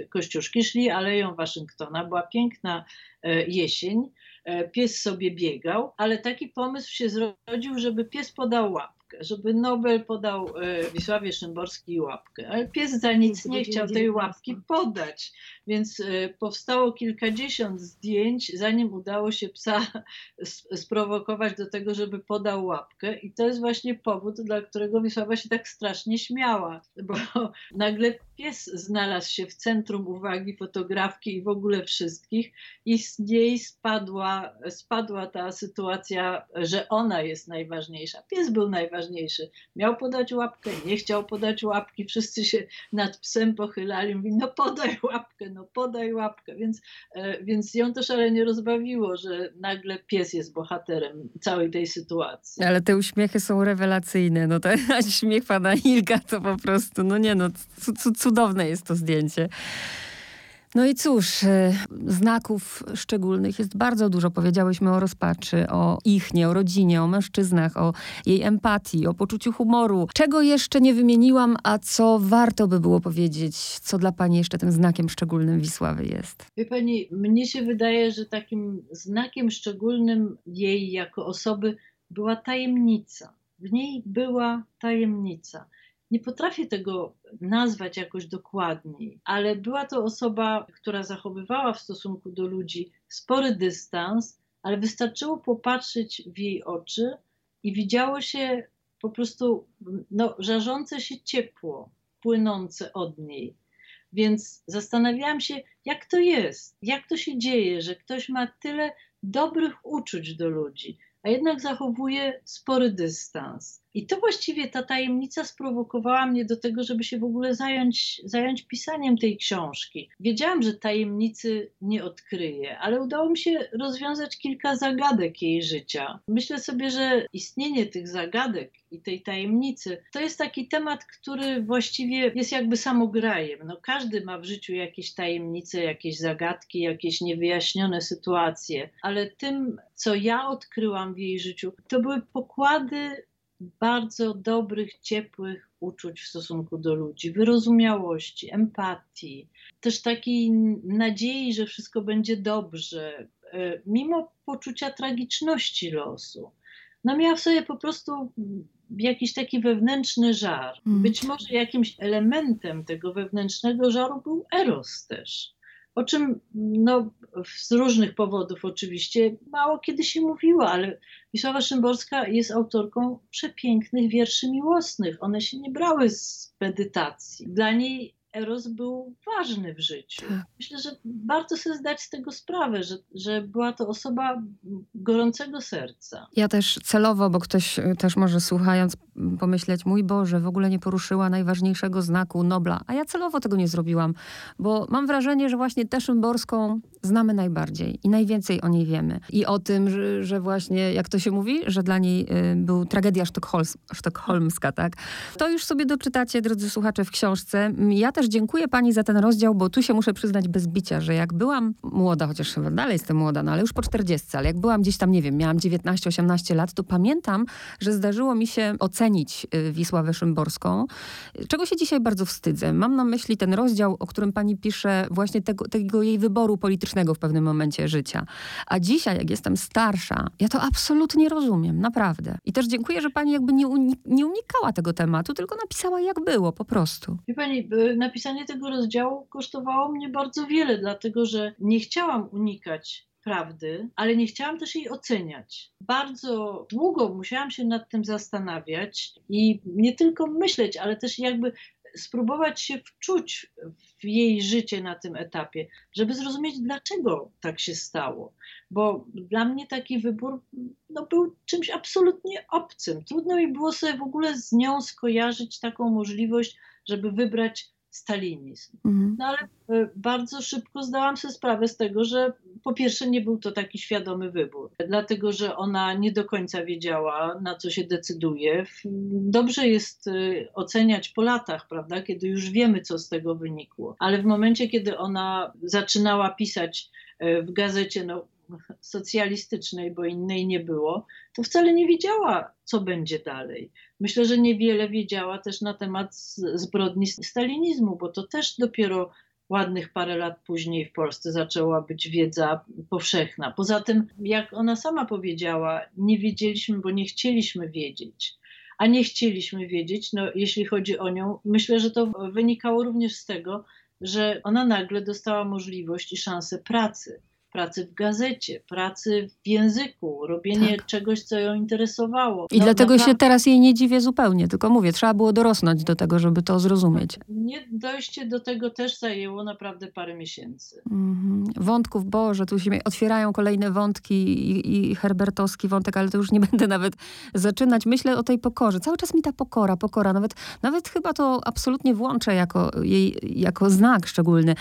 Kościuszki, 0.10 0.64
szli 0.64 0.90
aleją 0.90 1.36
Waszyngtona. 1.36 2.04
Była 2.04 2.22
piękna 2.22 2.55
piękna 2.56 2.86
e, 3.24 3.46
jesień. 3.48 4.12
E, 4.46 4.70
pies 4.70 5.02
sobie 5.02 5.32
biegał, 5.32 5.94
ale 5.98 6.18
taki 6.18 6.48
pomysł 6.48 6.92
się 6.92 7.10
zrodził, 7.10 7.80
żeby 7.80 8.06
pies 8.06 8.32
podał 8.32 8.74
łapkę. 8.74 9.05
Łapkę, 9.16 9.24
żeby 9.24 9.54
Nobel 9.54 10.06
podał 10.06 10.58
e, 10.58 10.92
Wisławie 10.92 11.32
Szymborskiej 11.32 12.00
łapkę, 12.00 12.48
ale 12.50 12.68
pies 12.68 12.92
za 13.00 13.14
nic 13.14 13.46
nie 13.46 13.64
chciał 13.64 13.88
tej 13.88 14.10
łapki 14.10 14.56
podać, 14.68 15.34
więc 15.68 16.00
e, 16.00 16.30
powstało 16.30 16.92
kilkadziesiąt 16.92 17.82
zdjęć, 17.82 18.52
zanim 18.56 18.94
udało 18.94 19.32
się 19.32 19.50
psa 19.50 19.88
sprowokować 20.84 21.58
do 21.58 21.70
tego, 21.70 21.94
żeby 21.94 22.20
podał 22.20 22.66
łapkę. 22.66 23.20
I 23.20 23.32
to 23.32 23.46
jest 23.46 23.60
właśnie 23.60 23.96
powód, 23.96 24.42
dla 24.42 24.62
którego 24.62 25.02
Wisława 25.02 25.36
się 25.36 25.50
tak 25.50 25.68
strasznie 25.68 26.18
śmiała, 26.18 26.82
bo 27.04 27.14
nagle 27.72 28.14
pies 28.38 28.66
znalazł 28.66 29.32
się 29.32 29.46
w 29.46 29.54
centrum 29.54 30.08
uwagi 30.08 30.58
fotografki 30.58 31.36
i 31.36 31.42
w 31.42 31.48
ogóle 31.48 31.84
wszystkich. 31.84 32.52
I 32.86 33.00
z 33.00 33.20
niej 33.20 33.60
spadła, 33.60 34.54
spadła 34.70 35.28
ta 35.28 35.52
sytuacja, 35.52 36.46
że 36.56 36.90
ona 36.90 37.22
jest 37.22 37.48
najważniejsza. 37.48 38.24
Pies 38.30 38.50
był 38.50 38.70
najważniejszy. 38.70 39.05
Miał 39.76 39.98
podać 39.98 40.34
łapkę, 40.34 40.72
nie 40.86 40.98
chciał 40.98 41.26
podać 41.26 41.64
łapki, 41.64 42.06
wszyscy 42.06 42.46
się 42.46 42.64
nad 42.94 43.18
psem 43.18 43.56
pochylali, 43.56 44.16
mówili, 44.16 44.36
no 44.36 44.48
podaj 44.48 44.98
łapkę, 45.04 45.50
no 45.50 45.68
podaj 45.74 46.14
łapkę. 46.14 46.56
Więc, 46.56 46.82
e, 47.12 47.44
więc 47.44 47.74
ją 47.74 47.94
to 47.94 48.04
szalenie 48.04 48.44
rozbawiło, 48.44 49.18
że 49.18 49.54
nagle 49.56 50.00
pies 50.00 50.34
jest 50.34 50.54
bohaterem 50.54 51.30
całej 51.42 51.72
tej 51.72 51.88
sytuacji. 51.88 52.64
Ale 52.64 52.82
te 52.82 52.98
uśmiechy 52.98 53.40
są 53.40 53.64
rewelacyjne. 53.64 54.48
No 54.48 54.60
ten 54.60 54.80
śmiech 55.20 55.46
pana 55.46 55.74
Ilga 55.74 56.20
to 56.20 56.42
po 56.42 56.58
prostu, 56.58 57.04
no 57.04 57.18
nie 57.18 57.36
no, 57.36 57.50
cudowne 58.18 58.70
jest 58.70 58.86
to 58.86 58.96
zdjęcie. 58.96 59.50
No 60.76 60.86
i 60.86 60.96
cóż, 60.96 61.44
e, 61.44 61.74
znaków 62.06 62.84
szczególnych 62.96 63.60
jest 63.60 63.78
bardzo 63.78 64.10
dużo. 64.10 64.32
Powiedziałyśmy 64.32 64.92
o 64.92 65.00
rozpaczy, 65.00 65.68
o 65.70 65.98
ich, 66.06 66.34
nie, 66.34 66.50
o 66.50 66.54
rodzinie, 66.54 67.02
o 67.02 67.08
mężczyznach, 67.08 67.78
o 67.78 67.94
jej 68.26 68.42
empatii, 68.42 69.08
o 69.08 69.14
poczuciu 69.14 69.52
humoru. 69.52 70.08
Czego 70.14 70.42
jeszcze 70.42 70.82
nie 70.82 70.94
wymieniłam, 70.94 71.58
a 71.64 71.80
co 71.80 72.20
warto 72.20 72.68
by 72.68 72.80
było 72.80 73.00
powiedzieć, 73.00 73.56
co 73.80 73.98
dla 73.98 74.12
pani 74.12 74.38
jeszcze 74.38 74.58
tym 74.58 74.72
znakiem 74.72 75.10
szczególnym 75.10 75.60
Wisławy 75.60 76.06
jest? 76.06 76.46
Wie 76.58 76.66
pani, 76.66 77.08
mnie 77.12 77.48
się 77.48 77.62
wydaje, 77.62 78.12
że 78.12 78.26
takim 78.26 78.84
znakiem 78.92 79.52
szczególnym 79.52 80.38
jej 80.46 80.92
jako 80.92 81.26
osoby 81.26 81.78
była 82.10 82.36
tajemnica. 82.36 83.34
W 83.60 83.72
niej 83.72 84.04
była 84.06 84.64
tajemnica 84.80 85.66
nie 86.12 86.20
potrafię 86.20 86.66
tego 86.66 87.14
nazwać 87.42 87.98
jakoś 87.98 88.26
dokładniej, 88.26 89.20
ale 89.24 89.56
była 89.56 89.86
to 89.86 90.04
osoba, 90.04 90.68
która 90.74 91.04
zachowywała 91.04 91.74
w 91.74 91.80
stosunku 91.80 92.32
do 92.32 92.48
ludzi 92.48 92.92
spory 93.08 93.56
dystans, 93.56 94.40
ale 94.62 94.78
wystarczyło 94.78 95.38
popatrzeć 95.38 96.24
w 96.28 96.40
jej 96.40 96.64
oczy 96.64 97.18
i 97.64 97.74
widziało 97.74 98.22
się 98.22 98.64
po 99.02 99.10
prostu 99.10 99.68
no, 100.12 100.36
żarzące 100.40 101.02
się 101.02 101.22
ciepło 101.22 101.90
płynące 102.22 102.94
od 102.94 103.18
niej. 103.18 103.56
Więc 104.14 104.64
zastanawiałam 104.68 105.42
się, 105.42 105.62
jak 105.86 106.06
to 106.06 106.20
jest, 106.20 106.78
jak 106.82 107.08
to 107.08 107.18
się 107.18 107.38
dzieje, 107.38 107.82
że 107.82 107.96
ktoś 107.96 108.30
ma 108.30 108.48
tyle 108.48 108.92
dobrych 109.24 109.86
uczuć 109.86 110.36
do 110.36 110.50
ludzi, 110.50 110.98
a 111.24 111.30
jednak 111.30 111.62
zachowuje 111.62 112.42
spory 112.44 112.92
dystans. 112.92 113.85
I 113.96 114.06
to 114.06 114.20
właściwie 114.20 114.68
ta 114.68 114.84
tajemnica 114.84 115.44
sprowokowała 115.44 116.26
mnie 116.26 116.46
do 116.46 116.58
tego, 116.58 116.84
żeby 116.84 117.04
się 117.04 117.20
w 117.20 117.24
ogóle 117.24 117.56
zająć, 117.56 118.22
zająć 118.24 118.68
pisaniem 118.68 119.18
tej 119.18 119.38
książki. 119.38 120.10
Wiedziałam, 120.20 120.62
że 120.62 120.74
tajemnicy 120.74 121.72
nie 121.82 122.04
odkryję, 122.04 122.80
ale 122.80 123.02
udało 123.02 123.30
mi 123.30 123.38
się 123.38 123.70
rozwiązać 123.80 124.38
kilka 124.38 124.76
zagadek 124.76 125.42
jej 125.42 125.64
życia. 125.64 126.20
Myślę 126.28 126.60
sobie, 126.60 126.90
że 126.90 127.26
istnienie 127.34 127.86
tych 127.86 128.08
zagadek 128.08 128.74
i 128.92 129.02
tej 129.02 129.22
tajemnicy 129.22 130.04
to 130.12 130.20
jest 130.20 130.38
taki 130.38 130.68
temat, 130.68 131.06
który 131.06 131.62
właściwie 131.62 132.32
jest 132.36 132.52
jakby 132.52 132.78
samograjem. 132.78 133.60
No, 133.66 133.78
każdy 133.82 134.26
ma 134.26 134.40
w 134.40 134.46
życiu 134.46 134.74
jakieś 134.74 135.14
tajemnice, 135.14 135.84
jakieś 135.84 136.18
zagadki, 136.18 136.80
jakieś 136.80 137.22
niewyjaśnione 137.22 138.02
sytuacje, 138.02 138.90
ale 139.02 139.32
tym, 139.32 139.78
co 139.94 140.16
ja 140.16 140.48
odkryłam 140.48 141.14
w 141.14 141.18
jej 141.18 141.40
życiu, 141.40 141.74
to 141.88 142.02
były 142.02 142.22
pokłady 142.22 143.26
bardzo 143.80 144.34
dobrych, 144.34 145.00
ciepłych 145.00 145.70
uczuć 145.80 146.22
w 146.22 146.28
stosunku 146.28 146.78
do 146.78 146.96
ludzi, 146.96 147.32
wyrozumiałości, 147.32 148.54
empatii, 148.54 149.48
też 149.82 150.02
takiej 150.02 150.52
nadziei, 150.84 151.54
że 151.54 151.66
wszystko 151.66 152.02
będzie 152.02 152.38
dobrze, 152.38 153.28
e, 153.54 153.82
mimo 153.86 154.32
poczucia 154.46 154.92
tragiczności 154.92 155.92
losu. 155.92 156.52
No 157.04 157.18
miała 157.18 157.36
w 157.36 157.40
sobie 157.40 157.62
po 157.62 157.78
prostu 157.78 158.32
jakiś 158.98 159.34
taki 159.34 159.60
wewnętrzny 159.60 160.34
żar. 160.34 160.82
Mm. 160.88 161.02
Być 161.02 161.24
może 161.24 161.54
jakimś 161.54 161.96
elementem 162.00 162.86
tego 162.86 163.14
wewnętrznego 163.14 163.92
żaru 163.92 164.22
był 164.22 164.46
eros 164.52 165.08
też 165.08 165.55
o 165.96 166.04
czym 166.04 166.40
no, 166.56 167.12
z 167.58 167.72
różnych 167.72 168.16
powodów 168.16 168.66
oczywiście 168.66 169.38
mało 169.52 169.80
kiedy 169.80 170.04
się 170.04 170.22
mówiło, 170.22 170.70
ale 170.70 171.00
Wisława 171.34 171.62
Szymborska 171.62 172.28
jest 172.28 172.52
autorką 172.52 173.20
przepięknych 173.30 174.10
wierszy 174.10 174.52
miłosnych. 174.52 175.24
One 175.24 175.42
się 175.42 175.60
nie 175.60 175.72
brały 175.72 176.10
z 176.10 176.56
medytacji. 176.62 177.48
Dla 177.48 177.72
niej 177.72 178.15
Eros 178.36 178.68
był 178.68 179.16
ważny 179.26 179.74
w 179.74 179.80
życiu. 179.80 180.26
Tak. 180.30 180.46
Myślę, 180.60 180.80
że 180.80 180.90
warto 181.28 181.58
sobie 181.58 181.76
zdać 181.76 182.02
z 182.02 182.10
tego 182.10 182.32
sprawę, 182.32 182.84
że, 182.84 182.96
że 183.16 183.42
była 183.42 183.74
to 183.74 183.88
osoba 183.88 184.42
gorącego 184.96 185.62
serca. 185.62 186.28
Ja 186.36 186.48
też 186.48 186.80
celowo, 186.84 187.30
bo 187.30 187.40
ktoś 187.40 187.80
y, 187.80 187.96
też 187.98 188.16
może 188.16 188.40
słuchając 188.42 188.98
pomyśleć, 189.40 189.86
mój 189.86 190.04
Boże, 190.04 190.40
w 190.40 190.48
ogóle 190.48 190.70
nie 190.70 190.80
poruszyła 190.80 191.30
najważniejszego 191.30 192.02
znaku 192.02 192.44
Nobla. 192.44 192.82
A 192.88 192.94
ja 192.94 193.06
celowo 193.06 193.40
tego 193.40 193.56
nie 193.56 193.68
zrobiłam, 193.68 194.14
bo 194.60 194.88
mam 194.90 195.08
wrażenie, 195.08 195.50
że 195.50 195.58
właśnie 195.58 195.84
Szymborską 196.00 196.80
znamy 197.02 197.34
najbardziej 197.34 198.00
i 198.04 198.10
najwięcej 198.10 198.62
o 198.62 198.68
niej 198.68 198.86
wiemy. 198.86 199.20
I 199.30 199.46
o 199.46 199.60
tym, 199.60 199.90
że, 199.90 200.24
że 200.24 200.40
właśnie, 200.40 200.94
jak 200.94 201.10
to 201.10 201.20
się 201.20 201.32
mówi, 201.32 201.62
że 201.68 201.84
dla 201.84 201.98
niej 201.98 202.22
y, 202.22 202.56
był 202.56 202.86
tragedia 202.86 203.26
sztokholms, 203.26 203.78
sztokholmska, 203.94 204.72
tak? 204.72 204.94
To 205.38 205.50
już 205.50 205.64
sobie 205.66 205.86
doczytacie, 205.86 206.42
drodzy 206.42 206.70
słuchacze, 206.70 207.06
w 207.06 207.12
książce. 207.12 207.72
Ja 207.90 208.12
też 208.12 208.25
dziękuję 208.30 208.68
pani 208.68 208.94
za 208.94 209.04
ten 209.04 209.18
rozdział, 209.18 209.56
bo 209.56 209.70
tu 209.70 209.84
się 209.84 209.94
muszę 209.94 210.14
przyznać 210.14 210.48
bez 210.48 210.68
bicia, 210.68 211.02
że 211.02 211.14
jak 211.14 211.34
byłam 211.34 211.74
młoda, 211.84 212.28
chociaż 212.28 212.56
dalej 212.72 212.94
jestem 212.94 213.18
młoda, 213.18 213.44
no 213.44 213.52
ale 213.52 213.62
już 213.62 213.74
po 213.74 213.82
40, 213.82 214.38
ale 214.38 214.48
jak 214.48 214.60
byłam 214.60 214.82
gdzieś 214.82 214.98
tam, 214.98 215.12
nie 215.12 215.22
wiem, 215.22 215.38
miałam 215.38 215.58
19-18 215.58 216.56
lat, 216.56 216.74
to 216.74 216.84
pamiętam, 216.84 217.46
że 217.80 217.94
zdarzyło 217.94 218.36
mi 218.36 218.48
się 218.48 218.76
ocenić 218.80 219.48
y, 219.56 219.72
Wisławę 219.72 220.14
Szymborską, 220.14 220.86
czego 221.48 221.66
się 221.66 221.76
dzisiaj 221.76 222.00
bardzo 222.00 222.26
wstydzę. 222.26 222.74
Mam 222.74 222.96
na 222.96 223.06
myśli 223.06 223.38
ten 223.38 223.54
rozdział, 223.54 223.96
o 224.00 224.08
którym 224.08 224.34
pani 224.34 224.58
pisze, 224.58 225.08
właśnie 225.12 225.42
tego, 225.42 225.68
tego 225.68 226.04
jej 226.04 226.20
wyboru 226.20 226.58
politycznego 226.58 227.14
w 227.14 227.20
pewnym 227.20 227.44
momencie 227.44 227.88
życia. 227.88 228.26
A 228.68 228.80
dzisiaj, 228.80 229.18
jak 229.18 229.30
jestem 229.30 229.58
starsza, 229.58 230.28
ja 230.40 230.48
to 230.48 230.62
absolutnie 230.62 231.30
rozumiem, 231.30 231.80
naprawdę. 231.80 232.38
I 232.46 232.54
też 232.54 232.68
dziękuję, 232.68 233.02
że 233.02 233.10
pani 233.10 233.32
jakby 233.32 233.54
nie, 233.54 233.68
unikała 234.26 234.74
tego 234.74 234.94
tematu, 234.94 235.34
tylko 235.34 235.56
napisała 235.56 236.02
jak 236.02 236.24
było, 236.26 236.52
po 236.52 236.66
prostu. 236.66 237.18
Wie 237.28 237.34
pani, 237.34 237.70
napisanie 238.16 238.46
tego 238.46 238.70
rozdziału 238.70 239.26
kosztowało 239.26 239.92
mnie 239.92 240.10
bardzo 240.10 240.48
wiele, 240.48 240.78
dlatego 240.78 241.26
że 241.26 241.54
nie 241.60 241.80
chciałam 241.80 242.30
unikać 242.32 243.08
prawdy, 243.24 243.90
ale 243.96 244.16
nie 244.16 244.28
chciałam 244.28 244.60
też 244.60 244.76
jej 244.76 244.90
oceniać. 244.90 245.72
Bardzo 245.82 246.68
długo 246.72 247.10
musiałam 247.10 247.52
się 247.52 247.66
nad 247.66 247.90
tym 247.90 248.06
zastanawiać 248.06 249.14
i 249.30 249.62
nie 249.66 249.96
tylko 249.96 250.28
myśleć, 250.28 250.78
ale 250.78 250.96
też 250.96 251.20
jakby 251.20 251.52
spróbować 251.96 252.62
się 252.62 252.78
wczuć 252.80 253.52
w 254.00 254.04
jej 254.04 254.42
życie 254.42 254.82
na 254.82 254.96
tym 254.96 255.16
etapie, 255.16 255.68
żeby 255.96 256.14
zrozumieć, 256.14 256.60
dlaczego 256.60 257.32
tak 257.42 257.60
się 257.60 257.76
stało. 257.76 258.34
Bo 258.72 259.06
dla 259.14 259.46
mnie 259.46 259.68
taki 259.68 260.00
wybór 260.00 260.42
no, 260.90 261.06
był 261.06 261.36
czymś 261.46 261.70
absolutnie 261.70 262.46
obcym. 262.52 263.04
Trudno 263.04 263.36
mi 263.36 263.54
było 263.54 263.72
sobie 263.72 263.98
w 263.98 264.02
ogóle 264.02 264.38
z 264.38 264.52
nią 264.52 264.82
skojarzyć 264.82 265.60
taką 265.60 265.90
możliwość, 265.90 266.58
żeby 266.88 267.12
wybrać 267.12 267.75
stalinizm. 267.96 268.78
Mhm. 268.86 269.16
No 269.20 269.26
ale 269.26 269.38
e, 269.70 269.90
bardzo 269.96 270.42
szybko 270.42 270.84
zdałam 270.84 271.18
sobie 271.18 271.34
sprawę 271.34 271.68
z 271.68 271.78
tego, 271.78 272.04
że 272.04 272.34
po 272.64 272.74
pierwsze 272.74 273.10
nie 273.10 273.22
był 273.22 273.38
to 273.38 273.52
taki 273.52 273.78
świadomy 273.78 274.32
wybór, 274.32 274.72
dlatego 274.88 275.32
że 275.32 275.56
ona 275.56 275.94
nie 275.94 276.12
do 276.12 276.26
końca 276.26 276.66
wiedziała, 276.66 277.40
na 277.42 277.56
co 277.56 277.70
się 277.70 277.84
decyduje. 277.84 278.66
Dobrze 279.12 279.68
jest 279.68 280.08
e, 280.08 280.14
oceniać 280.54 281.10
po 281.10 281.22
latach, 281.22 281.68
prawda, 281.68 282.02
kiedy 282.02 282.28
już 282.28 282.50
wiemy, 282.50 282.82
co 282.82 283.00
z 283.00 283.10
tego 283.10 283.36
wynikło, 283.36 283.96
ale 284.00 284.22
w 284.22 284.26
momencie, 284.26 284.68
kiedy 284.68 284.98
ona 284.98 285.54
zaczynała 285.64 286.30
pisać 286.30 286.90
e, 287.20 287.42
w 287.42 287.52
gazecie, 287.52 288.06
no 288.06 288.28
socjalistycznej, 288.80 289.92
bo 289.92 290.06
innej 290.06 290.48
nie 290.48 290.60
było, 290.60 291.08
to 291.36 291.44
wcale 291.44 291.74
nie 291.74 291.88
wiedziała, 291.88 292.52
co 292.64 292.82
będzie 292.82 293.20
dalej. 293.20 293.72
Myślę, 294.00 294.26
że 294.26 294.38
niewiele 294.38 294.90
wiedziała 294.90 295.38
też 295.38 295.62
na 295.62 295.74
temat 295.74 296.16
zbrodni 296.54 297.08
stalinizmu, 297.08 297.96
bo 297.96 298.10
to 298.10 298.28
też 298.28 298.58
dopiero 298.58 299.12
ładnych 299.50 299.94
parę 299.94 300.18
lat 300.18 300.40
później 300.48 300.86
w 300.86 300.94
Polsce 300.94 301.32
zaczęła 301.32 301.82
być 301.82 302.10
wiedza 302.10 302.66
powszechna. 302.90 303.52
Poza 303.52 303.82
tym, 303.82 304.08
jak 304.20 304.54
ona 304.54 304.76
sama 304.76 305.06
powiedziała, 305.06 305.82
nie 305.98 306.20
wiedzieliśmy, 306.20 306.78
bo 306.78 306.92
nie 306.92 307.06
chcieliśmy 307.06 307.70
wiedzieć. 307.70 308.38
a 308.78 308.88
nie 308.88 309.04
chcieliśmy 309.04 309.68
wiedzieć, 309.68 310.14
no 310.14 310.22
jeśli 310.36 310.66
chodzi 310.66 310.98
o 310.98 311.10
nią. 311.10 311.40
Myślę, 311.46 311.80
że 311.80 311.92
to 311.92 312.06
wynikało 312.32 312.84
również 312.84 313.16
z 313.16 313.26
tego, 313.26 313.66
że 314.02 314.42
ona 314.44 314.66
nagle 314.66 315.02
dostała 315.02 315.44
możliwość 315.44 316.14
i 316.14 316.18
szansę 316.18 316.58
pracy 316.58 317.22
pracy 317.56 317.86
w 317.86 317.94
gazecie, 317.94 318.62
pracy 318.70 319.30
w 319.44 319.48
języku, 319.48 320.28
robienie 320.28 320.78
tak. 320.78 320.86
czegoś, 320.86 321.24
co 321.24 321.40
ją 321.40 321.54
interesowało. 321.54 322.48
I 322.52 322.58
no, 322.58 322.64
dlatego 322.64 322.98
się 322.98 323.16
teraz 323.16 323.46
jej 323.46 323.60
nie 323.60 323.74
dziwię 323.74 324.02
zupełnie, 324.02 324.48
tylko 324.48 324.70
mówię, 324.70 324.94
trzeba 324.94 325.14
było 325.14 325.34
dorosnąć 325.34 325.84
do 325.84 325.96
tego, 325.96 326.20
żeby 326.20 326.42
to 326.42 326.60
zrozumieć. 326.60 327.20
Nie, 327.30 327.68
dojście 327.72 328.26
do 328.26 328.40
tego 328.40 328.70
też 328.70 329.00
zajęło 329.00 329.44
naprawdę 329.44 329.88
parę 329.88 330.16
miesięcy. 330.16 330.82
Mhm. 330.92 331.46
Wątków, 331.58 332.06
Boże, 332.06 332.46
tu 332.46 332.60
się 332.60 332.72
otwierają 332.86 333.34
kolejne 333.34 333.72
wątki 333.72 334.16
i, 334.16 334.90
i 334.90 334.96
herbertowski 334.96 335.68
wątek, 335.68 335.98
ale 335.98 336.10
to 336.10 336.18
już 336.18 336.32
nie 336.32 336.40
będę 336.52 336.68
nawet 336.68 336.94
zaczynać. 337.34 337.86
Myślę 337.86 338.18
o 338.18 338.24
tej 338.24 338.40
pokorze. 338.40 338.80
Cały 338.80 338.98
czas 338.98 339.14
mi 339.14 339.22
ta 339.22 339.34
pokora, 339.34 339.78
pokora, 339.78 340.14
nawet, 340.14 340.34
nawet 340.62 340.90
chyba 340.90 341.14
to 341.14 341.42
absolutnie 341.46 341.94
włączę 341.94 342.36
jako 342.36 342.72
jej, 342.84 343.18
jako 343.22 343.70
znak 343.70 344.08
szczególny, 344.08 344.56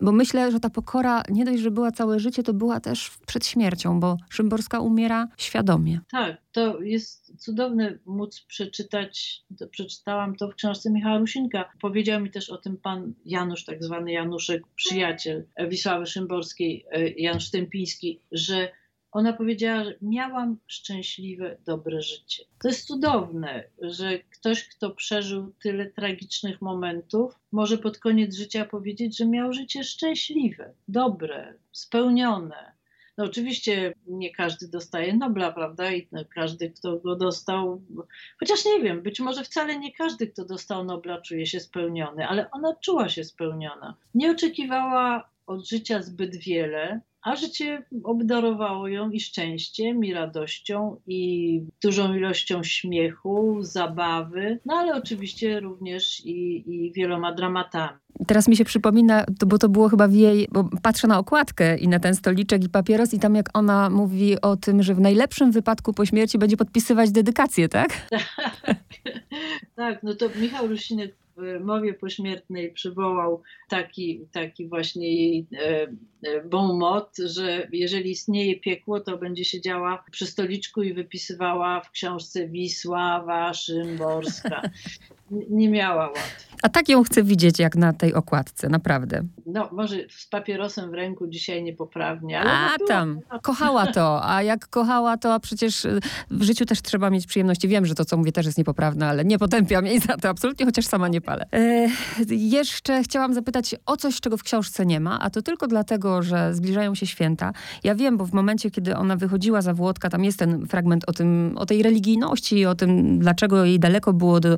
bo 0.00 0.12
myślę, 0.12 0.52
że 0.52 0.60
ta 0.60 0.70
pokora 0.70 1.22
nie 1.30 1.44
dość, 1.44 1.62
że 1.62 1.70
była 1.70 1.92
całe 1.92 2.20
życie, 2.20 2.39
to 2.42 2.54
była 2.54 2.80
też 2.80 3.10
przed 3.26 3.46
śmiercią, 3.46 4.00
bo 4.00 4.16
Szymborska 4.30 4.80
umiera 4.80 5.28
świadomie. 5.36 6.00
Tak, 6.10 6.36
to 6.52 6.80
jest 6.80 7.42
cudowne 7.44 7.98
móc 8.06 8.40
przeczytać, 8.40 9.42
to 9.58 9.68
przeczytałam 9.68 10.36
to 10.36 10.48
w 10.48 10.54
książce 10.54 10.90
Michała 10.90 11.18
Rusinka. 11.18 11.70
Powiedział 11.80 12.20
mi 12.20 12.30
też 12.30 12.50
o 12.50 12.58
tym 12.58 12.76
pan 12.76 13.14
Janusz, 13.24 13.64
tak 13.64 13.84
zwany 13.84 14.12
Januszek, 14.12 14.62
przyjaciel 14.76 15.46
Wisławy 15.68 16.06
Szymborskiej, 16.06 16.84
e, 16.92 17.08
Jan 17.08 17.40
Sztępiński, 17.40 18.20
że 18.32 18.68
ona 19.12 19.32
powiedziała, 19.32 19.84
że 19.84 19.94
miałam 20.02 20.56
szczęśliwe, 20.66 21.56
dobre 21.66 22.02
życie. 22.02 22.44
To 22.62 22.68
jest 22.68 22.86
cudowne, 22.86 23.64
że 23.82 24.18
ktoś, 24.18 24.68
kto 24.68 24.90
przeżył 24.90 25.52
tyle 25.62 25.86
tragicznych 25.86 26.62
momentów, 26.62 27.34
może 27.52 27.78
pod 27.78 27.98
koniec 27.98 28.36
życia 28.36 28.64
powiedzieć, 28.64 29.18
że 29.18 29.26
miał 29.26 29.52
życie 29.52 29.84
szczęśliwe, 29.84 30.74
dobre, 30.88 31.54
spełnione. 31.72 32.72
No 33.18 33.24
oczywiście 33.24 33.94
nie 34.06 34.34
każdy 34.34 34.68
dostaje 34.68 35.16
Nobla, 35.16 35.52
prawda? 35.52 35.92
I 35.92 36.08
no, 36.12 36.24
każdy, 36.34 36.70
kto 36.70 36.96
go 36.96 37.16
dostał, 37.16 37.82
chociaż 38.40 38.64
nie 38.64 38.80
wiem, 38.82 39.02
być 39.02 39.20
może 39.20 39.44
wcale 39.44 39.78
nie 39.78 39.92
każdy, 39.92 40.26
kto 40.26 40.44
dostał 40.44 40.84
Nobla, 40.84 41.20
czuje 41.20 41.46
się 41.46 41.60
spełniony, 41.60 42.28
ale 42.28 42.50
ona 42.50 42.76
czuła 42.76 43.08
się 43.08 43.24
spełniona. 43.24 43.96
Nie 44.14 44.30
oczekiwała 44.30 45.30
od 45.46 45.68
życia 45.68 46.02
zbyt 46.02 46.36
wiele, 46.36 47.00
a 47.22 47.36
życie 47.36 47.82
obdarowało 48.04 48.88
ją 48.88 49.10
i 49.10 49.20
szczęściem, 49.20 50.04
i 50.04 50.12
radością, 50.12 50.96
i 51.06 51.62
dużą 51.82 52.14
ilością 52.14 52.62
śmiechu, 52.62 53.58
zabawy, 53.60 54.58
no 54.66 54.74
ale 54.74 54.94
oczywiście 54.94 55.60
również 55.60 56.26
i, 56.26 56.64
i 56.66 56.92
wieloma 56.92 57.34
dramatami. 57.34 57.98
Teraz 58.26 58.48
mi 58.48 58.56
się 58.56 58.64
przypomina, 58.64 59.24
bo 59.46 59.58
to 59.58 59.68
było 59.68 59.88
chyba 59.88 60.08
w 60.08 60.12
jej, 60.12 60.48
bo 60.52 60.68
patrzę 60.82 61.08
na 61.08 61.18
okładkę 61.18 61.78
i 61.78 61.88
na 61.88 61.98
ten 61.98 62.14
stoliczek 62.14 62.64
i 62.64 62.68
papieros 62.68 63.14
i 63.14 63.18
tam 63.18 63.34
jak 63.34 63.58
ona 63.58 63.90
mówi 63.90 64.40
o 64.40 64.56
tym, 64.56 64.82
że 64.82 64.94
w 64.94 65.00
najlepszym 65.00 65.52
wypadku 65.52 65.92
po 65.92 66.06
śmierci 66.06 66.38
będzie 66.38 66.56
podpisywać 66.56 67.10
dedykację, 67.10 67.68
tak? 67.68 68.10
tak, 69.76 70.02
no 70.02 70.14
to 70.14 70.28
Michał 70.40 70.66
Rusinek 70.66 71.14
w 71.36 71.64
mowie 71.64 71.94
pośmiertnej 71.94 72.72
przywołał 72.72 73.42
taki, 73.68 74.26
taki 74.32 74.68
właśnie 74.68 75.14
jej 75.14 75.46
e, 75.58 75.86
bon 76.44 76.78
mot, 76.78 77.16
że 77.24 77.68
jeżeli 77.72 78.10
istnieje 78.10 78.60
piekło, 78.60 79.00
to 79.00 79.18
będzie 79.18 79.44
siedziała 79.44 80.04
przy 80.10 80.26
stoliczku 80.26 80.82
i 80.82 80.94
wypisywała 80.94 81.80
w 81.80 81.90
książce 81.90 82.48
Wisława 82.48 83.54
Szymborska. 83.54 84.62
Nie 85.50 85.68
miała 85.68 86.06
łatwo. 86.08 86.50
A 86.62 86.68
tak 86.68 86.88
ją 86.88 87.04
chcę 87.04 87.22
widzieć 87.22 87.58
jak 87.58 87.76
na 87.76 87.92
tej 87.92 88.14
okładce, 88.14 88.68
naprawdę. 88.68 89.22
No, 89.46 89.68
może 89.72 89.96
z 90.08 90.26
papierosem 90.26 90.90
w 90.90 90.94
ręku 90.94 91.26
dzisiaj 91.26 91.62
niepoprawnie, 91.62 92.40
ale. 92.40 92.50
A 92.50 92.70
tam, 92.88 93.20
kochała 93.42 93.86
to. 93.86 94.24
A 94.24 94.42
jak 94.42 94.68
kochała 94.68 95.16
to, 95.16 95.34
a 95.34 95.40
przecież 95.40 95.84
y, 95.84 96.00
w 96.30 96.42
życiu 96.42 96.64
też 96.64 96.82
trzeba 96.82 97.10
mieć 97.10 97.26
przyjemności. 97.26 97.68
Wiem, 97.68 97.86
że 97.86 97.94
to, 97.94 98.04
co 98.04 98.16
mówię, 98.16 98.32
też 98.32 98.46
jest 98.46 98.58
niepoprawne, 98.58 99.08
ale 99.08 99.24
nie 99.24 99.38
potępiam 99.38 99.86
jej 99.86 100.00
za 100.00 100.16
to 100.16 100.28
absolutnie, 100.28 100.66
chociaż 100.66 100.86
sama 100.86 101.08
nie 101.08 101.20
palę. 101.20 101.46
E, 101.52 101.88
jeszcze 102.28 103.02
chciałam 103.02 103.34
zapytać 103.34 103.74
o 103.86 103.96
coś, 103.96 104.20
czego 104.20 104.36
w 104.36 104.42
książce 104.42 104.86
nie 104.86 105.00
ma, 105.00 105.20
a 105.20 105.30
to 105.30 105.42
tylko 105.42 105.66
dlatego, 105.66 106.09
że 106.22 106.54
zbliżają 106.54 106.94
się 106.94 107.06
święta. 107.06 107.52
Ja 107.84 107.94
wiem, 107.94 108.16
bo 108.16 108.26
w 108.26 108.32
momencie, 108.32 108.70
kiedy 108.70 108.96
ona 108.96 109.16
wychodziła 109.16 109.62
za 109.62 109.74
Włodka, 109.74 110.10
tam 110.10 110.24
jest 110.24 110.38
ten 110.38 110.66
fragment 110.66 111.04
o, 111.06 111.12
tym, 111.12 111.54
o 111.56 111.66
tej 111.66 111.82
religijności, 111.82 112.66
o 112.66 112.74
tym, 112.74 113.18
dlaczego 113.18 113.64
jej 113.64 113.78
daleko 113.78 114.12
było 114.12 114.40
do, 114.40 114.56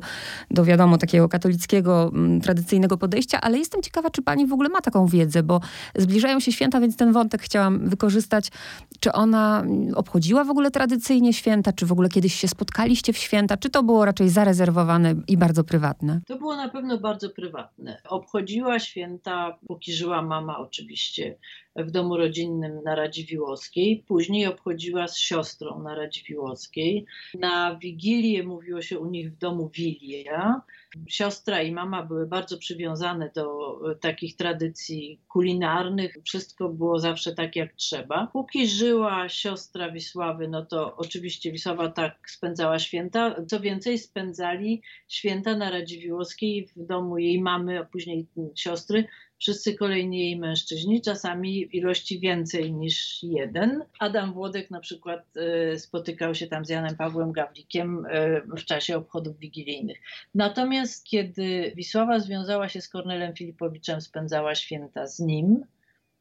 do 0.51 0.65
wiadomo, 0.65 0.97
takiego 0.97 1.29
katolickiego, 1.29 2.11
mm, 2.13 2.41
tradycyjnego 2.41 2.97
podejścia, 2.97 3.41
ale 3.41 3.57
jestem 3.57 3.81
ciekawa, 3.81 4.09
czy 4.09 4.21
pani 4.21 4.47
w 4.47 4.53
ogóle 4.53 4.69
ma 4.69 4.81
taką 4.81 5.07
wiedzę, 5.07 5.43
bo 5.43 5.61
zbliżają 5.95 6.39
się 6.39 6.51
święta, 6.51 6.79
więc 6.79 6.97
ten 6.97 7.13
wątek 7.13 7.41
chciałam 7.41 7.89
wykorzystać. 7.89 8.51
Czy 8.99 9.11
ona 9.11 9.63
obchodziła 9.95 10.43
w 10.43 10.49
ogóle 10.49 10.71
tradycyjnie 10.71 11.33
święta, 11.33 11.73
czy 11.73 11.85
w 11.85 11.91
ogóle 11.91 12.09
kiedyś 12.09 12.33
się 12.35 12.47
spotkaliście 12.47 13.13
w 13.13 13.17
święta, 13.17 13.57
czy 13.57 13.69
to 13.69 13.83
było 13.83 14.05
raczej 14.05 14.29
zarezerwowane 14.29 15.15
i 15.27 15.37
bardzo 15.37 15.63
prywatne? 15.63 16.21
To 16.27 16.37
było 16.37 16.55
na 16.55 16.69
pewno 16.69 16.97
bardzo 16.97 17.29
prywatne. 17.29 18.01
Obchodziła 18.09 18.79
święta, 18.79 19.57
póki 19.67 19.93
żyła 19.93 20.21
mama 20.21 20.57
oczywiście, 20.57 21.35
w 21.75 21.91
domu 21.91 22.17
rodzinnym 22.17 22.83
na 22.83 22.95
Radziwiłowskiej. 22.95 24.03
Później 24.07 24.45
obchodziła 24.45 25.07
z 25.07 25.17
siostrą 25.17 25.83
na 25.83 25.95
Radziwiłowskiej. 25.95 27.05
Na 27.39 27.75
Wigilię 27.75 28.43
mówiło 28.43 28.81
się 28.81 28.99
u 28.99 29.05
nich 29.05 29.31
w 29.31 29.37
domu 29.37 29.69
Wilia. 29.73 30.61
Siostra 31.07 31.61
i 31.61 31.71
mama 31.71 32.03
były 32.03 32.27
bardzo 32.27 32.57
przywiązane 32.57 33.31
do 33.35 33.79
takich 34.01 34.35
tradycji 34.35 35.21
kulinarnych. 35.27 36.17
Wszystko 36.25 36.69
było 36.69 36.99
zawsze 36.99 37.35
tak 37.35 37.55
jak 37.55 37.73
trzeba. 37.73 38.27
Póki 38.33 38.67
żyła 38.67 39.29
siostra 39.29 39.91
Wisławy, 39.91 40.47
no 40.47 40.65
to 40.65 40.95
oczywiście 40.95 41.51
Wisława 41.51 41.89
tak 41.89 42.29
spędzała 42.29 42.79
święta. 42.79 43.35
Co 43.47 43.59
więcej, 43.59 43.97
spędzali 43.97 44.81
święta 45.07 45.57
na 45.57 45.71
Radziwiłowskiej 45.71 46.67
w 46.75 46.85
domu 46.85 47.17
jej 47.17 47.41
mamy, 47.41 47.79
a 47.79 47.85
później 47.85 48.27
siostry 48.55 49.05
wszyscy 49.43 49.75
kolejni 49.75 50.19
jej 50.19 50.39
mężczyźni, 50.39 51.01
czasami 51.01 51.67
w 51.67 51.73
ilości 51.73 52.19
więcej 52.19 52.73
niż 52.73 53.23
jeden. 53.23 53.83
Adam 53.99 54.33
Włodek 54.33 54.71
na 54.71 54.79
przykład 54.79 55.25
e, 55.37 55.79
spotykał 55.79 56.35
się 56.35 56.47
tam 56.47 56.65
z 56.65 56.69
Janem 56.69 56.95
Pawłem 56.95 57.31
Gawlikiem 57.31 58.05
e, 58.09 58.41
w 58.41 58.65
czasie 58.65 58.97
obchodów 58.97 59.37
wigilijnych. 59.37 59.97
Natomiast 60.35 61.05
kiedy 61.05 61.73
Wisława 61.75 62.19
związała 62.19 62.69
się 62.69 62.81
z 62.81 62.89
Kornelem 62.89 63.35
Filipowiczem, 63.35 64.01
spędzała 64.01 64.55
święta 64.55 65.07
z 65.07 65.19
nim, 65.19 65.65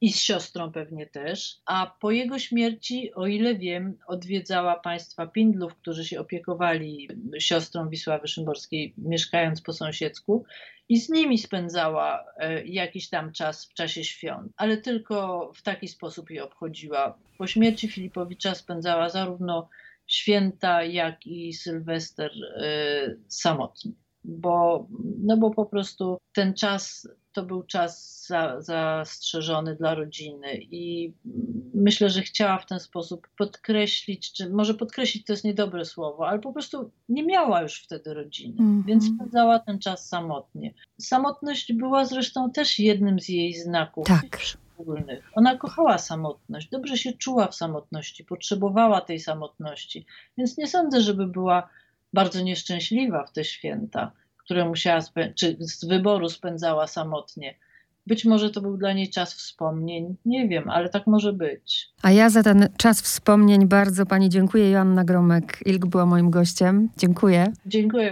i 0.03 0.13
z 0.13 0.21
siostrą 0.21 0.73
pewnie 0.73 1.07
też. 1.07 1.61
A 1.67 1.97
po 2.01 2.11
jego 2.11 2.39
śmierci, 2.39 3.15
o 3.15 3.27
ile 3.27 3.55
wiem, 3.55 3.99
odwiedzała 4.07 4.81
państwa 4.81 5.27
Pindlów, 5.27 5.75
którzy 5.75 6.05
się 6.05 6.21
opiekowali 6.21 7.09
siostrą 7.39 7.89
Wisławy 7.89 8.29
Szymborskiej, 8.29 8.95
mieszkając 8.99 9.63
po 9.63 9.73
sąsiedzku 9.73 10.45
i 10.89 11.01
z 11.01 11.09
nimi 11.09 11.39
spędzała 11.39 12.25
e, 12.37 12.65
jakiś 12.65 13.09
tam 13.09 13.33
czas 13.33 13.67
w 13.67 13.75
czasie 13.75 14.05
świąt, 14.05 14.53
ale 14.57 14.77
tylko 14.77 15.51
w 15.55 15.63
taki 15.63 15.89
sposób 15.89 16.31
je 16.31 16.45
obchodziła. 16.45 17.19
Po 17.39 17.47
śmierci 17.47 17.89
Filipowicza 17.89 18.55
spędzała 18.55 19.09
zarówno 19.09 19.69
święta, 20.07 20.85
jak 20.85 21.27
i 21.27 21.53
Sylwester 21.53 22.31
e, 22.57 23.17
samotnie 23.29 23.93
bo, 24.25 24.87
no 25.19 25.37
bo 25.37 25.51
po 25.51 25.67
prostu 25.67 26.19
ten 26.33 26.55
czas 26.55 27.09
to 27.33 27.43
był 27.43 27.63
czas 27.63 28.27
za, 28.27 28.61
zastrzeżony 28.61 29.77
dla 29.77 29.95
rodziny 29.95 30.59
i 30.71 31.13
myślę, 31.75 32.11
że 32.11 32.23
chciała 32.23 32.59
w 32.59 32.67
ten 32.67 32.81
sposób 32.81 33.29
podkreślić, 33.39 34.33
czy 34.33 34.51
może 34.51 34.75
podkreślić 34.75 35.25
to 35.27 35.33
jest 35.33 35.45
niedobre 35.45 35.85
słowo, 35.85 36.29
ale 36.29 36.39
po 36.39 36.53
prostu 36.53 36.91
nie 37.09 37.23
miała 37.23 37.63
już 37.63 37.83
wtedy 37.83 38.15
rodziny, 38.15 38.57
mm 38.59 38.83
-hmm. 38.83 38.87
więc 38.87 39.05
spędzała 39.15 39.59
ten 39.59 39.79
czas 39.79 40.09
samotnie. 40.09 40.75
Samotność 40.99 41.73
była 41.73 42.05
zresztą 42.05 42.51
też 42.51 42.79
jednym 42.79 43.21
z 43.21 43.29
jej 43.29 43.55
znaków. 43.55 44.07
Tak. 44.07 44.41
Szczególnych. 44.41 45.31
Ona 45.35 45.57
kochała 45.57 45.99
samotność, 45.99 46.69
dobrze 46.69 46.97
się 46.97 47.13
czuła 47.13 47.49
w 47.49 47.55
samotności, 47.55 48.25
potrzebowała 48.25 49.01
tej 49.01 49.21
samotności, 49.21 50.07
więc 50.39 50.59
nie 50.59 50.67
sądzę, 50.67 51.01
żeby 51.01 51.27
była 51.27 51.69
bardzo 52.13 52.43
nieszczęśliwa 52.43 53.27
w 53.27 53.33
te 53.33 53.45
święta, 53.45 54.13
które 54.53 54.69
musiała, 54.69 55.01
czy 55.35 55.57
z 55.61 55.85
wyboru 55.85 56.29
spędzała 56.29 56.87
samotnie. 56.87 57.55
Być 58.07 58.25
może 58.25 58.51
to 58.51 58.61
był 58.61 58.77
dla 58.77 58.93
niej 58.93 59.11
czas 59.11 59.35
wspomnień, 59.35 60.17
nie 60.25 60.49
wiem, 60.49 60.71
ale 60.71 60.89
tak 60.89 61.07
może 61.07 61.33
być. 61.33 61.89
A 62.03 62.11
ja 62.11 62.31
za 62.31 62.43
ten 62.43 62.69
czas 62.77 63.03
wspomnień 63.03 63.67
bardzo 63.67 64.07
Pani 64.07 64.29
dziękuję. 64.29 64.71
Joanna 64.71 65.05
Gromek-Ilk 65.05 65.87
była 65.87 66.07
moim 66.07 66.31
gościem. 66.31 66.89
Dziękuję. 66.97 67.53
Dziękuję. 67.67 68.11